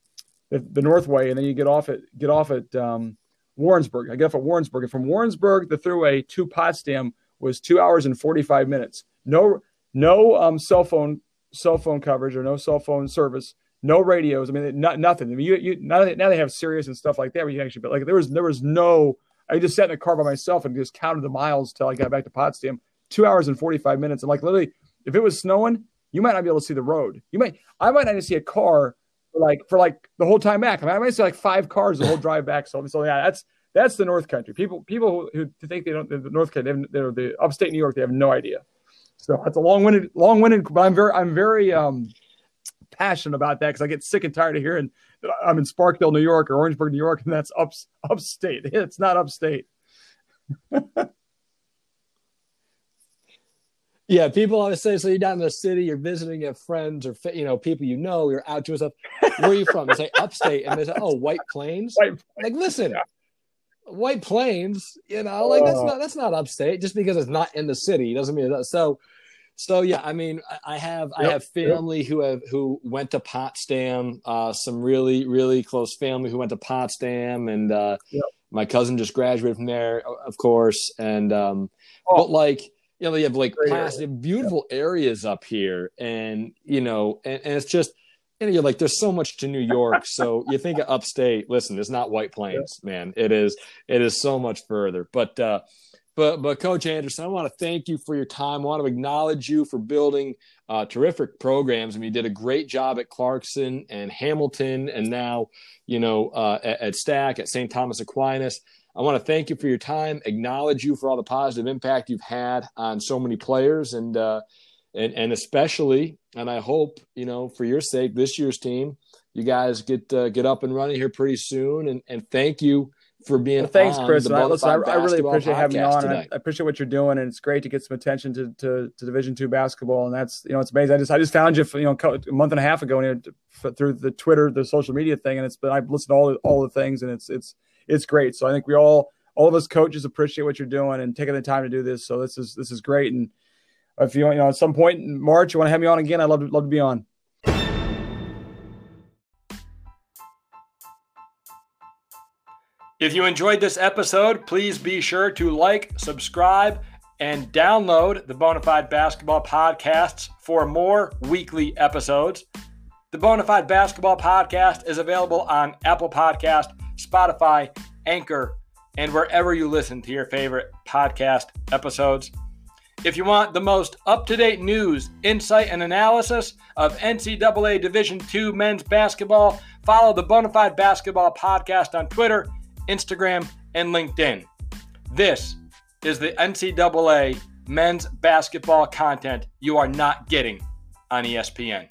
the, 0.50 0.58
the 0.58 0.82
Northway, 0.82 1.30
and 1.30 1.38
then 1.38 1.44
you 1.44 1.54
get 1.54 1.66
off 1.66 1.88
at 1.88 2.00
get 2.16 2.30
off 2.30 2.50
at 2.50 2.74
um, 2.74 3.16
Warrensburg. 3.56 4.10
I 4.10 4.16
get 4.16 4.26
off 4.26 4.34
at 4.34 4.42
Warrensburg, 4.42 4.84
and 4.84 4.90
from 4.90 5.06
Warrensburg 5.06 5.68
the 5.68 5.78
throughway 5.78 6.26
to 6.28 6.46
Potsdam 6.46 7.14
was 7.38 7.60
two 7.60 7.80
hours 7.80 8.06
and 8.06 8.18
forty 8.18 8.42
five 8.42 8.68
minutes. 8.68 9.04
No 9.24 9.60
no 9.92 10.36
um, 10.36 10.58
cell 10.58 10.84
phone 10.84 11.20
cell 11.52 11.78
phone 11.78 12.00
coverage 12.00 12.36
or 12.36 12.42
no 12.42 12.56
cell 12.56 12.78
phone 12.78 13.08
service. 13.08 13.54
No 13.82 14.00
radios. 14.00 14.48
I 14.48 14.54
mean, 14.54 14.80
not, 14.80 14.98
nothing. 14.98 15.30
I 15.30 15.34
mean, 15.34 15.46
you, 15.46 15.56
you 15.56 15.76
now 15.78 16.04
they, 16.04 16.14
now 16.14 16.30
they 16.30 16.38
have 16.38 16.50
Sirius 16.50 16.86
and 16.86 16.96
stuff 16.96 17.18
like 17.18 17.34
that. 17.34 17.44
Where 17.44 17.50
you 17.50 17.60
actually, 17.60 17.82
but 17.82 17.92
like 17.92 18.06
there 18.06 18.14
was 18.14 18.30
there 18.30 18.42
was 18.42 18.62
no. 18.62 19.18
I 19.48 19.58
just 19.58 19.76
sat 19.76 19.90
in 19.90 19.94
a 19.94 19.98
car 19.98 20.16
by 20.16 20.22
myself 20.22 20.64
and 20.64 20.74
just 20.74 20.94
counted 20.94 21.22
the 21.22 21.28
miles 21.28 21.74
till 21.74 21.86
I 21.86 21.94
got 21.94 22.10
back 22.10 22.24
to 22.24 22.30
Potsdam. 22.30 22.80
Two 23.10 23.26
hours 23.26 23.46
and 23.46 23.58
forty 23.58 23.76
five 23.76 24.00
minutes, 24.00 24.22
and 24.22 24.30
like 24.30 24.42
literally, 24.42 24.72
if 25.04 25.14
it 25.14 25.22
was 25.22 25.38
snowing, 25.38 25.84
you 26.14 26.22
might 26.22 26.32
not 26.32 26.44
be 26.44 26.48
able 26.48 26.60
to 26.60 26.64
see 26.64 26.74
the 26.74 26.82
road. 26.82 27.20
You 27.32 27.40
might, 27.40 27.58
I 27.80 27.90
might 27.90 28.04
not 28.04 28.12
even 28.12 28.22
see 28.22 28.36
a 28.36 28.40
car 28.40 28.94
for 29.32 29.40
like 29.40 29.58
for 29.68 29.80
like 29.80 30.08
the 30.18 30.24
whole 30.24 30.38
time 30.38 30.60
back. 30.60 30.80
I, 30.80 30.86
mean, 30.86 30.94
I 30.94 30.98
might 31.00 31.12
see 31.12 31.24
like 31.24 31.34
five 31.34 31.68
cars 31.68 31.98
the 31.98 32.06
whole 32.06 32.16
drive 32.16 32.46
back. 32.46 32.68
So, 32.68 32.86
so 32.86 33.02
yeah, 33.02 33.24
that's 33.24 33.44
that's 33.74 33.96
the 33.96 34.04
North 34.04 34.28
Country. 34.28 34.54
People 34.54 34.84
people 34.84 35.28
who, 35.32 35.50
who 35.60 35.66
think 35.66 35.84
they 35.84 35.90
don't 35.90 36.08
the 36.08 36.30
North 36.30 36.52
Country, 36.52 36.86
they're 36.88 37.10
the 37.10 37.34
upstate 37.40 37.72
New 37.72 37.78
York. 37.78 37.96
They 37.96 38.00
have 38.00 38.12
no 38.12 38.30
idea. 38.30 38.58
So 39.16 39.40
that's 39.42 39.56
a 39.56 39.60
long-winded, 39.60 40.10
long-winded. 40.14 40.72
But 40.72 40.82
I'm 40.82 40.94
very, 40.94 41.12
I'm 41.12 41.34
very 41.34 41.72
um, 41.72 42.10
passionate 42.92 43.34
about 43.34 43.58
that 43.60 43.68
because 43.68 43.82
I 43.82 43.88
get 43.88 44.04
sick 44.04 44.22
and 44.22 44.32
tired 44.32 44.56
of 44.56 44.62
hearing 44.62 44.90
that 45.22 45.32
I'm 45.44 45.58
in 45.58 45.64
Sparkill, 45.64 46.12
New 46.12 46.20
York, 46.20 46.48
or 46.48 46.56
Orangeburg, 46.56 46.92
New 46.92 46.98
York, 46.98 47.22
and 47.24 47.32
that's 47.32 47.50
up 47.58 47.72
upstate. 48.08 48.66
It's 48.72 49.00
not 49.00 49.16
upstate. 49.16 49.66
Yeah, 54.06 54.28
people 54.28 54.60
always 54.60 54.82
say, 54.82 54.98
so 54.98 55.08
you're 55.08 55.18
down 55.18 55.34
in 55.34 55.38
the 55.38 55.50
city, 55.50 55.84
you're 55.84 55.96
visiting 55.96 56.42
your 56.42 56.54
friends 56.54 57.06
or 57.06 57.16
you 57.32 57.44
know 57.44 57.56
people 57.56 57.86
you 57.86 57.96
know, 57.96 58.28
you're 58.28 58.44
out 58.46 58.64
doing 58.64 58.76
stuff. 58.76 58.92
Where 59.38 59.50
are 59.50 59.54
you 59.54 59.64
from? 59.64 59.86
They 59.86 59.94
say 59.94 60.10
upstate, 60.18 60.66
and 60.66 60.78
they 60.78 60.84
say, 60.84 60.92
oh, 61.00 61.14
White 61.14 61.40
Plains. 61.50 61.94
White 61.96 62.20
Like, 62.42 62.52
listen, 62.52 62.90
yeah. 62.90 63.02
White 63.86 64.22
Plains, 64.22 64.98
you 65.06 65.22
know, 65.22 65.46
like 65.46 65.64
that's 65.64 65.78
uh. 65.78 65.84
not 65.84 65.98
that's 65.98 66.16
not 66.16 66.34
upstate. 66.34 66.80
Just 66.80 66.94
because 66.94 67.16
it's 67.16 67.28
not 67.28 67.54
in 67.54 67.66
the 67.66 67.74
city 67.74 68.12
doesn't 68.12 68.34
mean 68.34 68.50
that. 68.50 68.64
So, 68.64 68.98
so 69.56 69.80
yeah, 69.80 70.02
I 70.04 70.12
mean, 70.12 70.42
I 70.66 70.76
have 70.76 71.12
yep, 71.18 71.28
I 71.28 71.32
have 71.32 71.44
family 71.44 71.98
yep. 71.98 72.08
who 72.08 72.20
have 72.20 72.42
who 72.50 72.80
went 72.84 73.10
to 73.12 73.20
Potsdam. 73.20 74.20
Uh, 74.24 74.52
some 74.52 74.82
really 74.82 75.26
really 75.26 75.62
close 75.62 75.96
family 75.96 76.30
who 76.30 76.38
went 76.38 76.50
to 76.50 76.56
Potsdam, 76.58 77.48
and 77.48 77.72
uh, 77.72 77.96
yep. 78.10 78.24
my 78.50 78.66
cousin 78.66 78.98
just 78.98 79.14
graduated 79.14 79.56
from 79.56 79.66
there, 79.66 80.02
of 80.26 80.36
course. 80.36 80.92
And 80.98 81.32
um, 81.32 81.70
oh. 82.06 82.16
but 82.16 82.30
like 82.30 82.60
you 82.98 83.10
know, 83.10 83.16
you 83.16 83.24
have 83.24 83.36
like 83.36 83.54
beautiful 84.20 84.66
yeah. 84.70 84.76
areas 84.76 85.24
up 85.24 85.44
here, 85.44 85.90
and 85.98 86.52
you 86.64 86.80
know, 86.80 87.20
and, 87.24 87.40
and 87.44 87.54
it's 87.54 87.66
just 87.66 87.90
you 88.40 88.46
know, 88.46 88.52
you're 88.52 88.62
like, 88.62 88.78
there's 88.78 88.98
so 88.98 89.12
much 89.12 89.38
to 89.38 89.48
New 89.48 89.60
York. 89.60 90.04
So 90.14 90.44
you 90.48 90.58
think 90.58 90.78
of 90.78 90.88
upstate. 90.88 91.50
Listen, 91.50 91.78
it's 91.78 91.90
not 91.90 92.10
White 92.10 92.32
Plains, 92.32 92.80
yeah. 92.82 92.90
man. 92.90 93.14
It 93.16 93.32
is. 93.32 93.56
It 93.88 94.00
is 94.00 94.20
so 94.20 94.38
much 94.38 94.60
further. 94.68 95.08
But 95.12 95.38
uh, 95.40 95.60
But 96.16 96.42
but 96.42 96.60
Coach 96.60 96.86
Anderson, 96.86 97.24
I 97.24 97.28
want 97.28 97.50
to 97.50 97.54
thank 97.58 97.88
you 97.88 97.98
for 97.98 98.14
your 98.14 98.24
time. 98.24 98.60
I 98.60 98.64
want 98.64 98.82
to 98.82 98.86
acknowledge 98.86 99.48
you 99.48 99.64
for 99.64 99.78
building 99.78 100.34
uh, 100.68 100.84
terrific 100.84 101.40
programs. 101.40 101.96
I 101.96 101.98
mean, 101.98 102.08
you 102.08 102.22
did 102.22 102.26
a 102.26 102.30
great 102.30 102.68
job 102.68 102.98
at 102.98 103.08
Clarkson 103.08 103.86
and 103.90 104.12
Hamilton, 104.12 104.88
and 104.88 105.10
now 105.10 105.48
you 105.86 105.98
know 105.98 106.28
uh, 106.28 106.58
at, 106.62 106.80
at 106.80 106.94
STAC 106.94 107.40
at 107.40 107.48
St. 107.48 107.70
Thomas 107.70 108.00
Aquinas. 108.00 108.60
I 108.96 109.02
want 109.02 109.18
to 109.18 109.24
thank 109.24 109.50
you 109.50 109.56
for 109.56 109.66
your 109.66 109.78
time. 109.78 110.20
Acknowledge 110.24 110.84
you 110.84 110.96
for 110.96 111.08
all 111.08 111.16
the 111.16 111.22
positive 111.22 111.66
impact 111.66 112.10
you've 112.10 112.20
had 112.20 112.66
on 112.76 113.00
so 113.00 113.18
many 113.18 113.36
players, 113.36 113.92
and 113.92 114.16
uh, 114.16 114.40
and 114.94 115.12
and 115.14 115.32
especially, 115.32 116.18
and 116.36 116.48
I 116.48 116.60
hope 116.60 117.00
you 117.14 117.26
know 117.26 117.48
for 117.48 117.64
your 117.64 117.80
sake, 117.80 118.14
this 118.14 118.38
year's 118.38 118.58
team, 118.58 118.96
you 119.32 119.42
guys 119.42 119.82
get 119.82 120.12
uh, 120.12 120.28
get 120.28 120.46
up 120.46 120.62
and 120.62 120.74
running 120.74 120.96
here 120.96 121.08
pretty 121.08 121.36
soon. 121.36 121.88
And 121.88 122.02
and 122.06 122.30
thank 122.30 122.62
you 122.62 122.92
for 123.26 123.38
being 123.38 123.62
well, 123.62 123.72
thanks, 123.72 123.98
Chris. 124.04 124.30
I, 124.30 124.44
listen, 124.44 124.68
I, 124.68 124.74
I, 124.74 124.94
really 124.96 125.18
appreciate 125.18 125.56
having 125.56 125.78
you 125.78 125.82
on. 125.82 126.06
I, 126.06 126.20
I, 126.20 126.26
appreciate 126.32 126.64
what 126.64 126.78
you're 126.78 126.86
doing, 126.86 127.18
and 127.18 127.26
it's 127.26 127.40
great 127.40 127.62
to 127.62 127.68
get 127.68 127.82
some 127.82 127.94
attention 127.94 128.34
to, 128.34 128.52
to, 128.58 128.92
to 128.96 129.04
Division 129.04 129.34
two 129.34 129.48
basketball. 129.48 130.06
And 130.06 130.14
that's 130.14 130.42
you 130.44 130.52
know 130.52 130.60
it's 130.60 130.70
amazing. 130.70 130.94
I 130.94 130.98
just 130.98 131.10
I 131.10 131.18
just 131.18 131.32
found 131.32 131.56
you, 131.56 131.64
for, 131.64 131.78
you 131.78 131.84
know, 131.84 131.96
a 132.00 132.32
month 132.32 132.52
and 132.52 132.60
a 132.60 132.62
half 132.62 132.82
ago 132.82 133.00
you 133.00 133.20
know, 133.62 133.70
through 133.72 133.94
the 133.94 134.10
Twitter, 134.10 134.50
the 134.50 134.64
social 134.64 134.94
media 134.94 135.16
thing, 135.16 135.38
and 135.38 135.46
it's 135.46 135.56
been 135.56 135.70
I've 135.70 135.90
listened 135.90 136.10
to 136.10 136.14
all 136.14 136.34
all 136.44 136.62
the 136.62 136.68
things, 136.68 137.02
and 137.02 137.10
it's 137.10 137.28
it's 137.28 137.56
it's 137.88 138.06
great. 138.06 138.34
So 138.34 138.46
I 138.46 138.52
think 138.52 138.66
we 138.66 138.74
all 138.74 139.10
all 139.34 139.48
of 139.48 139.54
us 139.54 139.66
coaches 139.66 140.04
appreciate 140.04 140.44
what 140.44 140.58
you're 140.58 140.68
doing 140.68 141.00
and 141.00 141.16
taking 141.16 141.34
the 141.34 141.42
time 141.42 141.64
to 141.64 141.68
do 141.68 141.82
this. 141.82 142.06
So 142.06 142.20
this 142.20 142.38
is 142.38 142.54
this 142.54 142.70
is 142.70 142.80
great. 142.80 143.12
And 143.12 143.30
if 144.00 144.14
you 144.14 144.28
you 144.28 144.36
know 144.36 144.48
at 144.48 144.56
some 144.56 144.74
point 144.74 145.00
in 145.00 145.20
March 145.20 145.54
you 145.54 145.58
want 145.58 145.68
to 145.68 145.72
have 145.72 145.80
me 145.80 145.86
on 145.86 145.98
again, 145.98 146.20
I'd 146.20 146.26
love 146.26 146.40
to 146.40 146.46
love 146.46 146.64
to 146.64 146.68
be 146.68 146.80
on. 146.80 147.06
If 153.00 153.12
you 153.12 153.24
enjoyed 153.24 153.60
this 153.60 153.76
episode, 153.76 154.46
please 154.46 154.78
be 154.78 155.00
sure 155.00 155.30
to 155.32 155.50
like, 155.50 155.92
subscribe, 155.98 156.80
and 157.20 157.52
download 157.52 158.26
the 158.26 158.34
Bonafide 158.34 158.88
Basketball 158.88 159.42
podcasts 159.42 160.28
for 160.40 160.64
more 160.64 161.12
weekly 161.20 161.76
episodes. 161.76 162.44
The 163.14 163.20
Bonafide 163.20 163.68
Basketball 163.68 164.16
podcast 164.16 164.88
is 164.88 164.98
available 164.98 165.42
on 165.42 165.76
Apple 165.84 166.10
Podcast, 166.10 166.76
Spotify, 166.96 167.70
Anchor, 168.06 168.56
and 168.98 169.14
wherever 169.14 169.54
you 169.54 169.68
listen 169.68 170.02
to 170.02 170.10
your 170.10 170.24
favorite 170.24 170.72
podcast 170.84 171.44
episodes. 171.70 172.32
If 173.04 173.16
you 173.16 173.24
want 173.24 173.54
the 173.54 173.60
most 173.60 173.94
up 174.06 174.26
to 174.26 174.36
date 174.36 174.60
news, 174.60 175.10
insight, 175.22 175.68
and 175.70 175.84
analysis 175.84 176.54
of 176.76 176.98
NCAA 176.98 177.80
Division 177.80 178.20
II 178.34 178.50
men's 178.50 178.82
basketball, 178.82 179.60
follow 179.86 180.12
the 180.12 180.24
Bonafide 180.24 180.76
Basketball 180.76 181.32
Podcast 181.34 181.96
on 181.96 182.08
Twitter 182.08 182.48
Instagram, 182.88 183.46
and 183.76 183.94
LinkedIn. 183.94 184.44
This 185.12 185.54
is 186.02 186.18
the 186.18 186.32
NCAA 186.32 187.40
men's 187.68 188.06
basketball 188.06 188.88
content 188.88 189.46
you 189.60 189.76
are 189.76 189.86
not 189.86 190.28
getting 190.28 190.60
on 191.12 191.22
ESPN. 191.22 191.88